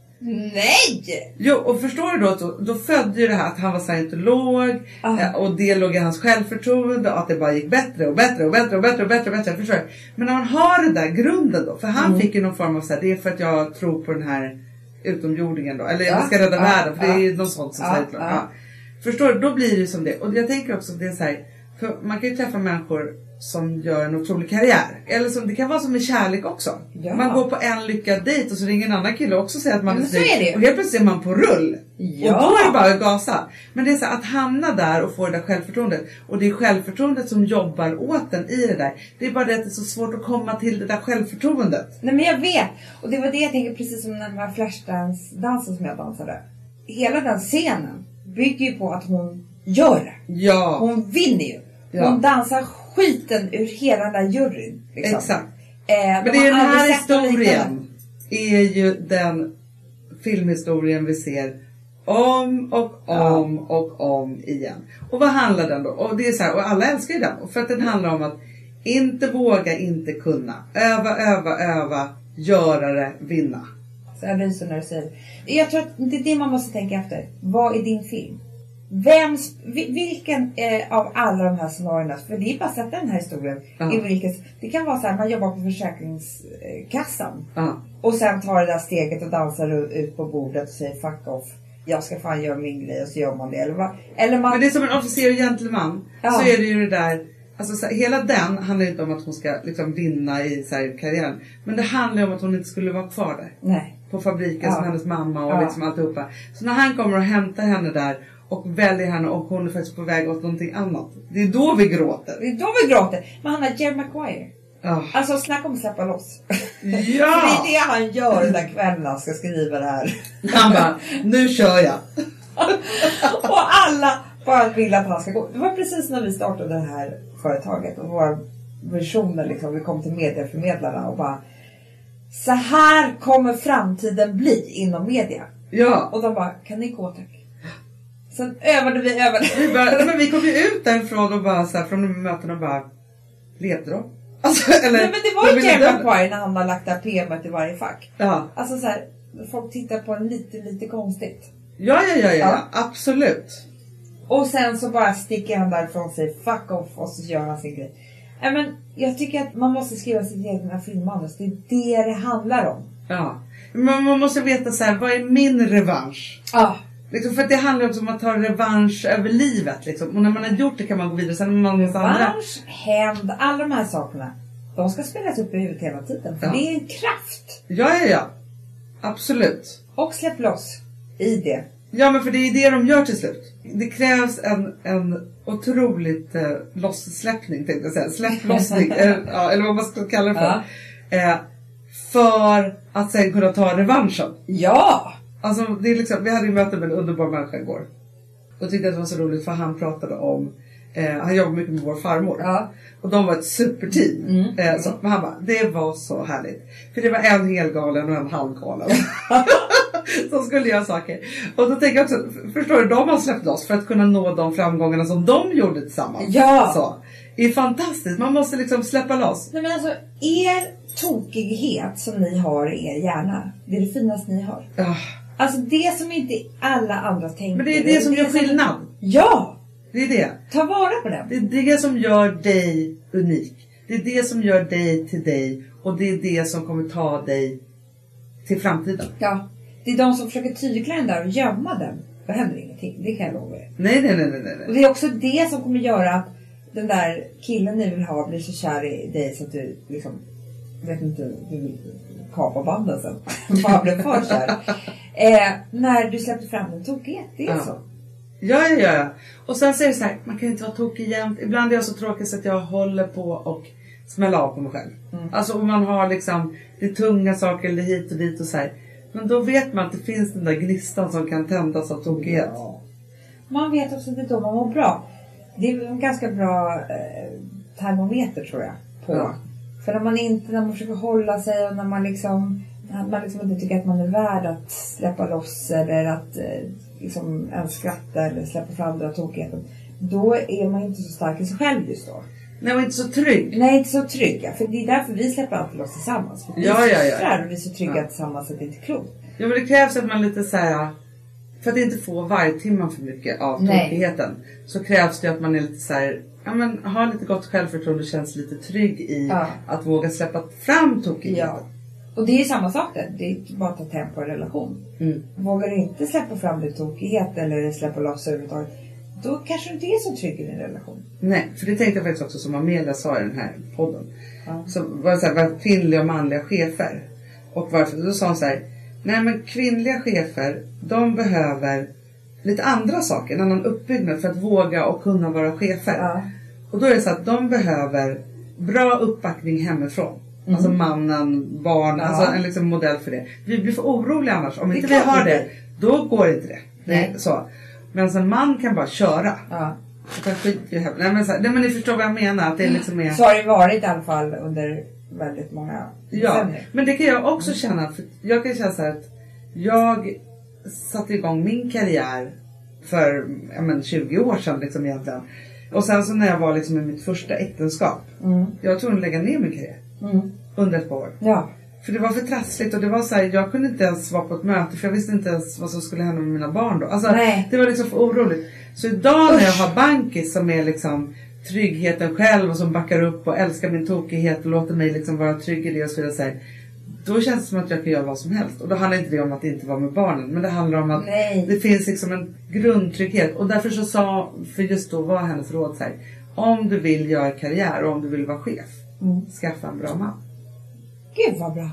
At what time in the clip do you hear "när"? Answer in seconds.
10.27-10.33, 74.67-74.75, 106.65-106.73, 126.09-126.21, 146.29-146.37, 170.21-170.29, 255.71-256.11, 279.93-279.99, 280.51-280.61, 281.75-281.83, 282.91-283.07, 366.13-366.27, 379.33-379.41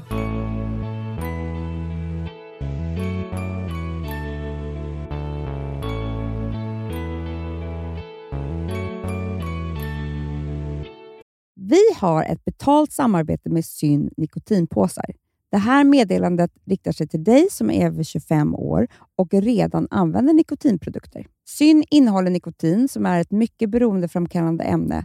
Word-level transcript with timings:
Vi 11.55 11.81
har 11.97 12.25
ett 12.25 12.45
betalt 12.45 12.93
samarbete 12.93 13.51
med 13.51 13.65
Syn 13.65 14.11
nikotinpåsar. 14.17 15.15
Det 15.51 15.59
här 15.59 15.85
meddelandet 15.85 16.51
riktar 16.65 16.93
sig 16.93 17.09
till 17.09 17.25
dig 17.25 17.47
som 17.51 17.71
är 17.71 17.87
över 17.87 18.03
25 18.03 18.55
år 18.55 18.89
och 19.17 19.33
redan 19.33 19.89
använder 19.91 20.33
nikotinprodukter. 20.35 21.27
Syn 21.49 21.85
innehåller 21.91 22.31
nikotin 22.31 22.89
som 22.89 23.07
är 23.07 23.21
ett 23.21 23.31
mycket 23.31 23.71
beroendeframkallande 23.71 24.65
ämne 24.65 25.05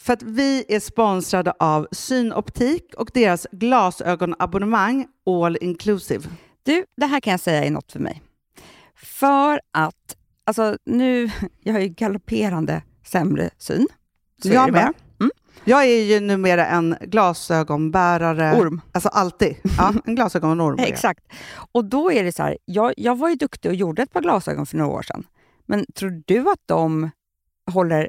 För 0.00 0.12
att 0.12 0.22
vi 0.22 0.64
är 0.68 0.80
sponsrade 0.80 1.52
av 1.58 1.88
Synoptik 1.92 2.94
och 2.96 3.10
deras 3.14 3.46
glasögonabonnemang 3.52 5.06
All 5.26 5.58
Inclusive. 5.60 6.28
Du, 6.62 6.84
det 6.96 7.06
här 7.06 7.20
kan 7.20 7.30
jag 7.30 7.40
säga 7.40 7.64
är 7.64 7.70
något 7.70 7.92
för 7.92 8.00
mig. 8.00 8.22
För 8.96 9.60
att, 9.72 10.16
alltså 10.44 10.78
nu, 10.84 11.30
jag 11.60 11.72
har 11.72 11.80
ju 11.80 11.88
galopperande 11.88 12.82
sämre 13.04 13.50
syn. 13.58 13.86
Så 14.42 14.48
Jag 14.48 14.68
är 14.68 14.72
med. 14.72 14.92
Mm. 15.20 15.30
Jag 15.64 15.84
är 15.84 16.02
ju 16.02 16.20
numera 16.20 16.66
en 16.66 16.96
glasögonbärare. 17.00 18.60
Orm. 18.60 18.80
Alltså 18.92 19.08
alltid. 19.08 19.56
Ja, 19.78 19.94
en 20.04 20.14
glasögonorm. 20.14 20.78
Exakt. 20.78 21.24
Och 21.72 21.84
då 21.84 22.12
är 22.12 22.24
det 22.24 22.32
så 22.32 22.42
här, 22.42 22.58
jag, 22.64 22.94
jag 22.96 23.18
var 23.18 23.28
ju 23.28 23.34
duktig 23.34 23.70
och 23.70 23.74
gjorde 23.74 24.02
ett 24.02 24.12
par 24.12 24.20
glasögon 24.20 24.66
för 24.66 24.76
några 24.76 24.90
år 24.90 25.02
sedan. 25.02 25.26
Men 25.66 25.86
tror 25.94 26.22
du 26.26 26.50
att 26.50 26.62
de 26.66 27.10
håller 27.72 28.08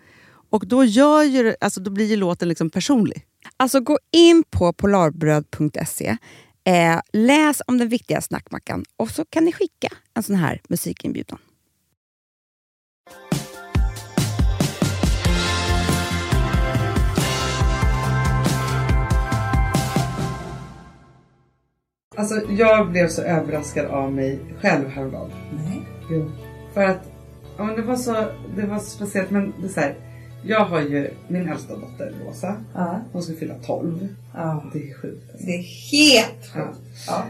Och 0.51 0.67
då, 0.67 0.83
gör 0.83 1.23
ju, 1.23 1.43
det- 1.43 1.55
alltså, 1.61 1.79
då 1.81 1.91
blir 1.91 2.05
ju 2.05 2.15
låten 2.15 2.49
liksom 2.49 2.69
personlig. 2.69 3.25
Alltså 3.57 3.79
gå 3.79 3.97
in 4.11 4.43
på 4.49 4.73
polarbröd.se, 4.73 6.17
eh, 6.63 6.99
läs 7.13 7.61
om 7.67 7.77
den 7.77 7.89
viktiga 7.89 8.21
snackmackan 8.21 8.85
och 8.97 9.11
så 9.11 9.25
kan 9.25 9.45
ni 9.45 9.51
skicka 9.51 9.89
en 10.13 10.23
sån 10.23 10.35
här 10.35 10.61
musikinbjudan. 10.69 11.39
Alltså, 22.17 22.41
jag 22.51 22.91
blev 22.91 23.07
så 23.07 23.21
överraskad 23.21 23.85
av 23.85 24.11
mig 24.13 24.39
själv 24.61 24.87
häromdagen. 24.89 25.31
Nej. 25.65 25.81
Jo. 26.09 26.31
För 26.73 26.83
att 26.83 27.11
ja, 27.57 27.63
men 27.63 27.75
det, 27.75 27.81
var 27.81 27.95
så, 27.95 28.11
det 28.55 28.65
var 28.65 28.79
så 28.79 28.85
speciellt. 28.89 29.31
Men 29.31 29.53
det 29.61 29.65
är 29.67 29.69
så 29.69 29.79
här, 29.79 29.95
jag 30.43 30.65
har 30.65 30.81
ju 30.81 31.09
min 31.27 31.49
äldsta 31.49 31.75
dotter 31.75 32.13
Rosa. 32.25 32.55
Ja. 32.73 33.01
Hon 33.11 33.23
ska 33.23 33.33
fylla 33.33 33.53
12. 33.65 34.07
ja. 34.33 34.63
Det 34.73 34.89
är 34.89 34.93
sjukt. 34.93 35.31
alltså. 35.31 35.45
Det 35.45 35.55
är 35.55 35.91
helt 35.91 36.53
sjukt. 36.53 36.79
Ja. 37.07 37.23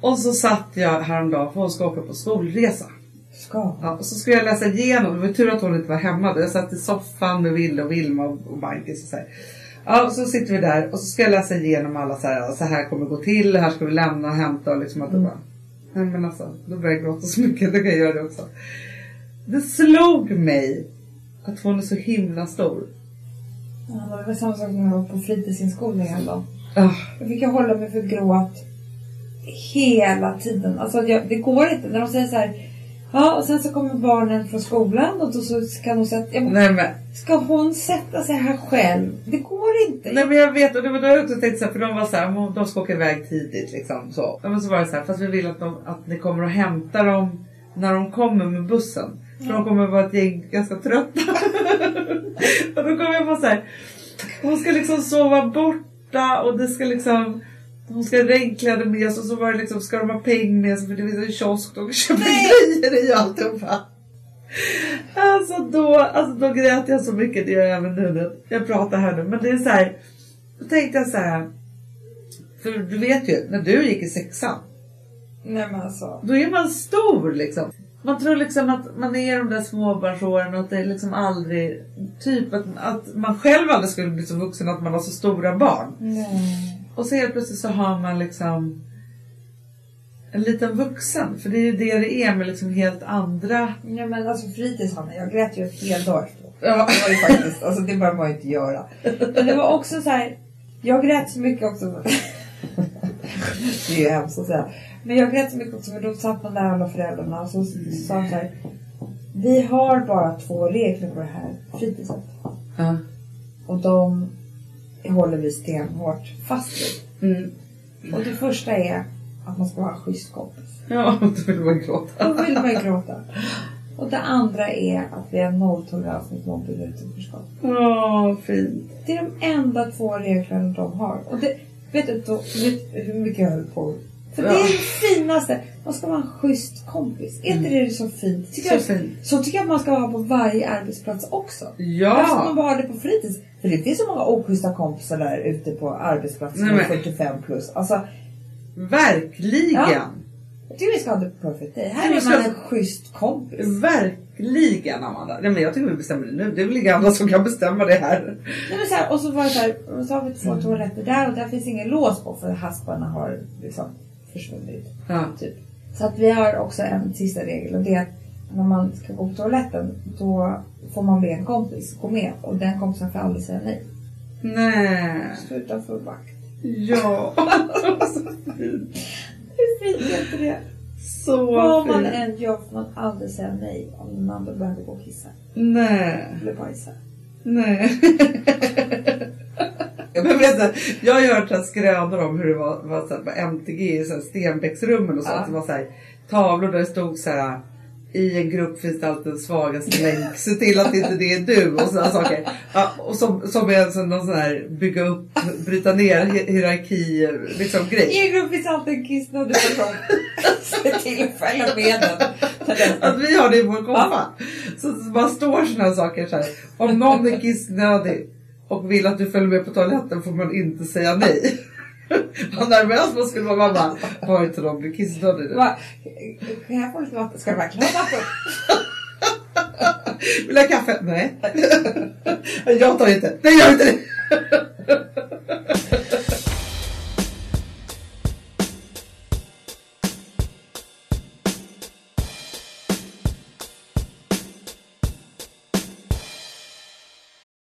Och 0.00 0.18
så 0.18 0.32
satt 0.32 0.68
jag 0.74 1.00
häromdagen 1.00 1.52
för 1.52 1.60
hon 1.60 1.70
ska 1.70 1.86
åka 1.86 2.00
på 2.00 2.14
skolresa. 2.14 2.86
Ska. 3.34 3.76
Ja, 3.82 3.96
och 3.96 4.04
så 4.04 4.14
skulle 4.14 4.36
jag 4.36 4.44
läsa 4.44 4.66
igenom, 4.66 5.14
det 5.14 5.26
var 5.26 5.34
tur 5.34 5.50
att 5.50 5.62
hon 5.62 5.74
inte 5.74 5.88
var 5.88 5.96
hemma. 5.96 6.34
Jag 6.36 6.50
satt 6.50 6.72
i 6.72 6.76
soffan 6.76 7.42
med 7.42 7.52
Ville 7.52 7.82
och 7.82 7.92
Vilma 7.92 8.24
och, 8.24 8.38
och 8.46 8.58
Bankis 8.58 9.02
och 9.02 9.08
så 9.08 9.16
här. 9.16 9.26
Ja, 9.84 10.06
och 10.06 10.12
så 10.12 10.24
sitter 10.24 10.52
vi 10.52 10.60
där 10.60 10.92
och 10.92 11.00
så 11.00 11.06
ska 11.06 11.22
jag 11.22 11.30
läsa 11.30 11.56
igenom 11.56 11.96
alla 11.96 12.16
så 12.16 12.26
här, 12.26 12.52
så 12.52 12.64
här 12.64 12.88
kommer 12.88 13.04
det 13.04 13.10
gå 13.10 13.16
till, 13.16 13.56
här 13.56 13.70
ska 13.70 13.84
vi 13.84 13.92
lämna 13.92 14.28
och 14.28 14.34
hämta 14.34 14.70
och 14.70 14.80
liksom 14.80 15.02
att 15.02 15.12
det 15.12 15.18
bara. 15.18 15.38
Nej 15.92 16.04
men 16.04 16.24
alltså, 16.24 16.54
då 16.66 16.76
börjar 16.76 16.94
jag 16.94 17.04
gråta 17.04 17.26
så 17.26 17.40
mycket, 17.40 17.72
då 17.72 17.78
kan 17.78 17.86
jag 17.86 17.98
göra 17.98 18.12
det 18.12 18.22
också. 18.22 18.42
Det 19.46 19.60
slog 19.60 20.30
mig 20.30 20.86
att 21.44 21.60
hon 21.60 21.78
är 21.78 21.82
så 21.82 21.94
himla 21.94 22.46
stor. 22.46 22.82
Ja, 23.88 24.16
det 24.16 24.26
var 24.26 24.34
samma 24.34 24.56
sak 24.56 24.70
när 24.70 24.84
jag 24.84 24.90
var 24.98 25.04
på 25.04 25.18
fritidsinskolningen 25.18 26.24
då. 26.26 26.44
Ah, 26.76 26.90
Jag 27.20 27.28
fick 27.28 27.44
hålla 27.46 27.74
mig 27.74 27.90
för 27.90 28.02
gråt 28.02 28.64
hela 29.74 30.38
tiden. 30.38 30.78
Alltså 30.78 31.02
jag, 31.02 31.28
det 31.28 31.36
går 31.36 31.68
inte. 31.68 31.88
När 31.88 32.00
de 32.00 32.08
säger 32.08 32.26
så 32.26 32.36
här. 32.36 32.70
Ja, 33.12 33.34
och 33.36 33.44
sen 33.44 33.58
så 33.62 33.72
kommer 33.72 33.94
barnen 33.94 34.48
från 34.48 34.60
skolan 34.60 35.20
och 35.20 35.32
då 35.32 35.40
så 35.40 35.60
kan 35.84 35.96
hon 35.96 36.06
sätta... 36.06 36.34
Jag, 36.34 36.42
nej 36.52 36.72
men, 36.72 36.86
ska 37.14 37.36
hon 37.36 37.74
sätta 37.74 38.22
sig 38.22 38.34
här 38.36 38.56
själv? 38.56 39.12
Det 39.24 39.38
går 39.38 39.70
inte. 39.88 40.12
nej 40.12 40.26
men 40.26 40.36
jag 40.36 40.52
vet 40.52 40.76
och 40.76 40.82
det 40.82 40.88
var 40.88 41.00
då 41.00 41.06
jag 41.06 41.24
också 41.24 41.40
tänkte 41.40 41.58
så 41.58 41.64
här, 41.64 41.72
för 41.72 41.78
de 41.80 41.94
var 41.94 42.04
så 42.06 42.16
här, 42.16 42.30
"Men 42.30 42.54
de 42.54 42.66
ska 42.66 42.80
åka 42.80 42.92
iväg 42.92 43.28
tidigt 43.28 43.72
liksom 43.72 44.12
så. 44.12 44.40
Men 44.42 44.60
så 44.60 44.70
var 44.70 44.80
det 44.80 44.86
så 44.86 44.96
här, 44.96 45.04
fast 45.04 45.20
vi 45.20 45.26
vill 45.26 45.46
att, 45.46 45.60
de, 45.60 45.76
att 45.86 46.06
ni 46.06 46.18
kommer 46.18 46.42
och 46.42 46.50
hämtar 46.50 47.06
dem 47.06 47.44
när 47.74 47.94
de 47.94 48.10
kommer 48.12 48.44
med 48.44 48.66
bussen. 48.66 49.10
För 49.46 49.52
de 49.52 49.64
kommer 49.64 49.86
vara 49.86 50.06
ett 50.06 50.14
gäng 50.14 50.46
ganska 50.50 50.76
trötta. 50.76 51.20
och 52.76 52.84
då 52.84 52.96
kommer 52.96 53.12
jag 53.12 53.26
på 53.26 53.36
så 53.36 53.46
här. 53.46 53.64
Hon 54.42 54.58
ska 54.58 54.70
liksom 54.70 55.02
sova 55.02 55.46
borta 55.46 56.42
och 56.42 56.58
det 56.58 56.68
ska 56.68 56.84
liksom 56.84 57.40
hon 57.88 58.04
ska 58.04 58.16
ha 58.16 58.24
regnkläder 58.24 58.84
med 58.84 59.12
sig 59.12 59.20
och 59.20 59.26
så 59.26 59.36
var 59.36 59.52
det 59.52 59.58
liksom, 59.58 59.80
ska 59.80 59.98
de 59.98 60.10
ha 60.10 60.18
peng 60.18 60.60
med 60.60 60.78
sig 60.78 60.88
för 60.88 60.94
det 60.94 61.02
finns 61.02 61.26
en 61.26 61.32
kiosk 61.32 61.74
de 61.74 61.86
kan 61.86 61.92
köpa 61.92 62.20
grejer 62.22 63.04
i 63.04 63.12
och 63.12 63.16
alltihopa. 63.16 63.80
Alltså 65.14 65.58
då, 65.72 65.98
alltså 65.98 66.34
då 66.34 66.52
grät 66.52 66.88
jag 66.88 67.00
så 67.00 67.12
mycket, 67.12 67.46
det 67.46 67.52
gör 67.52 67.64
jag 67.64 67.76
även 67.76 67.94
nu 67.94 68.12
när 68.12 68.32
jag 68.48 68.66
pratar 68.66 68.98
här 68.98 69.16
nu. 69.16 69.24
Men 69.24 69.42
det 69.42 69.48
är 69.48 69.58
så 69.58 69.68
här, 69.68 69.96
då 70.58 70.64
tänkte 70.64 70.98
jag 70.98 71.08
så 71.08 71.16
här. 71.16 71.50
För 72.62 72.70
du 72.70 72.98
vet 72.98 73.28
ju, 73.28 73.50
när 73.50 73.62
du 73.62 73.84
gick 73.84 74.02
i 74.02 74.06
sexan, 74.06 74.58
Nej 75.44 75.68
men 75.72 75.80
alltså. 75.80 76.20
då 76.22 76.36
är 76.36 76.50
man 76.50 76.68
stor 76.68 77.32
liksom. 77.32 77.72
Man 78.04 78.20
tror 78.20 78.36
liksom 78.36 78.70
att 78.70 78.96
man 78.96 79.16
är 79.16 79.38
de 79.38 79.50
där 79.50 79.60
småbarnsåren 79.60 80.54
och 80.54 80.60
att 80.60 80.70
det 80.70 80.78
är 80.78 80.84
liksom 80.84 81.14
aldrig, 81.14 81.84
typ 82.20 82.54
att, 82.54 82.64
att 82.76 83.14
man 83.14 83.38
själv 83.38 83.70
aldrig 83.70 83.90
skulle 83.90 84.10
bli 84.10 84.26
så 84.26 84.36
vuxen 84.36 84.68
att 84.68 84.82
man 84.82 84.92
har 84.92 85.00
så 85.00 85.10
stora 85.10 85.56
barn. 85.56 85.96
Nej. 85.98 86.88
Och 86.94 87.06
så 87.06 87.14
helt 87.14 87.32
plötsligt 87.32 87.58
så 87.58 87.68
har 87.68 87.98
man 87.98 88.18
liksom 88.18 88.84
en 90.32 90.42
liten 90.42 90.76
vuxen. 90.76 91.38
För 91.38 91.48
det 91.48 91.58
är 91.58 91.62
ju 91.62 91.72
det 91.72 91.98
det 91.98 92.22
är 92.22 92.34
med 92.34 92.46
liksom 92.46 92.70
helt 92.70 93.02
andra... 93.02 93.74
Ja 93.82 94.06
men 94.06 94.28
alltså 94.28 94.48
fritids 94.48 94.96
Hanna, 94.96 95.14
jag 95.14 95.32
grät 95.32 95.58
ju 95.58 95.62
en 95.62 95.70
hel 95.70 96.04
dag. 96.04 96.28
Ja. 96.60 96.68
Det 96.70 96.76
var 96.76 97.08
ju 97.08 97.16
faktiskt, 97.16 97.62
alltså 97.62 97.82
det 97.82 97.96
behöver 97.96 98.16
man 98.16 98.28
ju 98.28 98.34
inte 98.34 98.48
göra. 98.48 98.84
Men 99.34 99.46
det 99.46 99.54
var 99.54 99.74
också 99.74 100.02
så 100.02 100.10
här. 100.10 100.38
jag 100.82 101.04
grät 101.04 101.30
så 101.30 101.40
mycket 101.40 101.66
också. 101.66 102.02
det 103.88 103.94
är 103.94 104.00
ju 104.00 104.08
hemskt 104.08 104.38
att 104.38 104.46
säga. 104.46 104.68
Men 105.04 105.16
jag 105.16 105.30
grät 105.30 105.50
så 105.50 105.56
mycket 105.56 105.74
också 105.74 105.90
för 105.90 106.00
då 106.00 106.14
satt 106.14 106.42
man 106.42 106.54
där 106.54 106.60
alla 106.60 106.88
föräldrarna 106.88 107.40
och 107.40 107.48
så 107.48 107.64
sa 107.64 108.14
de 108.14 108.28
så 108.28 108.34
här. 108.34 108.50
Vi 109.36 109.62
har 109.62 110.00
bara 110.00 110.34
två 110.34 110.68
regler 110.68 111.10
på 111.10 111.20
det 111.20 111.26
här 111.26 111.56
fritidset. 111.78 112.24
Ja. 112.78 112.96
Och 113.66 113.78
de 113.78 114.28
håller 115.08 115.38
vi 115.38 115.50
stenhårt 115.50 116.32
fast 116.48 116.72
vid. 117.20 117.32
Mm. 117.32 117.50
Och 118.14 118.24
det 118.24 118.34
första 118.34 118.72
är 118.72 119.04
att 119.46 119.58
man 119.58 119.68
ska 119.68 119.80
vara 119.80 119.92
en 119.92 120.00
schysst 120.00 120.32
kompis. 120.32 120.64
Ja, 120.88 121.18
då 121.46 121.52
vill 121.52 121.60
man 121.60 121.80
gråta. 121.80 122.28
Då 122.28 122.42
vill 122.42 122.54
man 122.54 122.70
ju 122.70 122.80
gråta. 122.80 123.14
Och 123.96 124.10
det 124.10 124.18
andra 124.18 124.68
är 124.68 124.98
att 124.98 125.26
vi 125.30 125.40
har 125.40 125.52
nolltolerans 125.52 126.30
mot 126.30 126.46
mobbning 126.46 126.80
och 126.80 126.86
utanförskap. 126.86 127.48
Åh, 127.62 128.36
fint. 128.36 128.92
Det 129.06 129.16
är 129.16 129.22
de 129.22 129.46
enda 129.46 129.90
två 129.90 130.18
reglerna 130.18 130.68
de 130.68 130.92
har. 130.92 131.20
Och 131.26 131.38
det, 131.40 131.56
vet 131.92 132.06
du 132.06 132.22
då, 132.26 132.36
vet 132.36 133.06
hur 133.06 133.14
mycket 133.14 133.38
jag 133.38 133.50
höll 133.50 133.64
på? 133.64 133.94
För 134.34 134.42
det 134.42 134.48
är 134.48 134.52
det 134.62 135.14
finaste. 135.14 135.60
Man 135.84 135.94
ska 135.94 136.06
vara 136.06 136.16
en 136.16 136.26
schysst 136.40 136.86
kompis. 136.86 137.40
Är 137.42 137.56
inte 137.56 137.68
det 137.68 137.90
så 137.90 138.08
fint? 138.08 138.52
Tycker 138.54 138.68
Så 138.68 138.74
jag, 138.74 138.82
fint. 139.00 139.12
så 139.26 139.42
tycker 139.42 139.58
jag 139.58 139.62
att 139.62 139.68
man 139.68 139.80
ska 139.80 139.90
ha 139.90 140.12
på 140.12 140.18
varje 140.18 140.68
arbetsplats 140.68 141.26
också. 141.30 141.64
Varför 141.64 142.24
ska 142.26 142.34
Ja! 142.36 142.42
man 142.44 142.56
bara 142.56 142.68
ha 142.68 142.76
det 142.76 142.82
på 142.88 142.94
fritids? 142.98 143.38
För 143.60 143.68
det 143.68 143.78
finns 143.78 143.98
så 143.98 144.06
många 144.06 144.22
oschyssta 144.24 144.74
kompisar 144.74 145.18
där 145.18 145.36
ute 145.38 145.70
på 145.70 145.94
arbetsplatser 145.94 146.60
med 146.64 146.74
men- 146.74 146.84
45 146.84 147.42
plus. 147.46 147.70
Alltså, 147.74 148.00
Verkligen! 148.76 149.72
Ja. 149.82 149.90
jag 150.68 150.78
tycker 150.78 150.92
vi 150.92 150.98
ska 150.98 151.10
ha 151.14 151.20
på 151.20 151.30
perfect 151.52 151.74
day. 151.74 151.88
Här 151.88 152.10
är 152.10 152.24
man 152.24 152.44
en 152.44 152.54
schysst 152.54 153.14
kompis. 153.14 153.66
Verkligen 153.82 155.04
Amanda. 155.04 155.38
Nej, 155.42 155.50
men 155.50 155.62
jag 155.62 155.74
tycker 155.74 155.86
vi 155.88 155.96
bestämmer 155.96 156.26
det 156.26 156.32
nu. 156.32 156.52
Det 156.56 156.62
är 156.62 156.66
väl 156.66 156.76
inga 156.76 156.94
andra 156.94 157.10
som 157.10 157.28
kan 157.28 157.44
bestämma 157.44 157.84
det 157.84 157.94
här. 157.94 158.36
Nej, 158.70 158.78
men 158.78 158.86
så 158.88 158.94
här, 158.94 159.12
och 159.12 159.20
så 159.20 159.30
var 159.30 159.44
det 159.44 159.50
så 159.50 159.58
här, 159.58 159.74
så 160.08 160.14
har 160.14 160.28
vi 160.28 160.34
två 160.34 160.56
toaletter 160.56 161.02
där 161.04 161.28
och 161.28 161.34
där 161.34 161.48
finns 161.48 161.66
ingen 161.66 161.88
lås 161.88 162.24
på 162.24 162.36
för 162.36 162.50
hasparna 162.50 163.06
har 163.06 163.38
liksom 163.62 163.84
försvunnit. 164.34 164.86
Ja. 165.08 165.24
Typ. 165.38 165.54
Så 165.94 166.06
att 166.06 166.18
vi 166.18 166.30
har 166.30 166.56
också 166.58 166.82
en 166.82 167.14
sista 167.14 167.40
regel 167.40 167.74
och 167.74 167.82
det 167.82 167.94
är 167.94 168.02
att 168.02 168.08
när 168.56 168.64
man 168.64 168.92
ska 168.96 169.12
gå 169.12 169.28
på 169.28 169.34
toaletten 169.34 169.94
då 170.18 170.60
får 170.94 171.02
man 171.02 171.20
be 171.20 171.28
en 171.28 171.44
kompis 171.44 171.96
gå 172.00 172.08
med 172.10 172.32
och 172.42 172.56
den 172.56 172.80
kompisen 172.80 173.10
får 173.12 173.18
aldrig 173.18 173.44
säga 173.44 173.60
nej. 173.64 173.82
Nej. 174.42 175.20
Stå 175.46 175.54
utanför 175.54 175.98
vakt. 175.98 176.30
Ja. 176.62 177.34
Så 178.14 178.20
fint. 178.56 178.96
Hur 179.56 179.78
fint 179.80 180.12
är 180.12 180.24
inte 180.24 180.36
det? 180.44 180.56
Så 181.24 181.46
Vad 181.52 181.86
man 181.86 182.02
fint. 182.04 182.14
än 182.14 182.36
gör 182.36 182.56
får 182.56 182.74
man 182.74 182.86
aldrig 182.94 183.30
säga 183.30 183.56
nej 183.60 183.88
om 183.98 184.14
den 184.16 184.30
andra 184.30 184.52
behöver 184.52 184.82
gå 184.82 184.92
och 184.92 185.04
kissa 185.04 185.28
Nej. 185.54 186.26
eller 186.42 186.54
bajsa. 186.54 186.90
Nej. 187.42 188.00
Jag, 190.58 190.68
berätta, 190.72 190.78
jag 191.00 191.14
har 191.14 191.20
ju 191.20 191.26
hört 191.26 191.48
så 191.48 191.54
här 191.54 191.62
skrönor 191.62 192.18
om 192.18 192.38
hur 192.38 192.48
det 192.48 192.54
var, 192.54 192.82
var 192.82 193.08
så 193.08 193.14
här, 193.14 193.20
på 193.22 193.30
MTG 193.30 193.98
i 194.00 194.04
så 194.04 194.14
här 194.14 194.20
Stenbecksrummen 194.20 195.18
och 195.18 195.24
sånt. 195.24 195.36
Ja. 195.40 195.44
Det 195.46 195.52
var 195.52 195.62
så 195.66 195.72
här, 195.72 195.86
tavlor 196.30 196.72
där 196.72 196.78
det 196.78 196.86
stod 196.86 197.18
så 197.18 197.30
här 197.30 197.60
i 198.14 198.38
en 198.38 198.50
grupp 198.50 198.80
finns 198.80 199.00
det 199.00 199.08
alltid 199.08 199.32
den 199.32 199.38
svagaste 199.38 200.02
länk. 200.02 200.36
Se 200.36 200.50
till 200.50 200.80
att 200.80 200.94
inte 200.94 201.14
det 201.14 201.32
är 201.34 201.40
du 201.40 201.74
och 201.74 201.80
sådana 201.80 202.10
saker. 202.10 202.48
Ja, 202.74 202.90
och 202.98 203.16
som, 203.16 203.48
som 203.48 203.70
är 203.70 203.86
en 203.86 203.92
sån, 203.92 204.08
någon 204.08 204.26
sån 204.26 204.34
här 204.34 204.66
bygga 204.70 205.06
upp, 205.06 205.28
bryta 205.66 205.92
ner 205.92 206.24
hi- 206.26 206.50
hierarki 206.50 207.28
liksom 207.58 207.88
grej. 207.88 208.08
I 208.12 208.26
en 208.26 208.32
grupp 208.32 208.50
finns 208.50 208.66
alltid 208.66 208.94
en 208.94 209.04
kissnödig 209.04 209.54
person. 209.54 209.94
Se 210.62 210.90
till 210.98 211.24
att 211.24 211.48
följa 211.48 211.66
med 211.76 212.00
den. 212.00 212.28
Att 213.00 213.18
vi 213.20 213.36
har 213.36 213.50
det 213.50 213.56
i 213.56 213.62
vår 213.62 213.76
kompa. 213.76 214.26
Så, 214.78 214.92
så 214.92 215.10
bara 215.10 215.28
står 215.28 215.64
här 215.80 215.92
saker 215.92 216.26
så 216.26 216.36
här. 216.36 216.46
Om 216.76 216.98
någon 216.98 217.26
är 217.26 217.40
kissnödig 217.40 218.28
och 218.68 218.90
vill 218.90 219.06
att 219.06 219.18
du 219.18 219.30
följer 219.30 219.48
med 219.48 219.64
på 219.64 219.70
toaletten 219.70 220.22
får 220.22 220.30
man 220.30 220.54
inte 220.54 220.84
säga 220.84 221.16
nej. 221.16 221.60
Vad 222.58 222.68
nervös 222.68 223.14
man 223.14 223.26
skulle 223.26 223.44
vara. 223.44 223.56
Man 223.56 223.74
bara, 223.74 223.96
har 224.26 224.44
inte 224.44 224.60
de 224.60 224.78
blivit 224.78 224.96
kissnödig 224.96 225.50
nu? 225.50 225.54
Kan 226.66 226.80
jag 226.80 226.92
få 226.92 227.00
lite 227.00 227.16
vatten? 227.16 227.40
Ska 227.40 227.50
jag 227.50 227.56
verkligen 227.56 227.88
ha 227.88 228.02
vatten? 228.02 228.20
Vill 230.46 230.54
du 230.54 230.60
ha 230.60 230.68
kaffe? 230.68 230.98
Nej. 231.02 231.34
Jag 232.80 232.98
tar 232.98 233.14
inte. 233.14 233.38
Nej, 233.42 233.58
gör 233.58 233.72
inte 233.72 233.84
det. 233.84 233.98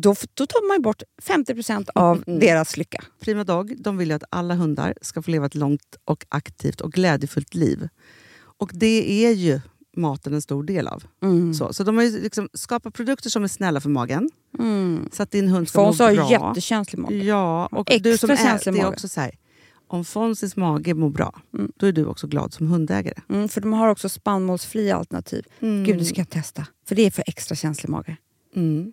då, 0.00 0.14
då 0.34 0.46
tar 0.46 0.68
man 0.68 0.82
bort 0.82 1.02
50% 1.22 1.88
av 1.94 2.22
Mm. 2.26 2.40
deras 2.40 2.76
lycka. 2.76 3.04
Prima 3.20 3.44
Dog 3.44 3.82
de 3.82 3.96
vill 3.96 4.08
ju 4.08 4.14
att 4.14 4.24
alla 4.30 4.54
hundar 4.54 4.94
ska 5.02 5.22
få 5.22 5.30
leva 5.30 5.46
ett 5.46 5.54
långt 5.54 5.96
och 6.04 6.24
aktivt 6.28 6.80
och 6.80 6.92
glädjefullt 6.92 7.54
liv. 7.54 7.88
Och 8.40 8.70
det 8.74 9.24
är 9.26 9.30
ju 9.32 9.60
maten 9.96 10.34
en 10.34 10.42
stor 10.42 10.62
del 10.62 10.86
av. 10.88 11.04
Mm. 11.22 11.54
Så, 11.54 11.72
så 11.72 11.84
de 11.84 11.96
har 11.96 12.04
liksom 12.22 12.48
skapat 12.54 12.94
produkter 12.94 13.30
som 13.30 13.44
är 13.44 13.48
snälla 13.48 13.80
för 13.80 13.88
magen. 13.90 14.30
Mm. 14.58 15.08
Så 15.12 15.22
att 15.22 15.30
din 15.30 15.48
hund 15.48 15.68
ska 15.68 15.84
Fons 15.84 15.98
må 15.98 16.04
har 16.04 16.14
bra. 16.14 16.24
ju 16.26 16.30
jättekänslig 16.32 16.98
mage. 16.98 17.14
Ja, 17.24 17.66
och 17.66 17.90
Extra 17.90 18.10
du 18.10 18.18
som 18.18 18.30
är, 18.30 18.72
det 18.72 18.80
är 18.80 18.86
också 18.86 19.08
så 19.08 19.20
här, 19.20 19.30
om 19.88 20.04
Fonzys 20.04 20.56
mage 20.56 20.94
mår 20.94 21.10
bra, 21.10 21.40
Mm. 21.54 21.72
då 21.76 21.86
är 21.86 21.92
du 21.92 22.04
också 22.06 22.26
glad 22.26 22.52
som 22.52 22.66
hundägare. 22.66 23.20
Mm, 23.28 23.48
för 23.48 23.60
de 23.60 23.72
har 23.72 23.88
också 23.88 24.08
spannmålsfria 24.08 24.96
alternativ. 24.96 25.44
Mm. 25.60 25.84
Gud, 25.84 25.98
det 25.98 26.04
ska 26.04 26.20
jag 26.20 26.30
testa. 26.30 26.66
För 26.88 26.94
det 26.94 27.02
är 27.02 27.10
för 27.10 27.24
extra 27.26 27.54
känslig 27.54 27.90
mage. 27.90 28.16
Mm. 28.56 28.92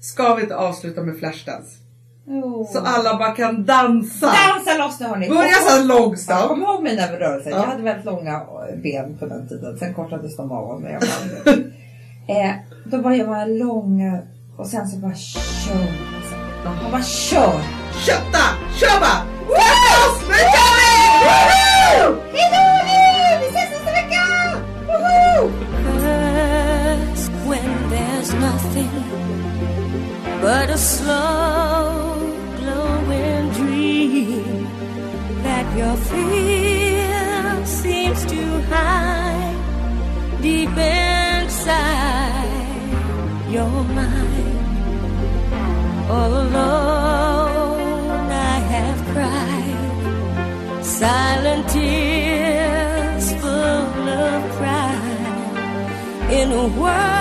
Ska 0.00 0.34
vi 0.34 0.42
inte 0.42 0.56
avsluta 0.56 1.02
med 1.02 1.18
Flashdance? 1.18 1.76
Så 2.72 2.78
alla 2.78 3.18
bara 3.18 3.32
kan 3.32 3.64
dansa. 3.64 4.26
Dansa 4.26 4.78
loss 4.78 5.00
nu 5.00 5.06
hörni! 5.06 5.28
Börja 5.28 5.52
så 5.52 5.84
långsamt. 5.84 6.48
Kom 6.48 6.62
ihåg 6.62 6.82
mina 6.82 7.12
rörelser. 7.12 7.50
Ja. 7.50 7.56
Jag 7.56 7.64
hade 7.64 7.82
väldigt 7.82 8.04
långa 8.04 8.34
eh, 8.34 8.78
ben 8.82 9.18
på 9.18 9.26
den 9.26 9.48
tiden. 9.48 9.78
Sen 9.78 9.94
kortades 9.94 10.36
de 10.36 10.52
av. 10.52 10.80
Men 10.80 10.92
jag 10.92 11.02
eh, 12.46 12.54
då 12.84 12.98
var 12.98 13.12
jag 13.12 13.26
bara 13.28 13.44
långa 13.44 14.18
och 14.56 14.66
sen 14.66 14.88
så 14.88 14.96
bara 14.96 15.14
kör. 15.14 15.92
Man 16.64 16.90
bara 16.92 17.02
kör. 17.02 17.60
Kötta! 18.06 18.44
Kör 18.80 19.00
bara! 19.00 19.20
Flashdance! 19.46 20.26
Nu 20.28 20.34
kör 20.54 20.72
vi! 20.78 20.90
Hejdå 22.38 22.66
nu! 22.86 23.38
Vi 23.40 23.46
ses 23.46 23.70
nästa 23.70 23.92
vecka! 23.92 24.22
Woho! 24.86 25.50
When 27.48 27.90
there's 27.90 28.34
nothing 28.40 29.10
but 30.40 30.70
a 30.70 30.78
slow 30.78 32.16
glowing 32.56 33.50
dream 33.50 34.66
that 35.42 35.66
your 35.76 35.96
fear 35.96 37.66
seems 37.66 38.24
to 38.24 38.42
hide 38.72 39.58
deep 40.40 40.70
inside 40.70 41.90
your 43.50 43.84
mind. 43.98 44.58
All 46.10 46.32
alone 46.46 47.80
I 48.32 48.58
have 48.74 48.98
cried 49.12 50.84
silent 50.84 51.68
tears 51.68 53.26
full 53.42 54.08
of 54.24 54.40
pride 54.56 56.32
in 56.32 56.52
a 56.52 56.66
world 56.80 57.19